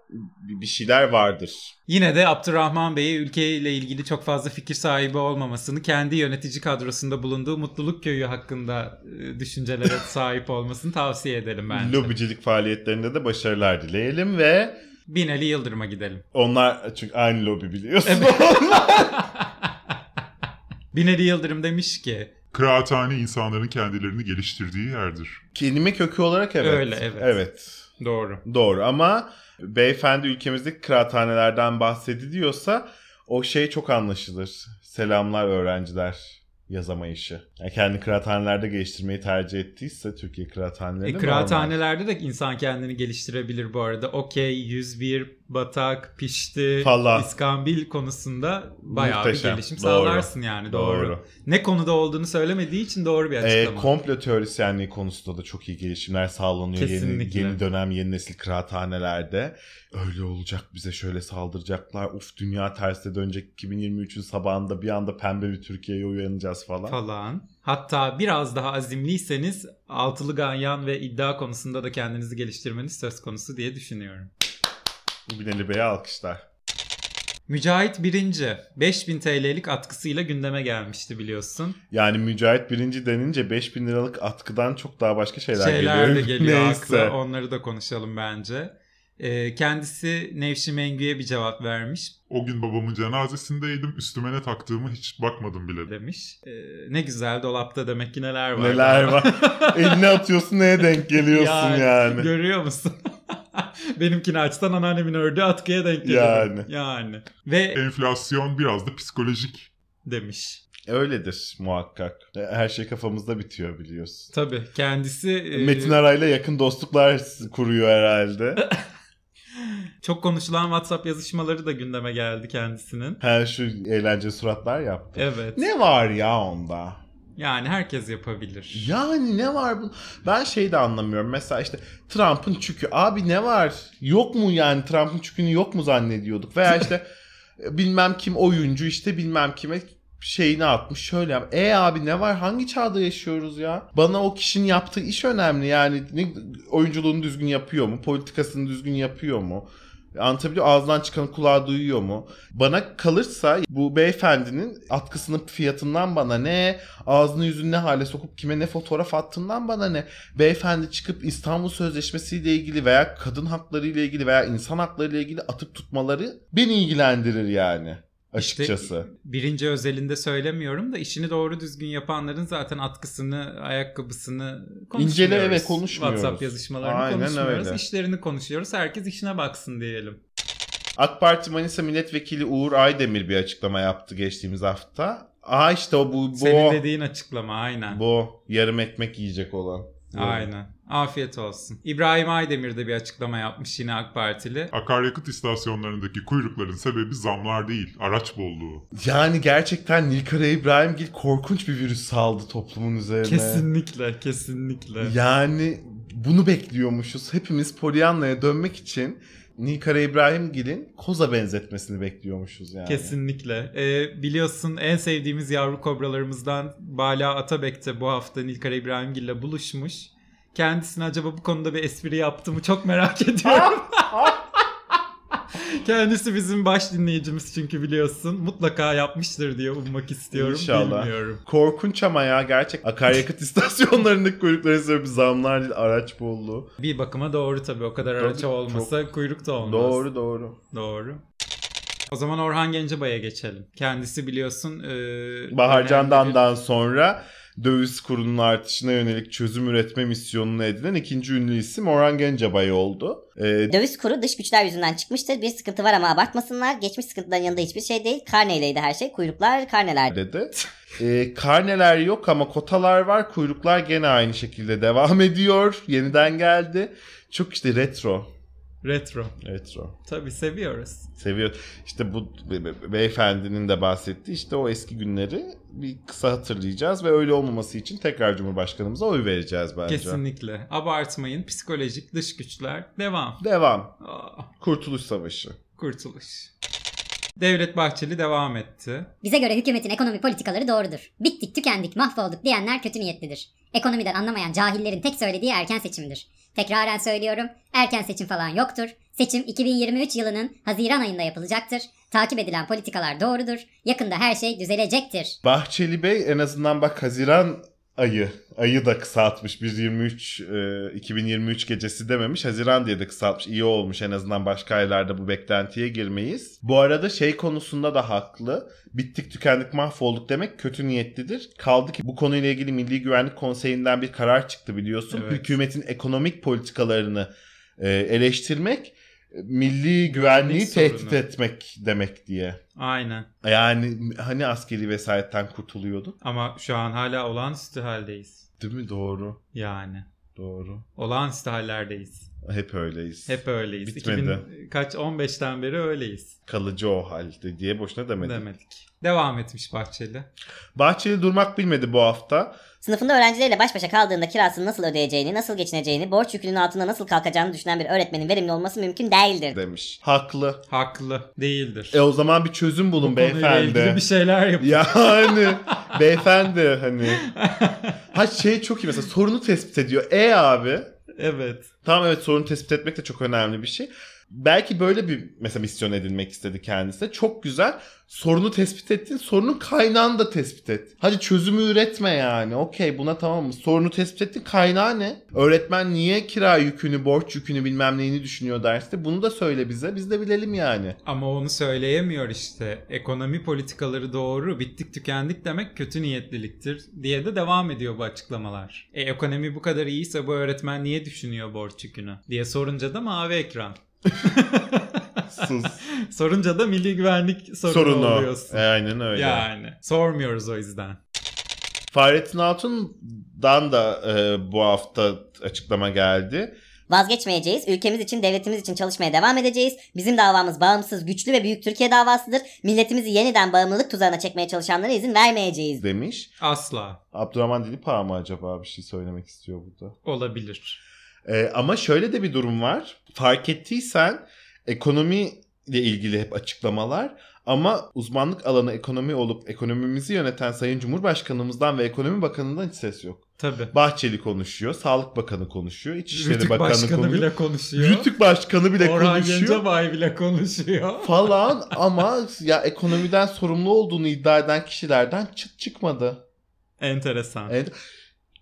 [0.61, 1.51] bir şeyler vardır.
[1.87, 7.59] Yine de Abdurrahman Bey'e ülkeyle ilgili çok fazla fikir sahibi olmamasını, kendi yönetici kadrosunda bulunduğu
[7.59, 11.93] Mutluluk Köyü hakkında e, düşüncelere sahip olmasını tavsiye edelim bence.
[11.99, 14.75] Lobicilik faaliyetlerinde de başarılar dileyelim ve
[15.09, 16.23] Binali Yıldırım'a gidelim.
[16.35, 18.13] onlar çünkü aynı lobi biliyorsun.
[20.95, 22.29] Binali Yıldırım demiş ki
[22.59, 25.29] Kıraathane insanların kendilerini geliştirdiği yerdir.
[25.55, 26.75] Kelime kökü olarak evet.
[26.75, 27.23] Öyle, evet.
[27.23, 27.85] Evet.
[28.05, 28.39] doğru.
[28.55, 29.31] Doğru ama
[29.61, 32.89] beyefendi ülkemizdeki kıraathanelerden bahsediliyorsa
[33.27, 34.67] o şey çok anlaşılır.
[34.83, 36.17] Selamlar öğrenciler
[36.69, 37.41] yazamayışı.
[37.61, 43.81] Yani kendi kıraathanelerde geliştirmeyi tercih ettiyse Türkiye kıraathaneleri E, kıraathanelerde de insan kendini geliştirebilir bu
[43.81, 44.09] arada.
[44.09, 47.23] Okey, 101, Batak, Pişti, Falan.
[47.23, 49.51] İskambil konusunda bayağı Muhteşem.
[49.51, 49.83] bir gelişim Doğru.
[49.83, 50.73] sağlarsın yani.
[50.73, 51.07] Doğru.
[51.07, 51.25] Doğru.
[51.47, 53.81] Ne konuda olduğunu söylemediği için doğru bir E, açıklama.
[53.81, 56.81] komplo teorisyenliği konusunda da çok iyi gelişimler sağlanıyor.
[56.83, 57.41] Yeni, Kesinlikle.
[57.41, 59.57] yeni dönem, yeni nesil kıraathanelerde.
[60.07, 62.11] Öyle olacak, bize şöyle saldıracaklar.
[62.11, 63.53] Uf dünya tersine dönecek.
[63.63, 66.91] 2023'ün sabahında bir anda pembe bir Türkiye'ye uyanacağız falan.
[66.91, 67.49] falan.
[67.63, 73.75] Hatta biraz daha azimliyseniz altılı ganyan ve iddia konusunda da kendinizi geliştirmeniz söz konusu diye
[73.75, 74.31] düşünüyorum.
[75.31, 76.49] Binali Bey'e alkışlar.
[77.49, 81.77] Mücahit birinci 5000 TL'lik atkısıyla gündeme gelmişti biliyorsun.
[81.93, 86.27] Yani Mücahit birinci denince 5000 liralık atkıdan çok daha başka şeyler, Şeyler de geliyor.
[86.27, 86.81] geliyor Neyse.
[87.03, 87.11] akla.
[87.17, 88.71] Onları da konuşalım bence.
[89.21, 93.95] Ee, kendisi Nevşin Mengü'ye bir cevap vermiş O gün babamın cenazesindeydim.
[93.97, 95.91] Üstüme ne taktığımı hiç bakmadım bile.
[95.91, 96.37] demiş.
[96.47, 96.51] Ee,
[96.89, 98.71] ne güzel dolapta demek ki neler var.
[98.71, 99.25] Neler var.
[99.77, 102.23] Eline atıyorsun neye denk geliyorsun yani.
[102.23, 102.93] Görüyor musun?
[104.01, 106.47] Benimkini açtan anneannemin ördüğü atkıya denk geliyor.
[106.47, 106.61] Yani.
[106.69, 107.23] Yani.
[107.47, 109.71] Ve Enflasyon biraz da psikolojik.
[110.07, 110.63] demiş.
[110.89, 112.17] Öyledir muhakkak.
[112.35, 114.33] Her şey kafamızda bitiyor biliyorsun.
[114.35, 117.23] Tabii kendisi e, Metin Aray'la yakın dostluklar
[117.53, 118.69] kuruyor herhalde.
[120.03, 123.17] çok konuşulan WhatsApp yazışmaları da gündeme geldi kendisinin.
[123.21, 125.21] Her şu eğlence suratlar yaptı.
[125.23, 125.59] Evet.
[125.59, 126.97] Ne var ya onda?
[127.39, 128.85] Yani herkes yapabilir.
[128.87, 129.93] Yani ne var bu?
[130.27, 131.31] Ben şey de anlamıyorum.
[131.31, 131.79] Mesela işte
[132.09, 132.89] Trump'ın çükü.
[132.93, 133.75] Abi ne var?
[134.01, 136.57] Yok mu yani Trump'ın çükünü yok mu zannediyorduk?
[136.57, 137.07] Veya işte
[137.71, 139.81] bilmem kim oyuncu işte bilmem kime
[140.21, 141.55] şeyini atmış şöyle yap.
[141.55, 142.37] E abi ne var?
[142.37, 143.89] Hangi çağda yaşıyoruz ya?
[143.97, 145.67] Bana o kişinin yaptığı iş önemli.
[145.67, 146.33] Yani ne,
[146.71, 148.03] oyunculuğunu düzgün yapıyor mu?
[148.03, 149.69] Politikasını düzgün yapıyor mu?
[150.19, 152.29] Anlatabiliyor Ağzından çıkanı kulağı duyuyor mu?
[152.51, 156.81] Bana kalırsa bu beyefendinin atkısının fiyatından bana ne?
[157.07, 160.05] Ağzını yüzünü ne hale sokup kime ne fotoğraf attığından bana ne?
[160.39, 165.21] Beyefendi çıkıp İstanbul Sözleşmesi ile ilgili veya kadın hakları ile ilgili veya insan hakları ile
[165.21, 167.99] ilgili atıp tutmaları beni ilgilendirir yani.
[168.39, 168.85] Açıkçası.
[168.85, 175.13] İşte birinci özelinde söylemiyorum da işini doğru düzgün yapanların zaten atkısını, ayakkabısını konuşmuyoruz.
[175.13, 176.21] İncele, evet, konuşmuyoruz.
[176.21, 177.67] WhatsApp yazışmalarını Aynen konuşmuyoruz.
[177.67, 177.77] öyle.
[177.77, 178.73] İşlerini konuşuyoruz.
[178.73, 180.19] Herkes işine baksın diyelim.
[180.97, 185.29] AK Parti Manisa Milletvekili Uğur Aydemir bir açıklama yaptı geçtiğimiz hafta.
[185.43, 188.01] Aa işte o bu bu Senin dediğin açıklama aynen.
[188.01, 189.87] bu yarım ekmek yiyecek olan.
[190.17, 190.67] Aynen.
[190.89, 191.79] Afiyet olsun.
[191.85, 194.69] İbrahim Aydemir de bir açıklama yapmış yine AK Partili.
[194.73, 198.87] Akaryakıt istasyonlarındaki kuyrukların sebebi zamlar değil, araç bolluğu.
[199.05, 203.29] Yani gerçekten Nilkara İbrahimgil korkunç bir virüs saldı toplumun üzerine.
[203.29, 205.09] Kesinlikle, kesinlikle.
[205.15, 205.81] Yani
[206.15, 207.35] bunu bekliyormuşuz.
[207.35, 209.19] Hepimiz Pollyanna'ya dönmek için
[209.59, 212.89] Nilkara İbrahimgil'in koza benzetmesini bekliyormuşuz yani.
[212.89, 213.73] Kesinlikle.
[213.77, 220.07] Ee, biliyorsun en sevdiğimiz yavru kobralarımızdan Bala Atabek de bu hafta Nilkara İbrahimgil ile buluşmuş.
[220.55, 223.81] Kendisine acaba bu konuda bir espri yaptı mı çok merak ediyorum.
[225.93, 228.41] Kendisi bizim baş dinleyicimiz çünkü biliyorsun.
[228.41, 230.53] Mutlaka yapmıştır diye ummak istiyorum.
[230.53, 231.03] İnşallah.
[231.03, 231.39] Bilmiyorum.
[231.47, 236.71] Korkunç ama ya gerçek akaryakıt istasyonlarındaki kuyrukların sebebi zamlar değil araç bolluğu.
[236.79, 237.85] Bir bakıma doğru tabii.
[237.85, 239.73] O kadar araç olmasa kuyruk da olmaz.
[239.73, 240.59] Doğru doğru.
[240.75, 241.15] Doğru.
[242.13, 243.67] O zaman Orhan Gencebay'a geçelim.
[243.77, 244.81] Kendisi biliyorsun...
[244.81, 244.87] E,
[245.57, 247.25] Bahar önemli bir- Candan'dan sonra
[247.65, 253.25] döviz kurunun artışına yönelik çözüm üretme misyonunu edinen ikinci ünlü isim Orhan Gencebay oldu.
[253.37, 253.43] Ee,
[253.73, 255.43] Döviz kuru dış güçler yüzünden çıkmıştır.
[255.43, 256.75] Bir sıkıntı var ama abartmasınlar.
[256.81, 258.21] Geçmiş sıkıntıların yanında hiçbir şey değil.
[258.31, 259.13] Karneyleydi her şey.
[259.13, 260.17] Kuyruklar karneler.
[260.17, 260.51] dedi.
[261.01, 263.33] Ee, karneler yok ama kotalar var.
[263.33, 265.83] Kuyruklar gene aynı şekilde devam ediyor.
[265.87, 266.93] Yeniden geldi.
[267.31, 268.38] Çok işte retro.
[268.85, 269.25] Retro.
[269.47, 269.91] Retro.
[270.07, 270.91] Tabii seviyoruz.
[271.17, 271.57] Seviyor.
[271.87, 277.11] İşte bu be- be- beyefendinin de bahsettiği işte o eski günleri bir kısa hatırlayacağız ve
[277.11, 279.97] öyle olmaması için tekrar Cumhurbaşkanımıza oy vereceğiz bence.
[279.97, 280.67] Kesinlikle.
[280.71, 281.43] Abartmayın.
[281.43, 283.39] Psikolojik dış güçler devam.
[283.45, 283.81] Devam.
[283.81, 285.51] Aa, Kurtuluş Savaşı.
[285.77, 286.51] kurtuluş.
[287.41, 289.05] Devlet Bahçeli devam etti.
[289.25, 291.11] Bize göre hükümetin ekonomi politikaları doğrudur.
[291.21, 293.49] Bittik, tükendik, mahvolduk diyenler kötü niyetlidir.
[293.75, 296.27] Ekonomiden anlamayan cahillerin tek söylediği erken seçimdir.
[296.57, 298.89] Tekraren söylüyorum, erken seçim falan yoktur.
[299.13, 301.83] Seçim 2023 yılının Haziran ayında yapılacaktır.
[302.11, 303.59] Takip edilen politikalar doğrudur.
[303.85, 305.41] Yakında her şey düzelecektir.
[305.45, 307.65] Bahçeli Bey en azından bak Haziran
[307.99, 308.29] ayı.
[308.57, 309.63] Ayı da kısaltmış.
[309.63, 312.45] Bir 23 e, 2023 gecesi dememiş.
[312.45, 313.47] Haziran diye de kısaltmış.
[313.47, 316.59] İyi olmuş en azından başka aylarda bu beklentiye girmeyiz.
[316.63, 318.71] Bu arada şey konusunda da haklı.
[318.95, 321.51] Bittik tükendik mahvolduk demek kötü niyetlidir.
[321.59, 325.21] Kaldı ki bu konuyla ilgili Milli Güvenlik Konseyi'nden bir karar çıktı biliyorsun.
[325.23, 325.33] Evet.
[325.33, 327.29] Hükümetin ekonomik politikalarını
[327.79, 328.93] e, eleştirmek
[329.33, 330.89] milli güvenliği sorunu.
[330.89, 332.61] tehdit etmek demek diye.
[332.77, 333.27] Aynen.
[333.45, 336.19] Yani hani askeri vesayetten kurtuluyorduk?
[336.23, 338.51] Ama şu an hala olağanüstü haldeyiz.
[338.63, 338.89] Değil mi?
[338.89, 339.43] Doğru.
[339.55, 340.05] Yani.
[340.37, 340.81] Doğru.
[340.97, 342.29] Olağanüstü hallerdeyiz.
[342.51, 343.29] Hep öyleyiz.
[343.29, 343.97] Hep öyleyiz.
[343.97, 344.21] Bitmedi.
[344.21, 346.37] 2000 kaç 15'ten beri öyleyiz.
[346.47, 348.37] Kalıcı o halde diye boşuna demedik.
[348.37, 348.89] Demedik.
[349.03, 350.23] Devam etmiş Bahçeli.
[350.77, 352.57] Bahçeli durmak bilmedi bu hafta.
[352.81, 357.53] Sınıfında öğrencileriyle baş başa kaldığında kirasını nasıl ödeyeceğini, nasıl geçineceğini, borç yükünün altında nasıl kalkacağını
[357.55, 359.57] düşünen bir öğretmenin verimli olması mümkün değildir.
[359.57, 359.99] demiş.
[360.03, 360.63] Haklı.
[360.71, 361.23] Haklı.
[361.41, 361.91] Değildir.
[361.95, 363.97] E o zaman bir çözüm bulun Bu konuyla ilgili beyefendi.
[363.97, 364.67] bir şey- şeyler yapın.
[364.67, 365.49] Yani
[366.01, 367.11] beyefendi hani.
[368.13, 370.13] Ha şey çok iyi mesela sorunu tespit ediyor.
[370.13, 370.79] E abi.
[371.19, 371.65] Evet.
[371.85, 373.91] Tamam evet sorunu tespit etmek de çok önemli bir şey.
[374.31, 377.01] Belki böyle bir mesela misyon edinmek istedi kendisi.
[377.01, 377.13] de.
[377.13, 377.79] Çok güzel.
[378.07, 379.17] Sorunu tespit ettin.
[379.17, 380.89] Sorunun kaynağını da tespit et.
[380.99, 382.57] Hadi çözümü üretme yani.
[382.57, 383.53] Okey buna tamam mı?
[383.53, 384.41] Sorunu tespit ettin.
[384.41, 385.17] Kaynağı ne?
[385.35, 389.05] Öğretmen niye kira yükünü, borç yükünü bilmem neyini düşünüyor derste.
[389.05, 389.97] Bunu da söyle bize.
[389.97, 390.97] Biz de bilelim yani.
[391.07, 392.87] Ama onu söyleyemiyor işte.
[392.91, 398.91] Ekonomi politikaları doğru, bittik tükendik demek kötü niyetliliktir diye de devam ediyor bu açıklamalar.
[398.95, 403.35] E ekonomi bu kadar iyiyse bu öğretmen niye düşünüyor borç yükünü diye sorunca da mavi
[403.35, 403.75] ekran.
[405.49, 405.65] Sus.
[406.11, 408.07] Sorunca da milli güvenlik sorunu, Sorunu.
[408.15, 408.57] oluyorsun.
[408.57, 409.23] E, aynen öyle.
[409.23, 410.97] Yani sormuyoruz o yüzden.
[411.93, 416.55] Fahrettin Altun'dan da e, bu hafta açıklama geldi.
[416.91, 417.69] Vazgeçmeyeceğiz.
[417.69, 419.75] Ülkemiz için, devletimiz için çalışmaya devam edeceğiz.
[419.97, 422.43] Bizim davamız bağımsız, güçlü ve büyük Türkiye davasıdır.
[422.63, 425.83] Milletimizi yeniden bağımlılık tuzağına çekmeye çalışanlara izin vermeyeceğiz.
[425.83, 426.31] demiş.
[426.41, 429.95] Asla Abdurrahman Dilipağ mı acaba bir şey söylemek istiyor burada?
[430.05, 430.81] olabilir.
[431.29, 432.97] Ee, ama şöyle de bir durum var.
[433.15, 434.27] Fark ettiysen
[434.67, 435.31] ekonomi
[435.67, 437.15] ile ilgili hep açıklamalar
[437.47, 443.29] ama uzmanlık alanı ekonomi olup ekonomimizi yöneten Sayın Cumhurbaşkanımızdan ve Ekonomi Bakanı'ndan hiç ses yok.
[443.39, 443.75] Tabii.
[443.75, 447.23] Bahçeli konuşuyor, Sağlık Bakanı konuşuyor, İçişleri Rütük Bakanı Başkanı konuşuyor.
[447.23, 447.89] bile konuşuyor.
[447.89, 451.03] Rütük Başkanı bile Orhan konuşuyor Gencebay bile konuşuyor.
[451.07, 456.25] falan ama ya ekonomiden sorumlu olduğunu iddia eden kişilerden çıt çıkmadı.
[456.81, 457.51] Enteresan.
[457.51, 457.73] Evet.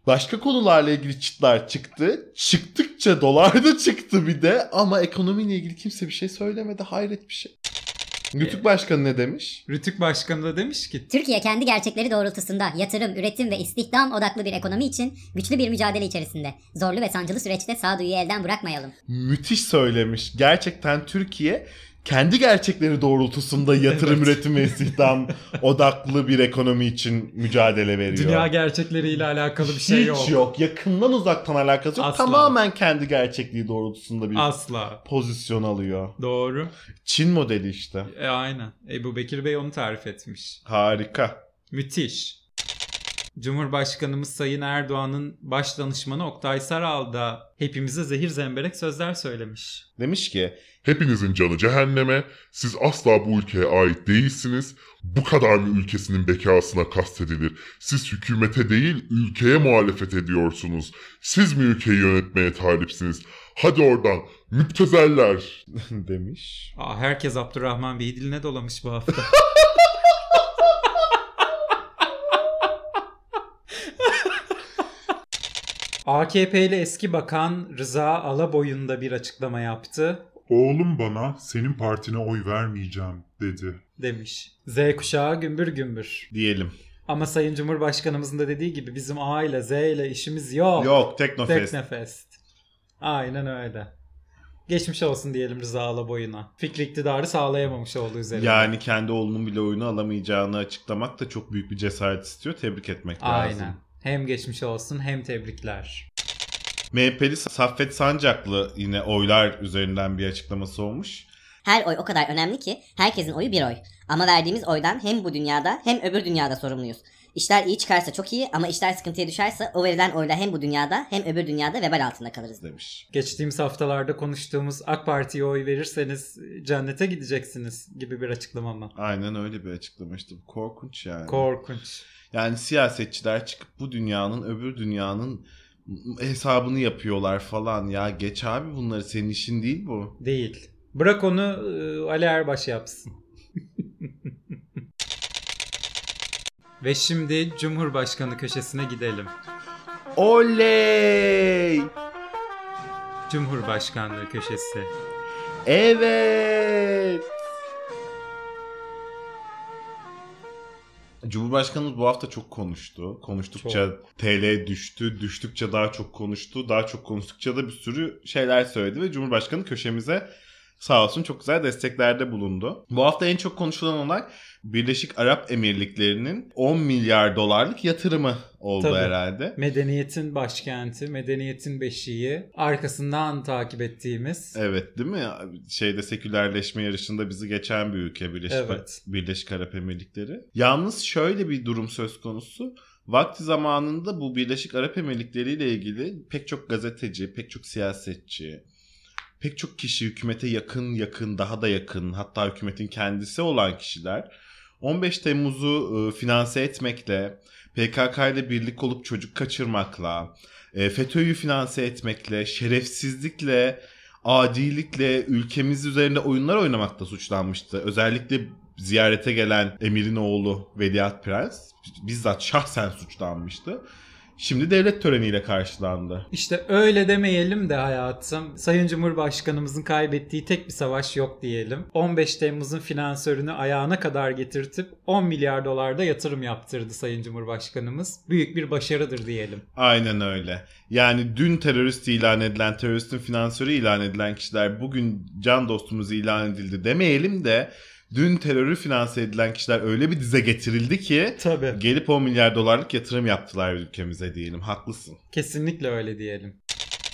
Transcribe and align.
Başka 0.07 0.41
konularla 0.41 0.91
ilgili 0.91 1.21
çıtlar 1.21 1.69
çıktı. 1.69 2.33
Çıktıkça 2.35 3.21
dolar 3.21 3.65
da 3.65 3.79
çıktı 3.79 4.27
bir 4.27 4.43
de 4.43 4.71
ama 4.71 5.01
ekonomiyle 5.01 5.55
ilgili 5.55 5.77
kimse 5.77 6.09
bir 6.09 6.13
şey 6.13 6.29
söylemedi. 6.29 6.83
Hayret 6.83 7.29
bir 7.29 7.35
şey. 7.35 7.57
Rütük 8.35 8.65
Başkanı 8.65 9.05
ne 9.05 9.19
demiş? 9.19 9.65
Rütük 9.69 10.01
Başkanı 10.01 10.43
da 10.43 10.57
demiş 10.57 10.89
ki 10.89 11.09
Türkiye 11.09 11.41
kendi 11.41 11.65
gerçekleri 11.65 12.11
doğrultusunda 12.11 12.73
yatırım, 12.77 13.13
üretim 13.17 13.51
ve 13.51 13.59
istihdam 13.59 14.13
odaklı 14.13 14.45
bir 14.45 14.53
ekonomi 14.53 14.85
için 14.85 15.19
güçlü 15.35 15.59
bir 15.59 15.69
mücadele 15.69 16.05
içerisinde. 16.05 16.55
Zorlu 16.75 17.01
ve 17.01 17.09
sancılı 17.09 17.41
süreçte 17.41 17.77
sağduyuyu 17.77 18.15
elden 18.15 18.45
bırakmayalım. 18.45 18.93
Müthiş 19.09 19.61
söylemiş. 19.61 20.33
Gerçekten 20.37 21.07
Türkiye 21.07 21.67
kendi 22.07 22.39
gerçekleri 22.39 23.01
doğrultusunda 23.01 23.77
yatırım, 23.77 24.15
Evet. 24.19 24.27
üretim 24.29 24.57
ve 24.57 24.65
istihdam 24.65 25.29
odaklı 25.63 26.29
bir 26.29 26.39
ekonomi 26.39 26.87
için 26.87 27.31
mücadele 27.35 27.99
veriyor. 27.99 28.29
dünya 28.29 28.47
gerçekleriyle 28.47 29.25
alakalı 29.25 29.69
bir 29.69 29.81
şey 29.81 30.01
Hiç 30.01 30.07
yok. 30.07 30.29
yok. 30.31 30.61
Yakından 30.61 31.13
uzaktan 31.13 31.55
alakası 31.55 32.01
yok. 32.01 32.09
Asla. 32.09 32.25
Tamamen 32.25 32.75
kendi 32.75 33.09
gerçekliği 33.09 33.69
doğrultusunda 33.69 34.31
bir 34.31 34.49
Asla. 34.49 35.03
pozisyon 35.07 35.63
alıyor. 35.63 36.09
Doğru. 36.23 36.69
Çin 37.05 37.31
modeli 37.31 37.69
işte. 37.69 38.05
E 38.21 38.27
aynen. 38.27 38.73
Ebu 38.91 39.17
Bekir 39.17 39.45
Bey 39.45 39.57
onu 39.57 39.71
tarif 39.71 40.07
etmiş. 40.07 40.61
Harika. 40.65 41.37
Müthiş. 41.73 42.46
Cumhurbaşkanımız 43.39 44.31
Sayın 44.31 44.61
Erdoğan'ın 44.61 45.39
baş 45.41 45.79
danışmanı 45.79 46.27
Oktay 46.27 46.61
Saral 46.61 47.13
da 47.13 47.55
hepimize 47.59 48.05
zehir 48.05 48.29
zemberek 48.29 48.77
sözler 48.77 49.15
söylemiş. 49.15 49.85
Demiş 50.01 50.31
ki 50.31 50.55
Hepinizin 50.87 51.35
canı 51.35 51.59
cehenneme, 51.59 52.25
siz 52.51 52.77
asla 52.81 53.27
bu 53.27 53.39
ülkeye 53.39 53.65
ait 53.65 54.07
değilsiniz. 54.07 54.75
Bu 55.03 55.25
kadar 55.25 55.57
mı 55.57 55.79
ülkesinin 55.79 56.29
bekasına 56.29 56.91
kastedilir? 56.91 57.53
Siz 57.81 58.13
hükümete 58.13 58.69
değil, 58.69 59.05
ülkeye 59.11 59.59
muhalefet 59.59 60.15
ediyorsunuz. 60.15 60.93
Siz 61.21 61.53
mi 61.53 61.65
ülkeyi 61.65 61.99
yönetmeye 61.99 62.53
talipsiniz? 62.53 63.23
Hadi 63.55 63.83
oradan, 63.83 64.19
müptezeller. 64.51 65.67
demiş. 65.91 66.75
Aa, 66.77 66.99
herkes 66.99 67.37
Abdurrahman 67.37 68.01
Bey'i 68.01 68.17
diline 68.17 68.43
dolamış 68.43 68.85
bu 68.85 68.93
hafta. 68.93 69.13
AKP'li 76.07 76.75
eski 76.75 77.13
bakan 77.13 77.69
Rıza 77.79 78.15
Alaboy'un 78.19 78.89
da 78.89 79.01
bir 79.01 79.13
açıklama 79.13 79.61
yaptı. 79.61 80.23
Oğlum 80.49 80.99
bana 80.99 81.37
senin 81.39 81.73
partine 81.73 82.19
oy 82.19 82.45
vermeyeceğim 82.47 83.25
dedi. 83.41 83.81
Demiş. 83.99 84.53
Z 84.67 84.79
kuşağı 84.97 85.41
gümbür 85.41 85.69
gümbür. 85.69 86.31
Diyelim. 86.35 86.73
Ama 87.09 87.27
Sayın 87.27 87.55
Cumhurbaşkanımızın 87.55 88.39
da 88.39 88.49
dediği 88.49 88.73
gibi 88.73 88.95
bizim 88.95 89.19
A 89.19 89.43
ile 89.43 89.63
Z 89.63 89.71
ile 89.71 90.11
işimiz 90.11 90.55
yok. 90.55 90.85
Yok 90.85 91.19
Teknofest. 91.19 91.73
Teknofest. 91.73 92.27
Aynen 93.01 93.47
öyle. 93.47 93.87
Geçmiş 94.69 95.03
olsun 95.03 95.35
diyelim 95.35 95.61
Rıza 95.61 95.83
Alaboy'una. 95.83 96.51
Fikri 96.57 96.83
iktidarı 96.83 97.27
sağlayamamış 97.27 97.97
olduğu 97.97 98.19
üzerine. 98.19 98.47
Yani 98.47 98.79
kendi 98.79 99.13
oğlunun 99.13 99.47
bile 99.47 99.61
oyunu 99.61 99.87
alamayacağını 99.87 100.57
açıklamak 100.57 101.21
da 101.21 101.29
çok 101.29 101.53
büyük 101.53 101.71
bir 101.71 101.77
cesaret 101.77 102.25
istiyor. 102.25 102.57
Tebrik 102.57 102.89
etmek 102.89 103.23
lazım. 103.23 103.59
Aynen. 103.61 103.75
Hem 104.07 104.27
geçmiş 104.27 104.63
olsun 104.63 105.01
hem 105.01 105.23
tebrikler. 105.23 106.13
MHP'li 106.93 107.37
Saffet 107.37 107.95
Sancaklı 107.95 108.73
yine 108.77 109.03
oylar 109.03 109.59
üzerinden 109.61 110.19
bir 110.19 110.27
açıklaması 110.27 110.83
olmuş. 110.83 111.27
Her 111.65 111.87
oy 111.87 111.97
o 111.99 112.05
kadar 112.05 112.29
önemli 112.29 112.59
ki 112.59 112.81
herkesin 112.97 113.33
oyu 113.33 113.53
bir 113.53 113.63
oy. 113.63 113.75
Ama 114.09 114.27
verdiğimiz 114.27 114.69
oydan 114.69 115.05
hem 115.05 115.25
bu 115.25 115.35
dünyada 115.35 115.81
hem 115.85 116.01
öbür 116.03 116.25
dünyada 116.25 116.57
sorumluyuz. 116.57 116.97
İşler 117.35 117.67
iyi 117.67 117.79
çıkarsa 117.79 118.13
çok 118.13 118.33
iyi 118.33 118.49
ama 118.53 118.69
işler 118.69 118.93
sıkıntıya 118.93 119.27
düşerse 119.29 119.71
o 119.75 119.85
verilen 119.85 120.11
oyla 120.11 120.37
hem 120.37 120.53
bu 120.53 120.63
dünyada 120.63 121.07
hem 121.11 121.23
öbür 121.23 121.47
dünyada 121.47 121.83
vebal 121.83 122.07
altında 122.07 122.33
kalırız. 122.33 122.63
demiş. 122.63 123.09
Geçtiğimiz 123.13 123.59
haftalarda 123.59 124.17
konuştuğumuz 124.17 124.83
AK 124.87 125.07
Parti'ye 125.07 125.45
oy 125.45 125.67
verirseniz 125.67 126.39
cennete 126.63 127.07
gideceksiniz 127.07 127.99
gibi 127.99 128.21
bir 128.21 128.31
açıklama 128.31 128.75
mı? 128.75 128.91
Aynen 128.97 129.35
öyle 129.35 129.65
bir 129.65 129.71
açıklama 129.71 130.17
işte. 130.17 130.35
Korkunç 130.47 131.07
yani. 131.07 131.27
Korkunç. 131.27 132.03
Yani 132.37 132.57
siyasetçiler 132.57 133.47
çıkıp 133.47 133.69
bu 133.81 133.93
dünyanın 133.93 134.43
öbür 134.43 134.77
dünyanın 134.77 135.47
hesabını 136.21 136.79
yapıyorlar 136.79 137.39
falan. 137.39 137.89
Ya 137.89 138.11
geç 138.11 138.45
abi 138.45 138.75
bunları 138.75 139.05
senin 139.05 139.29
işin 139.29 139.63
değil 139.63 139.87
bu. 139.87 140.17
Değil. 140.21 140.71
Bırak 140.95 141.25
onu 141.25 141.43
e, 141.43 142.11
Ali 142.11 142.25
Erbaş 142.25 142.69
yapsın. 142.69 143.13
Ve 146.85 146.95
şimdi 146.95 147.53
Cumhurbaşkanı 147.59 148.37
köşesine 148.37 148.85
gidelim. 148.85 149.27
Oley! 150.17 151.83
Cumhurbaşkanlığı 153.31 154.29
köşesi. 154.29 154.83
Evet. 155.67 157.36
Cumhurbaşkanımız 161.29 161.99
bu 161.99 162.07
hafta 162.07 162.31
çok 162.31 162.51
konuştu. 162.51 163.21
Konuştukça 163.23 163.91
TL 164.19 164.67
düştü, 164.67 165.21
düştükçe 165.21 165.73
daha 165.73 165.93
çok 165.93 166.13
konuştu, 166.13 166.69
daha 166.69 166.87
çok 166.87 167.05
konuştukça 167.05 167.57
da 167.57 167.67
bir 167.67 167.73
sürü 167.73 168.21
şeyler 168.25 168.65
söyledi 168.65 169.01
ve 169.01 169.13
Cumhurbaşkanı 169.13 169.65
köşemize 169.65 170.31
sağ 170.79 171.05
olsun 171.05 171.23
çok 171.23 171.41
güzel 171.41 171.63
desteklerde 171.63 172.33
bulundu. 172.33 172.87
Bu 172.91 173.05
hafta 173.05 173.27
en 173.27 173.37
çok 173.37 173.59
konuşulan 173.59 173.99
olay 173.99 174.23
Birleşik 174.65 175.19
Arap 175.19 175.53
Emirlikleri'nin 175.53 176.53
10 176.55 176.79
milyar 176.79 177.37
dolarlık 177.37 177.85
yatırımı 177.85 178.39
oldu 178.61 178.83
Tabii. 178.83 178.95
herhalde. 178.95 179.55
Medeniyetin 179.57 180.35
başkenti, 180.35 181.07
medeniyetin 181.07 181.81
beşiği. 181.81 182.43
Arkasından 182.55 183.45
takip 183.45 183.81
ettiğimiz. 183.81 184.55
Evet 184.59 184.99
değil 184.99 185.11
mi? 185.11 185.25
Şeyde 185.69 186.03
sekülerleşme 186.03 186.83
yarışında 186.83 187.29
bizi 187.29 187.49
geçen 187.49 187.93
bir 187.93 187.99
ülke 187.99 188.35
Birleşik, 188.35 188.59
Evet. 188.67 189.03
Birleşik 189.07 189.53
Arap 189.53 189.75
Emirlikleri. 189.75 190.41
Yalnız 190.55 191.01
şöyle 191.01 191.49
bir 191.49 191.65
durum 191.65 191.89
söz 191.89 192.21
konusu. 192.21 192.75
Vakti 193.07 193.45
zamanında 193.45 194.21
bu 194.21 194.37
Birleşik 194.37 194.75
Arap 194.75 194.99
Emirlikleri 194.99 195.53
ile 195.53 195.71
ilgili 195.71 196.27
pek 196.31 196.49
çok 196.49 196.71
gazeteci, 196.71 197.35
pek 197.35 197.51
çok 197.51 197.67
siyasetçi, 197.67 198.65
pek 199.47 199.59
çok 199.59 199.79
kişi 199.79 200.07
hükümete 200.07 200.49
yakın 200.49 200.95
yakın 200.95 201.39
daha 201.39 201.63
da 201.63 201.69
yakın 201.69 202.13
hatta 202.13 202.47
hükümetin 202.47 202.87
kendisi 202.87 203.43
olan 203.43 203.79
kişiler 203.79 204.31
15 204.81 205.19
Temmuz'u 205.19 206.09
e, 206.09 206.19
finanse 206.19 206.61
etmekle, 206.61 207.39
PKK 207.75 208.19
ile 208.19 208.51
birlik 208.51 208.83
olup 208.83 209.05
çocuk 209.05 209.35
kaçırmakla, 209.35 210.35
e, 210.75 210.91
FETÖ'yü 210.91 211.35
finanse 211.35 211.83
etmekle, 211.83 212.47
şerefsizlikle, 212.47 213.81
adilikle 214.25 215.25
ülkemiz 215.25 215.87
üzerinde 215.87 216.21
oyunlar 216.21 216.57
oynamakta 216.57 217.05
suçlanmıştı. 217.05 217.79
Özellikle 217.79 218.41
ziyarete 218.79 219.33
gelen 219.33 219.77
Emir'in 219.81 220.17
oğlu 220.17 220.69
Veliaht 220.79 221.25
Prens 221.25 221.71
bizzat 222.03 222.43
şahsen 222.43 222.91
suçlanmıştı. 222.91 223.81
Şimdi 224.39 224.71
devlet 224.71 225.03
töreniyle 225.03 225.43
karşılandı. 225.43 226.27
İşte 226.33 226.65
öyle 226.69 227.09
demeyelim 227.09 227.69
de 227.69 227.75
hayatım. 227.75 228.59
Sayın 228.59 228.87
Cumhurbaşkanımızın 228.87 229.83
kaybettiği 229.83 230.45
tek 230.45 230.67
bir 230.67 230.73
savaş 230.73 231.17
yok 231.17 231.43
diyelim. 231.43 231.87
15 231.95 232.37
Temmuz'un 232.37 232.79
finansörünü 232.79 233.53
ayağına 233.53 234.01
kadar 234.01 234.31
getirtip 234.31 234.87
10 235.07 235.25
milyar 235.25 235.65
dolarda 235.65 236.05
yatırım 236.05 236.43
yaptırdı 236.43 236.95
Sayın 236.95 237.23
Cumhurbaşkanımız. 237.23 238.21
Büyük 238.29 238.57
bir 238.57 238.71
başarıdır 238.71 239.27
diyelim. 239.27 239.61
Aynen 239.77 240.21
öyle. 240.21 240.65
Yani 240.91 241.37
dün 241.37 241.57
terörist 241.57 242.09
ilan 242.09 242.41
edilen, 242.41 242.77
teröristin 242.77 243.19
finansörü 243.19 243.73
ilan 243.73 244.01
edilen 244.01 244.35
kişiler 244.35 244.81
bugün 244.81 245.27
can 245.41 245.69
dostumuz 245.69 246.13
ilan 246.13 246.53
edildi 246.53 246.85
demeyelim 246.85 247.45
de 247.45 247.71
dün 248.15 248.37
terörü 248.37 248.77
finanse 248.77 249.23
edilen 249.23 249.53
kişiler 249.53 249.81
öyle 249.81 250.11
bir 250.11 250.21
dize 250.21 250.41
getirildi 250.41 251.01
ki 251.01 251.37
Tabii. 251.41 251.75
gelip 251.79 252.11
10 252.11 252.23
milyar 252.23 252.55
dolarlık 252.55 252.95
yatırım 252.95 253.27
yaptılar 253.27 253.75
ülkemize 253.75 254.35
diyelim. 254.35 254.61
Haklısın. 254.61 255.17
Kesinlikle 255.33 255.89
öyle 255.89 256.19
diyelim. 256.19 256.57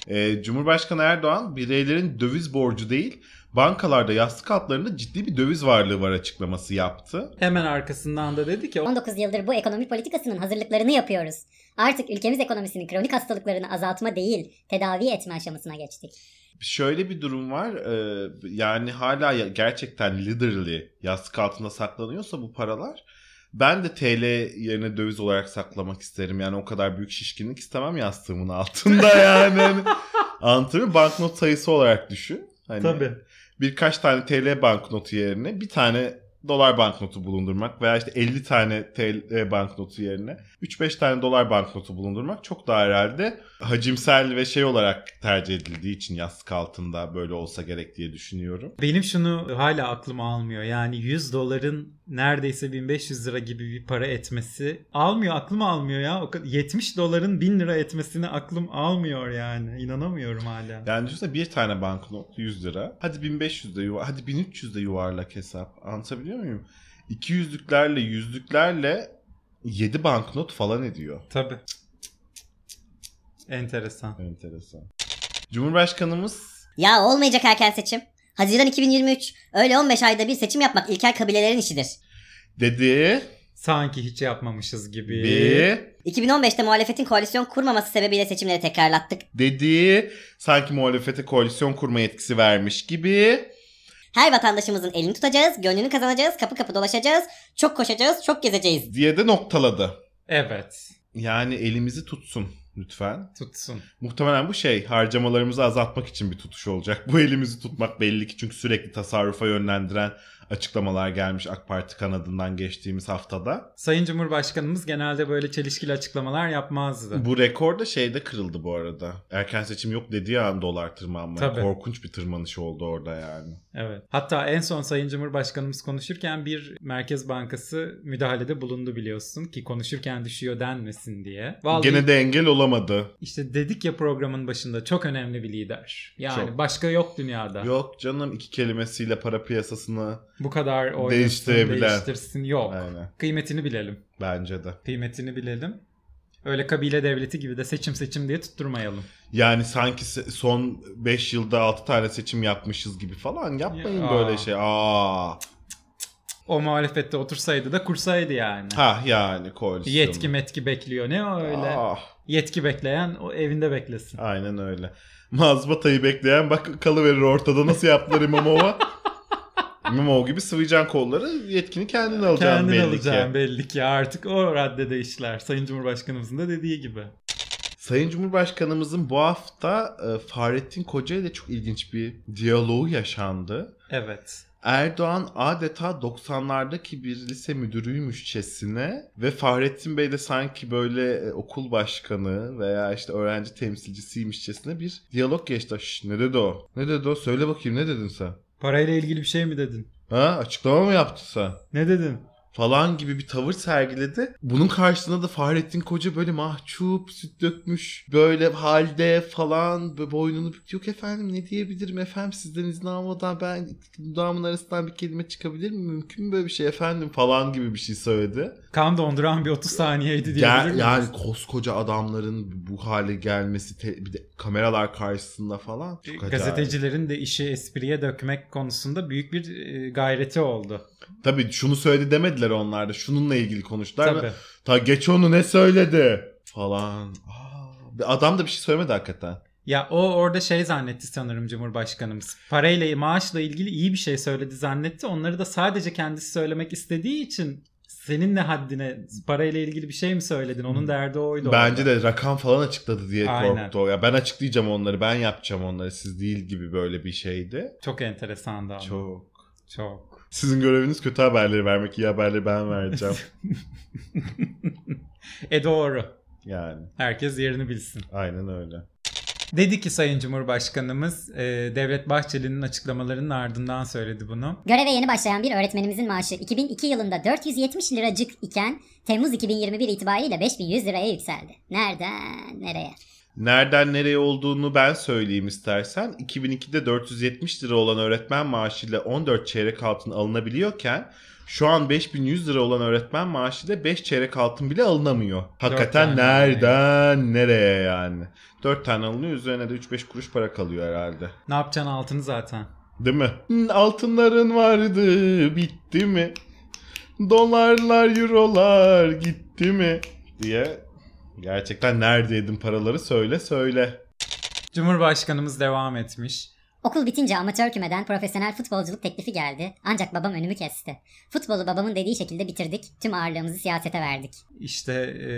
Ee, 0.08 0.42
Cumhurbaşkanı 0.42 1.02
Erdoğan 1.02 1.56
bireylerin 1.56 2.20
döviz 2.20 2.54
borcu 2.54 2.90
değil 2.90 3.22
bankalarda 3.52 4.12
yastık 4.12 4.50
altlarında 4.50 4.96
ciddi 4.96 5.26
bir 5.26 5.36
döviz 5.36 5.66
varlığı 5.66 6.00
var 6.00 6.10
açıklaması 6.10 6.74
yaptı. 6.74 7.34
Hemen 7.38 7.64
arkasından 7.64 8.36
da 8.36 8.46
dedi 8.46 8.70
ki 8.70 8.80
19 8.80 9.18
yıldır 9.18 9.46
bu 9.46 9.54
ekonomi 9.54 9.88
politikasının 9.88 10.36
hazırlıklarını 10.36 10.90
yapıyoruz. 10.90 11.34
Artık 11.76 12.10
ülkemiz 12.10 12.40
ekonomisinin 12.40 12.86
kronik 12.86 13.12
hastalıklarını 13.12 13.72
azaltma 13.72 14.16
değil, 14.16 14.52
tedavi 14.68 15.08
etme 15.08 15.34
aşamasına 15.34 15.76
geçtik. 15.76 16.10
Şöyle 16.62 17.10
bir 17.10 17.20
durum 17.20 17.52
var 17.52 17.74
e, 17.74 18.28
yani 18.42 18.90
hala 18.90 19.48
gerçekten 19.48 20.18
literally 20.18 20.92
yastık 21.02 21.38
altında 21.38 21.70
saklanıyorsa 21.70 22.42
bu 22.42 22.52
paralar 22.52 23.04
ben 23.54 23.84
de 23.84 23.94
TL 23.94 24.24
yerine 24.58 24.96
döviz 24.96 25.20
olarak 25.20 25.48
saklamak 25.48 26.02
isterim. 26.02 26.40
Yani 26.40 26.56
o 26.56 26.64
kadar 26.64 26.96
büyük 26.96 27.10
şişkinlik 27.10 27.58
istemem 27.58 27.96
yastığımın 27.96 28.48
altında 28.48 29.08
yani. 29.16 29.60
Hani 29.60 29.82
Anlatabiliyor? 30.42 30.94
Banknot 30.94 31.38
sayısı 31.38 31.72
olarak 31.72 32.10
düşün. 32.10 32.50
Hani 32.68 32.82
tabii. 32.82 33.10
birkaç 33.60 33.98
tane 33.98 34.26
TL 34.26 34.62
banknotu 34.62 35.16
yerine 35.16 35.60
bir 35.60 35.68
tane 35.68 36.21
dolar 36.48 36.78
banknotu 36.78 37.24
bulundurmak 37.24 37.82
veya 37.82 37.96
işte 37.96 38.10
50 38.14 38.42
tane 38.42 38.92
TL 38.92 39.50
banknotu 39.50 40.02
yerine 40.02 40.36
3-5 40.62 40.98
tane 40.98 41.22
dolar 41.22 41.50
banknotu 41.50 41.96
bulundurmak 41.96 42.44
çok 42.44 42.66
daha 42.66 42.80
herhalde 42.80 43.40
hacimsel 43.60 44.36
ve 44.36 44.44
şey 44.44 44.64
olarak 44.64 45.08
tercih 45.22 45.56
edildiği 45.56 45.96
için 45.96 46.14
yastık 46.14 46.52
altında 46.52 47.14
böyle 47.14 47.34
olsa 47.34 47.62
gerek 47.62 47.96
diye 47.96 48.12
düşünüyorum. 48.12 48.72
Benim 48.82 49.02
şunu 49.02 49.48
hala 49.56 49.88
aklıma 49.88 50.34
almıyor. 50.34 50.62
Yani 50.62 50.96
100 50.96 51.32
doların 51.32 51.92
neredeyse 52.08 52.72
1500 52.72 53.26
lira 53.26 53.38
gibi 53.38 53.70
bir 53.72 53.86
para 53.86 54.06
etmesi 54.06 54.82
almıyor. 54.92 55.34
Aklım 55.36 55.62
almıyor 55.62 56.00
ya. 56.00 56.22
O 56.22 56.30
kadar- 56.30 56.44
70 56.46 56.96
doların 56.96 57.40
1000 57.40 57.60
lira 57.60 57.76
etmesini 57.76 58.28
aklım 58.28 58.68
almıyor 58.72 59.30
yani. 59.30 59.82
İnanamıyorum 59.82 60.46
hala. 60.46 60.82
Yani 60.86 61.06
düşünsene 61.06 61.34
bir 61.34 61.50
tane 61.50 61.82
banknot 61.82 62.38
100 62.38 62.64
lira. 62.64 62.96
Hadi 63.00 63.22
1500 63.22 63.76
de 63.76 63.82
yuvar, 63.82 64.06
hadi 64.06 64.26
1300 64.26 64.74
de 64.74 64.80
yuvarlak 64.80 65.36
hesap. 65.36 65.86
Anlatabiliyor 65.86 66.38
muyum? 66.38 66.64
200'lüklerle 67.10 68.00
yüzlüklerle 68.00 69.10
7 69.64 70.04
banknot 70.04 70.52
falan 70.52 70.82
ediyor. 70.82 71.20
Tabii. 71.30 71.56
Enteresan. 73.48 74.16
Enteresan. 74.20 74.80
Cumhurbaşkanımız 75.52 76.52
Ya 76.76 77.02
olmayacak 77.04 77.44
erken 77.44 77.70
seçim. 77.70 78.00
Haziran 78.34 78.66
2023. 78.66 79.34
Öyle 79.52 79.78
15 79.78 80.02
ayda 80.02 80.28
bir 80.28 80.34
seçim 80.34 80.60
yapmak 80.60 80.90
ilkel 80.90 81.14
kabilelerin 81.14 81.58
işidir. 81.58 81.86
dedi 82.60 83.22
Sanki 83.54 84.04
hiç 84.04 84.22
yapmamışız 84.22 84.90
gibi. 84.90 85.22
bir 86.04 86.12
2015'te 86.12 86.62
muhalefetin 86.62 87.04
koalisyon 87.04 87.44
kurmaması 87.44 87.92
sebebiyle 87.92 88.26
seçimleri 88.26 88.60
tekrarlattık. 88.60 89.22
dedi 89.34 90.10
sanki 90.38 90.72
muhalefete 90.72 91.24
koalisyon 91.24 91.72
kurma 91.72 92.00
yetkisi 92.00 92.36
vermiş 92.38 92.86
gibi 92.86 93.44
Her 94.14 94.32
vatandaşımızın 94.32 94.92
elini 94.94 95.12
tutacağız, 95.12 95.60
gönlünü 95.60 95.88
kazanacağız, 95.88 96.36
kapı 96.36 96.54
kapı 96.54 96.74
dolaşacağız, 96.74 97.24
çok 97.56 97.76
koşacağız, 97.76 98.24
çok 98.24 98.42
gezeceğiz. 98.42 98.94
diye 98.94 99.16
de 99.16 99.26
noktaladı. 99.26 99.94
Evet. 100.28 100.90
Yani 101.14 101.54
elimizi 101.54 102.04
tutsun 102.04 102.48
lütfen. 102.76 103.32
Tutsun. 103.38 103.80
Muhtemelen 104.00 104.48
bu 104.48 104.54
şey 104.54 104.84
harcamalarımızı 104.84 105.64
azaltmak 105.64 106.08
için 106.08 106.30
bir 106.30 106.38
tutuş 106.38 106.68
olacak. 106.68 107.12
Bu 107.12 107.20
elimizi 107.20 107.60
tutmak 107.60 108.00
belli 108.00 108.26
ki 108.26 108.36
çünkü 108.36 108.56
sürekli 108.56 108.92
tasarrufa 108.92 109.46
yönlendiren 109.46 110.12
açıklamalar 110.50 111.08
gelmiş 111.08 111.46
AK 111.46 111.68
Parti 111.68 111.96
kanadından 111.96 112.56
geçtiğimiz 112.56 113.08
haftada. 113.08 113.72
Sayın 113.76 114.04
Cumhurbaşkanımız 114.04 114.86
genelde 114.86 115.28
böyle 115.28 115.50
çelişkili 115.50 115.92
açıklamalar 115.92 116.48
yapmazdı. 116.48 117.24
Bu 117.24 117.38
rekor 117.38 117.78
da 117.78 117.84
şeyde 117.84 118.24
kırıldı 118.24 118.64
bu 118.64 118.74
arada. 118.74 119.12
Erken 119.30 119.62
seçim 119.62 119.92
yok 119.92 120.12
dediği 120.12 120.40
an 120.40 120.62
dolar 120.62 120.96
tırmanmaya. 120.96 121.36
Tabii. 121.52 121.60
Korkunç 121.62 122.04
bir 122.04 122.12
tırmanış 122.12 122.58
oldu 122.58 122.84
orada 122.84 123.14
yani. 123.14 123.54
Evet. 123.74 124.02
Hatta 124.08 124.46
en 124.46 124.60
son 124.60 124.82
Sayın 124.82 125.08
Cumhurbaşkanımız 125.08 125.82
konuşurken 125.82 126.44
bir 126.44 126.76
Merkez 126.80 127.28
Bankası 127.28 128.00
müdahalede 128.02 128.60
bulundu 128.60 128.96
biliyorsun 128.96 129.44
ki 129.44 129.64
konuşurken 129.64 130.24
düşüyor 130.24 130.60
denmesin 130.60 131.24
diye. 131.24 131.60
Vallahi 131.62 131.82
Gene 131.82 132.06
de 132.06 132.20
engel 132.20 132.46
olamadı. 132.46 133.06
işte 133.20 133.54
dedik 133.54 133.84
ya 133.84 133.96
programın 133.96 134.46
başında 134.46 134.84
çok 134.84 135.06
önemli 135.06 135.42
bir 135.42 135.52
lider. 135.52 136.14
Yani 136.18 136.48
Çok. 136.48 136.58
başka 136.58 136.90
yok 136.90 137.18
dünyada. 137.18 137.64
Yok 137.64 138.00
canım 138.00 138.32
iki 138.32 138.50
kelimesiyle 138.50 139.20
para 139.20 139.44
piyasasını 139.44 140.18
Bu 140.40 140.50
kadar 140.50 140.92
oynasın, 140.92 141.10
Değiştirebilen. 141.10 141.90
değiştirsin 141.90 142.44
yok. 142.44 142.74
aynen 142.74 143.08
Kıymetini 143.18 143.64
bilelim. 143.64 143.98
bence 144.20 144.64
de. 144.64 144.68
Kıymetini 144.84 145.36
bilelim. 145.36 145.76
Öyle 146.44 146.66
kabile 146.66 147.02
devleti 147.02 147.40
gibi 147.40 147.56
de 147.56 147.64
seçim 147.64 147.94
seçim 147.94 148.28
diye 148.28 148.40
tutturmayalım. 148.40 149.04
Yani 149.32 149.64
sanki 149.64 150.04
son 150.30 150.84
5 150.96 151.34
yılda 151.34 151.60
6 151.60 151.84
tane 151.84 152.08
seçim 152.08 152.42
yapmışız 152.42 152.98
gibi 152.98 153.14
falan 153.14 153.58
yapmayın 153.58 154.02
Ya. 154.04 154.10
böyle 154.10 154.38
şey. 154.38 154.54
Aa. 154.56 155.38
O 156.48 156.60
muhalefette 156.60 157.16
otursaydı 157.16 157.72
da 157.72 157.84
kursaydı 157.84 158.32
yani. 158.32 158.68
Ha 158.74 159.00
yani 159.06 159.54
koalisyonu. 159.54 159.96
Yetki 159.98 160.28
metki 160.28 160.66
bekliyor. 160.66 161.10
Ne 161.10 161.24
o 161.24 161.40
öyle? 161.40 161.56
Ah, 161.76 161.98
Yetki 162.26 162.64
bekleyen 162.64 163.14
o 163.14 163.32
evinde 163.32 163.70
beklesin. 163.70 164.18
aynen 164.18 164.58
öyle. 164.58 164.92
Mazbatayı 165.30 166.02
bekleyen 166.02 166.50
bak 166.50 166.70
kalıverir 166.82 167.20
ortada 167.20 167.66
nasıl 167.66 167.86
yaptılar 167.86 168.20
İmamov'a. 168.20 168.78
İmamov 169.88 170.26
gibi 170.26 170.40
sıvayacaksın 170.40 170.92
kolları 170.92 171.28
yetkini 171.28 171.86
kendin 171.86 172.22
alacaksın 172.22 172.56
Kendin 172.56 172.72
belli 172.72 172.82
alacaksın 172.82 173.28
ki. 173.28 173.34
belli 173.34 173.68
ki 173.68 173.82
artık 173.84 174.26
o 174.26 174.54
raddede 174.54 174.98
işler. 175.00 175.38
Sayın 175.38 175.66
Cumhurbaşkanımızın 175.66 176.38
da 176.38 176.48
dediği 176.48 176.80
gibi. 176.80 177.02
Sayın 177.78 178.10
Cumhurbaşkanımızın 178.10 179.10
bu 179.10 179.18
hafta 179.18 179.96
e, 180.06 180.18
Fahrettin 180.28 180.82
Koca 180.82 181.16
ile 181.16 181.32
çok 181.32 181.50
ilginç 181.50 181.92
bir 181.94 182.14
diyaloğu 182.36 182.88
yaşandı. 182.88 183.76
Evet. 183.90 184.44
Erdoğan 184.62 185.28
adeta 185.34 185.90
90'lardaki 185.90 187.02
bir 187.02 187.16
lise 187.16 187.54
müdürüymüşçesine 187.54 189.02
ve 189.18 189.30
Fahrettin 189.30 189.96
Bey 189.96 190.12
de 190.12 190.18
sanki 190.18 190.70
böyle 190.70 191.12
e, 191.14 191.32
okul 191.32 191.70
başkanı 191.70 192.58
veya 192.58 192.92
işte 192.94 193.12
öğrenci 193.12 193.54
temsilcisiymişçesine 193.54 194.80
bir 194.80 195.02
diyalog 195.12 195.46
geçti. 195.46 195.76
Şş, 195.80 196.04
ne 196.04 196.18
dedi 196.18 196.38
o? 196.38 196.68
Ne 196.76 196.88
dedi 196.88 197.08
o? 197.08 197.14
Söyle 197.14 197.48
bakayım 197.48 197.78
ne 197.78 197.86
dedin 197.86 198.08
sen? 198.08 198.32
Parayla 198.62 198.94
ilgili 198.94 199.20
bir 199.20 199.26
şey 199.26 199.46
mi 199.46 199.56
dedin? 199.56 199.88
Ha 200.10 200.36
açıklama 200.40 200.84
mı 200.84 200.92
yaptın 200.92 201.24
sen? 201.26 201.52
Ne 201.72 201.88
dedin? 201.88 202.18
Falan 202.52 202.96
gibi 202.98 203.18
bir 203.18 203.26
tavır 203.26 203.52
sergiledi. 203.52 204.34
Bunun 204.42 204.68
karşısında 204.68 205.22
da 205.22 205.28
Fahrettin 205.28 205.80
Koca 205.80 206.16
böyle 206.16 206.32
mahcup, 206.32 207.10
süt 207.10 207.40
dökmüş, 207.40 208.06
böyle 208.12 208.48
halde 208.48 209.20
falan 209.30 209.98
böyle 209.98 210.10
boynunu. 210.10 210.52
Yok 210.70 210.88
efendim 210.88 211.32
ne 211.32 211.46
diyebilirim 211.46 211.98
efendim 211.98 212.32
sizden 212.32 212.64
izin 212.64 212.86
almadan 212.86 213.40
ben 213.40 213.68
dudağımın 214.04 214.44
arasından 214.44 214.86
bir 214.86 214.94
kelime 214.94 215.28
çıkabilir 215.28 215.70
mi? 215.70 215.78
Mümkün 215.92 216.26
mü 216.26 216.32
böyle 216.32 216.44
bir 216.44 216.50
şey 216.50 216.66
efendim 216.66 217.08
falan 217.08 217.52
gibi 217.52 217.74
bir 217.74 217.78
şey 217.78 217.94
söyledi. 217.96 218.52
Kan 218.72 218.96
donduran 218.96 219.44
bir 219.44 219.50
30 219.50 219.70
saniyeydi 219.70 220.24
diyebilir 220.24 220.40
Gel, 220.40 220.64
miyiz? 220.64 220.78
yani 220.78 221.04
koskoca 221.12 221.74
adamların 221.74 222.66
bu 222.66 222.86
hale 222.86 223.14
gelmesi 223.14 223.78
te- 223.78 224.06
bir 224.06 224.12
de 224.12 224.22
kameralar 224.36 224.94
karşısında 224.94 225.58
falan 225.58 225.98
çok 226.02 226.24
acayip. 226.24 226.30
Gazetecilerin 226.32 227.08
de 227.08 227.18
işi 227.18 227.44
espriye 227.44 228.02
dökmek 228.02 228.50
konusunda 228.52 229.10
büyük 229.10 229.32
bir 229.32 229.66
e, 229.66 229.90
gayreti 229.90 230.40
oldu. 230.40 230.82
Tabii 231.24 231.52
şunu 231.52 231.76
söyledi 231.76 232.10
demediler 232.10 232.50
onlar 232.50 232.88
da. 232.88 232.92
Şununla 232.92 233.34
ilgili 233.34 233.62
konuştular. 233.62 234.14
Tabii. 234.14 234.32
Ta 234.64 234.78
geç 234.78 235.08
onu 235.08 235.30
ne 235.30 235.42
söyledi 235.42 236.24
falan. 236.44 237.08
Aa, 237.08 238.06
adam 238.06 238.38
da 238.38 238.44
bir 238.44 238.50
şey 238.50 238.58
söylemedi 238.58 238.92
hakikaten. 238.92 239.36
Ya 239.66 239.88
o 239.90 240.12
orada 240.12 240.40
şey 240.40 240.64
zannetti 240.64 241.06
sanırım 241.06 241.46
Cumhurbaşkanımız. 241.46 242.36
Parayla, 242.50 242.96
maaşla 242.96 243.40
ilgili 243.40 243.70
iyi 243.70 243.92
bir 243.92 243.98
şey 243.98 244.18
söyledi 244.18 244.54
zannetti. 244.54 245.06
Onları 245.06 245.38
da 245.38 245.44
sadece 245.44 245.92
kendisi 245.92 246.32
söylemek 246.32 246.72
istediği 246.72 247.26
için 247.26 247.64
senin 247.88 248.34
ne 248.34 248.40
haddine 248.40 248.98
parayla 249.26 249.60
ilgili 249.60 249.88
bir 249.88 249.92
şey 249.94 250.14
mi 250.14 250.22
söyledin? 250.22 250.64
Onun 250.64 250.88
derdi 250.88 251.18
oydu. 251.18 251.52
Bence 251.52 251.82
orada. 251.82 252.00
de 252.00 252.02
rakam 252.02 252.36
falan 252.36 252.66
açıkladı 252.66 253.10
diye 253.10 253.30
Aynen. 253.30 253.56
korktu. 253.56 253.78
o. 253.78 253.88
Ya 253.88 254.02
ben 254.02 254.12
açıklayacağım 254.12 254.70
onları, 254.70 255.00
ben 255.00 255.14
yapacağım 255.14 255.64
onları. 255.64 255.90
Siz 255.90 256.20
değil 256.20 256.38
gibi 256.38 256.72
böyle 256.72 257.04
bir 257.04 257.12
şeydi. 257.12 257.72
Çok 257.84 258.02
enteresandı 258.02 258.72
ama. 258.72 258.82
Çok. 258.82 259.26
Çok. 259.68 260.11
Sizin 260.32 260.60
göreviniz 260.60 261.00
kötü 261.00 261.22
haberleri 261.22 261.64
vermek, 261.64 261.98
iyi 261.98 262.06
haberleri 262.06 262.46
ben 262.46 262.70
vereceğim. 262.70 263.14
e 265.50 265.64
doğru. 265.64 266.04
yani 266.44 266.82
Herkes 266.96 267.38
yerini 267.38 267.68
bilsin. 267.68 268.02
aynen 268.12 268.48
öyle. 268.48 268.76
Dedi 269.52 269.80
ki 269.80 269.90
Sayın 269.90 270.18
Cumhurbaşkanımız 270.18 271.30
e, 271.30 271.72
Devlet 271.74 272.08
Bahçeli'nin 272.08 272.62
açıklamalarının 272.62 273.30
ardından 273.30 273.84
söyledi 273.84 274.28
bunu. 274.28 274.56
Göreve 274.66 274.90
yeni 274.90 275.08
başlayan 275.08 275.42
bir 275.42 275.56
öğretmenimizin 275.56 276.08
maaşı 276.08 276.34
2002 276.34 276.86
yılında 276.86 277.24
470 277.24 277.92
liracık 277.92 278.30
iken 278.42 278.80
Temmuz 279.06 279.32
2021 279.32 279.88
itibariyle 279.88 280.40
5100 280.40 280.86
liraya 280.86 281.08
yükseldi. 281.12 281.52
Nereden 281.70 282.60
nereye? 282.60 282.90
Nereden 283.36 283.92
nereye 283.92 284.18
olduğunu 284.18 284.74
ben 284.74 284.94
söyleyeyim 284.94 285.46
istersen. 285.46 286.12
2002'de 286.12 286.86
470 286.86 287.64
lira 287.64 287.74
olan 287.74 287.98
öğretmen 287.98 288.46
maaşıyla 288.46 289.00
14 289.00 289.46
çeyrek 289.46 289.82
altın 289.82 290.10
alınabiliyorken 290.10 291.12
şu 291.46 291.68
an 291.68 291.88
5100 291.88 292.48
lira 292.48 292.60
olan 292.60 292.80
öğretmen 292.80 293.28
maaşıyla 293.28 293.84
5 293.84 294.04
çeyrek 294.04 294.36
altın 294.36 294.70
bile 294.70 294.82
alınamıyor. 294.82 295.42
Hakikaten 295.58 296.16
nereden 296.16 297.32
nereye 297.34 297.82
yani. 297.82 298.24
4 298.62 298.84
tane 298.84 299.06
alınıyor 299.06 299.32
üzerine 299.32 299.70
de 299.70 299.74
3-5 299.74 300.06
kuruş 300.08 300.30
para 300.30 300.52
kalıyor 300.52 300.86
herhalde. 300.88 301.30
Ne 301.48 301.54
yapacaksın 301.54 301.90
altını 301.90 302.22
zaten? 302.22 302.66
Değil 303.00 303.16
mi? 303.16 303.30
"Hı, 303.48 303.74
Altınların 303.74 304.54
vardı 304.56 305.56
bitti 305.56 306.06
mi? 306.06 306.34
Dolarlar 307.30 308.16
eurolar 308.16 309.08
gitti 309.12 309.72
mi? 309.72 310.00
Diye 310.42 310.80
gerçekten 311.40 312.00
neredeydin 312.00 312.56
paraları 312.56 312.98
söyle 312.98 313.38
söyle. 313.38 314.00
Cumhurbaşkanımız 314.72 315.60
devam 315.60 315.96
etmiş. 315.96 316.48
Okul 316.82 317.06
bitince 317.06 317.36
amatör 317.36 317.70
kümeden 317.72 318.06
profesyonel 318.06 318.56
futbolculuk 318.56 319.02
teklifi 319.02 319.32
geldi. 319.32 319.74
Ancak 319.84 320.14
babam 320.14 320.32
önümü 320.32 320.54
kesti. 320.54 320.96
Futbolu 321.30 321.66
babamın 321.66 321.96
dediği 321.96 322.16
şekilde 322.16 322.46
bitirdik. 322.46 322.84
Tüm 323.02 323.14
ağırlığımızı 323.14 323.58
siyasete 323.58 324.00
verdik. 324.00 324.32
İşte 324.60 324.92
e, 324.92 325.32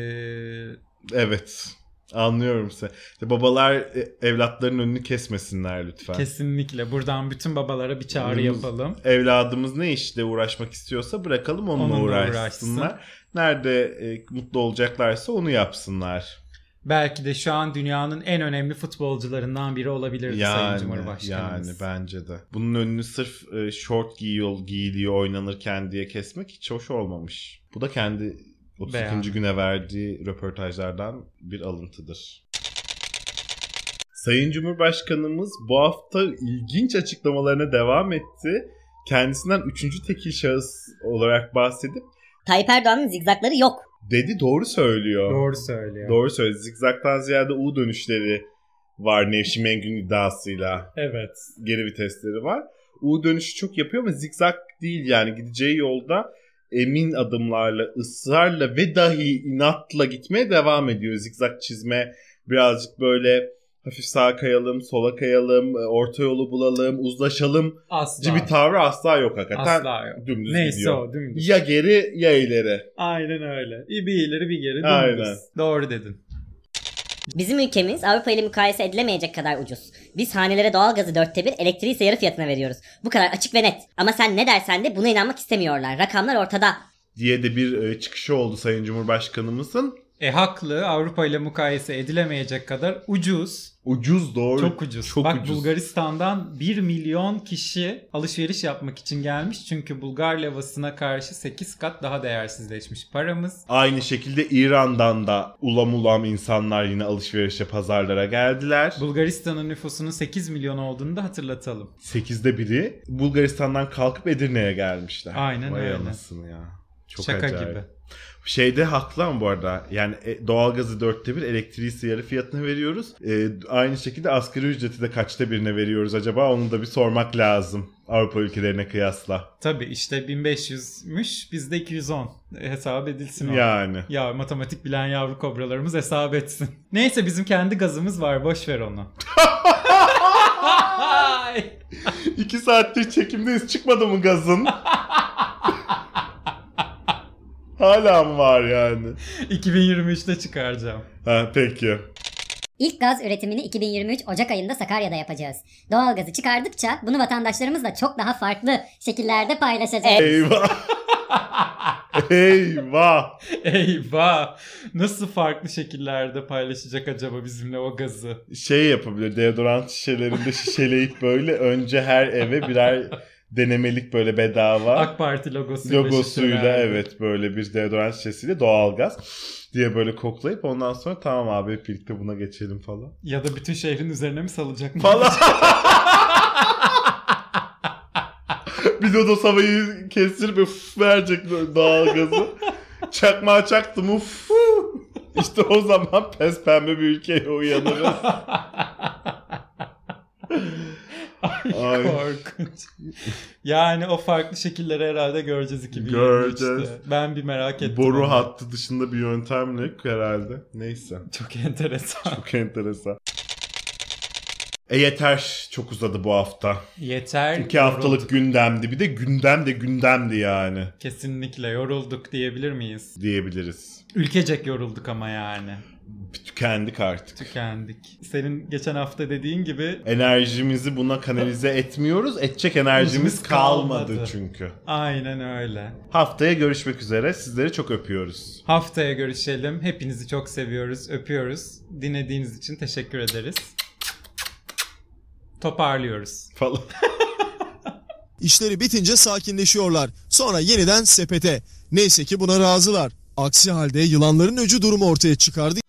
Evet. 1.12 1.68
Anlıyorum 2.14 2.70
seni. 2.70 2.90
İşte 3.12 3.30
babalar 3.30 3.72
e, 3.74 4.08
evlatların 4.22 4.78
önünü 4.78 5.02
kesmesinler 5.02 5.86
lütfen. 5.86 6.16
kesinlikle 6.16 6.90
buradan 6.90 7.30
bütün 7.30 7.56
babalara 7.56 8.00
bir 8.00 8.08
çağrı 8.08 8.38
Biz- 8.38 8.44
yapalım. 8.44 8.96
Evladımız 9.04 9.76
ne 9.76 9.92
işle 9.92 10.24
uğraşmak 10.24 10.72
istiyorsa 10.72 11.24
bırakalım 11.24 11.68
onunla, 11.68 11.94
Onunla 11.94 12.04
uğraşsınlar. 12.04 12.86
uğraşsın. 12.86 12.98
Nerede 13.34 13.84
e, 13.84 14.24
mutlu 14.30 14.60
olacaklarsa 14.60 15.32
onu 15.32 15.50
yapsınlar. 15.50 16.44
Belki 16.84 17.24
de 17.24 17.34
şu 17.34 17.52
an 17.52 17.74
dünyanın 17.74 18.20
en 18.20 18.40
önemli 18.40 18.74
futbolcularından 18.74 19.76
biri 19.76 19.88
olabilirdi 19.90 20.38
Sayın 20.40 20.56
Yani, 20.56 20.80
Cumhurbaşkanımız. 20.80 21.68
yani 21.68 21.76
bence 21.80 22.26
de. 22.28 22.36
Bunun 22.52 22.74
önünü 22.74 23.04
sırf 23.04 23.52
e, 23.54 23.70
short 23.70 24.18
giyiyor, 24.18 24.58
giyiliyor 24.66 25.14
oynanırken 25.14 25.92
diye 25.92 26.06
kesmek 26.06 26.50
hiç 26.50 26.70
hoş 26.70 26.90
olmamış. 26.90 27.62
Bu 27.74 27.80
da 27.80 27.88
kendi 27.90 28.36
32. 28.80 28.92
Beğendim. 28.94 29.32
güne 29.32 29.56
verdiği 29.56 30.26
röportajlardan 30.26 31.24
bir 31.40 31.60
alıntıdır. 31.60 32.44
Sayın 34.14 34.50
Cumhurbaşkanımız 34.50 35.52
bu 35.68 35.80
hafta 35.80 36.22
ilginç 36.24 36.94
açıklamalarına 36.94 37.72
devam 37.72 38.12
etti. 38.12 38.68
Kendisinden 39.08 39.60
üçüncü 39.60 40.02
tekil 40.02 40.32
şahıs 40.32 40.88
olarak 41.04 41.54
bahsedip 41.54 42.02
Tayyip 42.46 42.70
Erdoğan'ın 42.70 43.08
zigzakları 43.08 43.56
yok. 43.56 43.82
dedi 44.10 44.40
doğru 44.40 44.64
söylüyor. 44.64 45.30
Doğru 45.30 45.56
söylüyor. 45.56 46.08
Doğru 46.08 46.30
söyledi. 46.30 46.58
Zigzag'dan 46.58 47.20
ziyade 47.20 47.52
U 47.52 47.76
dönüşleri 47.76 48.42
var 48.98 49.32
Nevşin 49.32 49.62
Mengün 49.62 49.96
iddiasıyla. 49.96 50.92
Evet. 50.96 51.36
Geri 51.62 51.84
vitesleri 51.84 52.44
var. 52.44 52.62
U 53.02 53.24
dönüşü 53.24 53.54
çok 53.54 53.78
yapıyor 53.78 54.02
ama 54.02 54.12
zigzag 54.12 54.54
değil 54.82 55.08
yani 55.08 55.34
gideceği 55.34 55.76
yolda 55.76 56.32
emin 56.72 57.12
adımlarla, 57.12 57.84
ısrarla 57.96 58.76
ve 58.76 58.94
dahi 58.94 59.42
inatla 59.42 60.04
gitmeye 60.04 60.50
devam 60.50 60.88
ediyor. 60.88 61.16
Zigzag 61.16 61.60
çizme 61.60 62.12
birazcık 62.46 63.00
böyle 63.00 63.50
hafif 63.84 64.04
sağa 64.04 64.36
kayalım, 64.36 64.82
sola 64.82 65.16
kayalım, 65.16 65.74
orta 65.74 66.22
yolu 66.22 66.50
bulalım, 66.50 66.96
uzlaşalım 67.00 67.78
Asla. 67.90 68.34
bir 68.34 68.40
tavrı 68.40 68.80
asla 68.80 69.16
yok 69.16 69.38
hakikaten. 69.38 69.80
Asla 69.80 70.06
yok. 70.08 70.26
Dümdüz 70.26 70.52
Neyse 70.52 70.78
gidiyor. 70.78 71.08
o 71.08 71.12
dümdüz. 71.12 71.48
Ya 71.48 71.58
geri 71.58 72.12
ya 72.14 72.32
ileri. 72.36 72.80
Aynen 72.96 73.42
öyle. 73.42 73.84
Bir 73.88 74.28
ileri 74.28 74.48
bir 74.48 74.58
geri 74.58 74.74
dümdüz. 74.74 74.90
Aynen. 74.90 75.36
Doğru 75.58 75.90
dedin. 75.90 76.24
Bizim 77.34 77.58
ülkemiz 77.58 78.04
Avrupa 78.04 78.30
ile 78.30 78.42
mukayese 78.42 78.84
edilemeyecek 78.84 79.34
kadar 79.34 79.58
ucuz. 79.58 79.92
Biz 80.16 80.34
hanelere 80.34 80.72
doğalgazı 80.72 81.14
dörtte 81.14 81.44
bir, 81.44 81.54
elektriği 81.58 81.90
ise 81.90 82.04
yarı 82.04 82.16
fiyatına 82.16 82.46
veriyoruz. 82.46 82.76
Bu 83.04 83.10
kadar 83.10 83.30
açık 83.32 83.54
ve 83.54 83.62
net. 83.62 83.76
Ama 83.96 84.12
sen 84.12 84.36
ne 84.36 84.46
dersen 84.46 84.84
de 84.84 84.96
buna 84.96 85.08
inanmak 85.08 85.38
istemiyorlar. 85.38 85.98
Rakamlar 85.98 86.36
ortada. 86.36 86.76
diye 87.16 87.42
de 87.42 87.56
bir 87.56 87.82
e, 87.82 88.00
çıkışı 88.00 88.36
oldu 88.36 88.56
Sayın 88.56 88.84
Cumhurbaşkanımızın. 88.84 90.03
E 90.20 90.30
haklı 90.30 90.86
Avrupa 90.86 91.26
ile 91.26 91.38
mukayese 91.38 91.98
edilemeyecek 91.98 92.68
kadar 92.68 92.98
ucuz. 93.06 93.74
Ucuz 93.84 94.34
doğru. 94.34 94.60
Çok 94.60 94.82
ucuz. 94.82 95.06
Çok 95.08 95.24
Bak 95.24 95.42
ucuz. 95.42 95.56
Bulgaristan'dan 95.56 96.60
1 96.60 96.80
milyon 96.80 97.38
kişi 97.38 98.08
alışveriş 98.12 98.64
yapmak 98.64 98.98
için 98.98 99.22
gelmiş. 99.22 99.66
Çünkü 99.66 100.00
Bulgar 100.02 100.38
levasına 100.38 100.96
karşı 100.96 101.34
8 101.34 101.74
kat 101.74 102.02
daha 102.02 102.22
değersizleşmiş 102.22 103.10
paramız. 103.12 103.64
Aynı 103.68 104.02
şekilde 104.02 104.48
İran'dan 104.48 105.26
da 105.26 105.56
ulam 105.60 105.94
ulam 105.94 106.24
insanlar 106.24 106.84
yine 106.84 107.04
alışverişe 107.04 107.64
pazarlara 107.64 108.26
geldiler. 108.26 108.94
Bulgaristan'ın 109.00 109.68
nüfusunun 109.68 110.10
8 110.10 110.48
milyon 110.48 110.78
olduğunu 110.78 111.16
da 111.16 111.24
hatırlatalım. 111.24 111.90
Sekizde 111.98 112.58
biri 112.58 113.02
Bulgaristan'dan 113.08 113.90
kalkıp 113.90 114.26
Edirne'ye 114.26 114.72
gelmişler. 114.72 115.32
Aynen 115.36 115.72
Vay 115.72 115.80
öyle. 115.80 115.92
ya. 116.50 116.64
Çok 117.08 117.26
Şaka 117.26 117.46
acayip. 117.46 117.68
gibi. 117.68 117.93
Şeyde 118.44 118.84
haklı 118.84 119.24
ama 119.24 119.40
bu 119.40 119.48
arada. 119.48 119.86
Yani 119.90 120.14
e, 120.24 120.46
doğalgazı 120.46 121.00
dörtte 121.00 121.36
bir, 121.36 121.42
elektriği 121.42 121.92
yarı 122.02 122.22
fiyatına 122.22 122.62
veriyoruz. 122.62 123.14
E, 123.26 123.48
aynı 123.68 123.96
şekilde 123.96 124.30
asgari 124.30 124.66
ücreti 124.66 125.00
de 125.00 125.10
kaçta 125.10 125.50
birine 125.50 125.76
veriyoruz 125.76 126.14
acaba? 126.14 126.52
Onu 126.52 126.70
da 126.70 126.80
bir 126.80 126.86
sormak 126.86 127.36
lazım. 127.36 127.90
Avrupa 128.08 128.40
ülkelerine 128.40 128.88
kıyasla. 128.88 129.44
Tabii 129.60 129.84
işte 129.84 130.18
1500'müş 130.18 131.52
bizde 131.52 131.76
210 131.76 132.30
hesap 132.58 133.08
edilsin 133.08 133.48
o. 133.48 133.52
Yani. 133.54 133.98
Ya 134.08 134.32
matematik 134.32 134.84
bilen 134.84 135.06
yavru 135.06 135.38
kobralarımız 135.38 135.94
hesap 135.94 136.34
etsin. 136.34 136.68
Neyse 136.92 137.26
bizim 137.26 137.44
kendi 137.44 137.78
gazımız 137.78 138.20
var 138.20 138.44
boş 138.44 138.68
ver 138.68 138.80
onu. 138.80 139.06
İki 142.36 142.58
saattir 142.58 143.10
çekimdeyiz. 143.10 143.68
Çıkmadı 143.68 144.06
mı 144.06 144.22
gazın? 144.22 144.66
Hala 147.78 148.24
mı 148.24 148.38
var 148.38 148.64
yani? 148.64 149.06
2023'te 149.50 150.38
çıkaracağım. 150.38 151.02
Ha, 151.24 151.50
peki. 151.54 151.96
İlk 152.78 153.00
gaz 153.00 153.24
üretimini 153.24 153.62
2023 153.62 154.20
Ocak 154.26 154.50
ayında 154.50 154.74
Sakarya'da 154.74 155.14
yapacağız. 155.14 155.56
Doğalgazı 155.90 156.32
çıkardıkça 156.32 156.98
bunu 157.02 157.18
vatandaşlarımızla 157.18 157.94
çok 157.94 158.18
daha 158.18 158.34
farklı 158.34 158.80
şekillerde 159.00 159.58
paylaşacağız. 159.58 160.20
Eyvah. 160.20 160.68
Eyvah. 162.30 163.40
Eyvah! 163.64 164.56
Nasıl 164.94 165.26
farklı 165.26 165.68
şekillerde 165.68 166.46
paylaşacak 166.46 167.08
acaba 167.08 167.44
bizimle 167.44 167.78
o 167.78 167.96
gazı? 167.96 168.36
Şey 168.54 168.84
yapabilir. 168.84 169.36
Deodorant 169.36 169.90
şişelerinde 169.90 170.52
şişeleyip 170.52 171.22
böyle 171.22 171.52
önce 171.52 172.02
her 172.02 172.26
eve 172.26 172.68
birer 172.68 173.10
denemelik 173.56 174.12
böyle 174.12 174.36
bedava 174.36 174.96
AK 174.96 175.18
Parti 175.18 175.54
logosuyla 175.54 175.98
logosuyla 176.02 176.24
şişelerde. 176.58 176.82
evet 176.82 177.20
böyle 177.20 177.56
bir 177.56 177.74
deodorant 177.74 178.14
şişesiyle 178.14 178.60
doğalgaz 178.60 179.18
diye 179.72 179.94
böyle 179.94 180.16
koklayıp 180.16 180.64
ondan 180.64 180.92
sonra 180.92 181.20
tamam 181.20 181.48
abi 181.48 181.72
hep 181.72 181.88
birlikte 181.88 182.20
buna 182.20 182.34
geçelim 182.34 182.78
falan. 182.78 183.12
Ya 183.22 183.44
da 183.44 183.56
bütün 183.56 183.72
şehrin 183.74 184.10
üzerine 184.10 184.42
mi 184.42 184.48
salacak 184.48 184.94
mı? 184.94 185.02
Falan. 185.02 185.32
bir 189.02 189.12
lodos 189.12 189.44
havayı 189.44 190.08
kestirip 190.08 190.58
üf 190.58 190.98
verecek 191.00 191.40
doğalgazı. 191.74 192.46
Çakmağı 193.10 193.66
çaktım 193.66 194.16
uf. 194.16 194.48
İşte 195.40 195.62
o 195.62 195.80
zaman 195.80 196.30
pes 196.38 196.64
pembe 196.64 196.98
bir 196.98 197.02
ülkeye 197.04 197.48
uyanırız. 197.48 198.06
Ay, 201.44 201.72
Ay. 201.82 202.02
korkunç. 202.02 202.80
Yani 203.64 204.06
o 204.06 204.16
farklı 204.16 204.56
şekilleri 204.56 205.04
herhalde 205.04 205.40
göreceğiz 205.40 205.84
2023'te. 205.84 206.10
Göreceğiz. 206.10 206.88
Ben 207.10 207.36
bir 207.36 207.44
merak 207.44 207.82
ettim. 207.82 207.96
Boru 207.96 208.18
onu. 208.18 208.30
hattı 208.30 208.72
dışında 208.72 209.12
bir 209.12 209.18
yöntemle 209.18 209.90
herhalde. 210.02 210.54
Neyse. 210.74 211.18
Çok 211.38 211.56
enteresan. 211.56 212.34
Çok 212.34 212.54
enteresan. 212.54 213.18
E 214.90 214.98
yeter. 214.98 215.68
Çok 215.70 215.92
uzadı 215.92 216.24
bu 216.24 216.32
hafta. 216.32 216.76
Yeter. 216.98 217.58
İki 217.58 217.78
haftalık 217.78 218.04
yorulduk. 218.04 218.30
gündemdi. 218.30 218.90
Bir 218.90 218.98
de 218.98 219.06
gündem 219.06 219.66
de 219.66 219.72
gündemdi 219.72 220.36
yani. 220.36 220.84
Kesinlikle 221.00 221.68
yorulduk 221.68 222.32
diyebilir 222.32 222.72
miyiz? 222.72 223.20
Diyebiliriz. 223.20 224.04
Ülkecek 224.14 224.66
yorulduk 224.66 225.08
ama 225.08 225.28
yani. 225.28 225.74
Tükendik 226.46 227.00
artık. 227.00 227.36
Tükendik. 227.36 227.96
Senin 228.32 228.70
geçen 228.70 228.94
hafta 228.94 229.30
dediğin 229.30 229.64
gibi 229.64 230.02
Enerjimizi 230.06 230.96
buna 230.96 231.20
kanalize 231.20 231.68
etmiyoruz. 231.68 232.36
Edecek 232.38 232.76
enerjimiz 232.76 233.42
kalmadı 233.42 234.06
kalmadı. 234.06 234.28
çünkü. 234.32 234.72
aynen 234.86 235.40
öyle. 235.40 235.92
Haftaya 236.10 236.52
görüşmek 236.52 237.02
üzere. 237.02 237.34
Sizleri 237.34 237.72
çok 237.72 237.90
öpüyoruz. 237.90 238.62
Haftaya 238.66 239.12
görüşelim. 239.12 239.82
Hepinizi 239.82 240.28
çok 240.28 240.48
seviyoruz, 240.48 241.10
öpüyoruz. 241.10 241.72
Dinlediğiniz 242.00 242.58
için 242.58 242.76
teşekkür 242.76 243.18
ederiz. 243.18 243.54
Toparlıyoruz. 245.60 246.48
Falan. 246.54 246.80
İşleri 248.40 248.80
bitince 248.80 249.16
sakinleşiyorlar. 249.16 250.10
Sonra 250.28 250.58
yeniden 250.60 251.04
sepete. 251.04 251.62
Neyse 251.92 252.24
ki 252.24 252.40
buna 252.40 252.60
razılar. 252.60 253.12
Aksi 253.36 253.70
halde 253.70 254.00
yılanların 254.00 254.56
öcü 254.56 254.82
durumu 254.82 255.06
ortaya 255.10 255.34
çıkardı. 255.34 255.80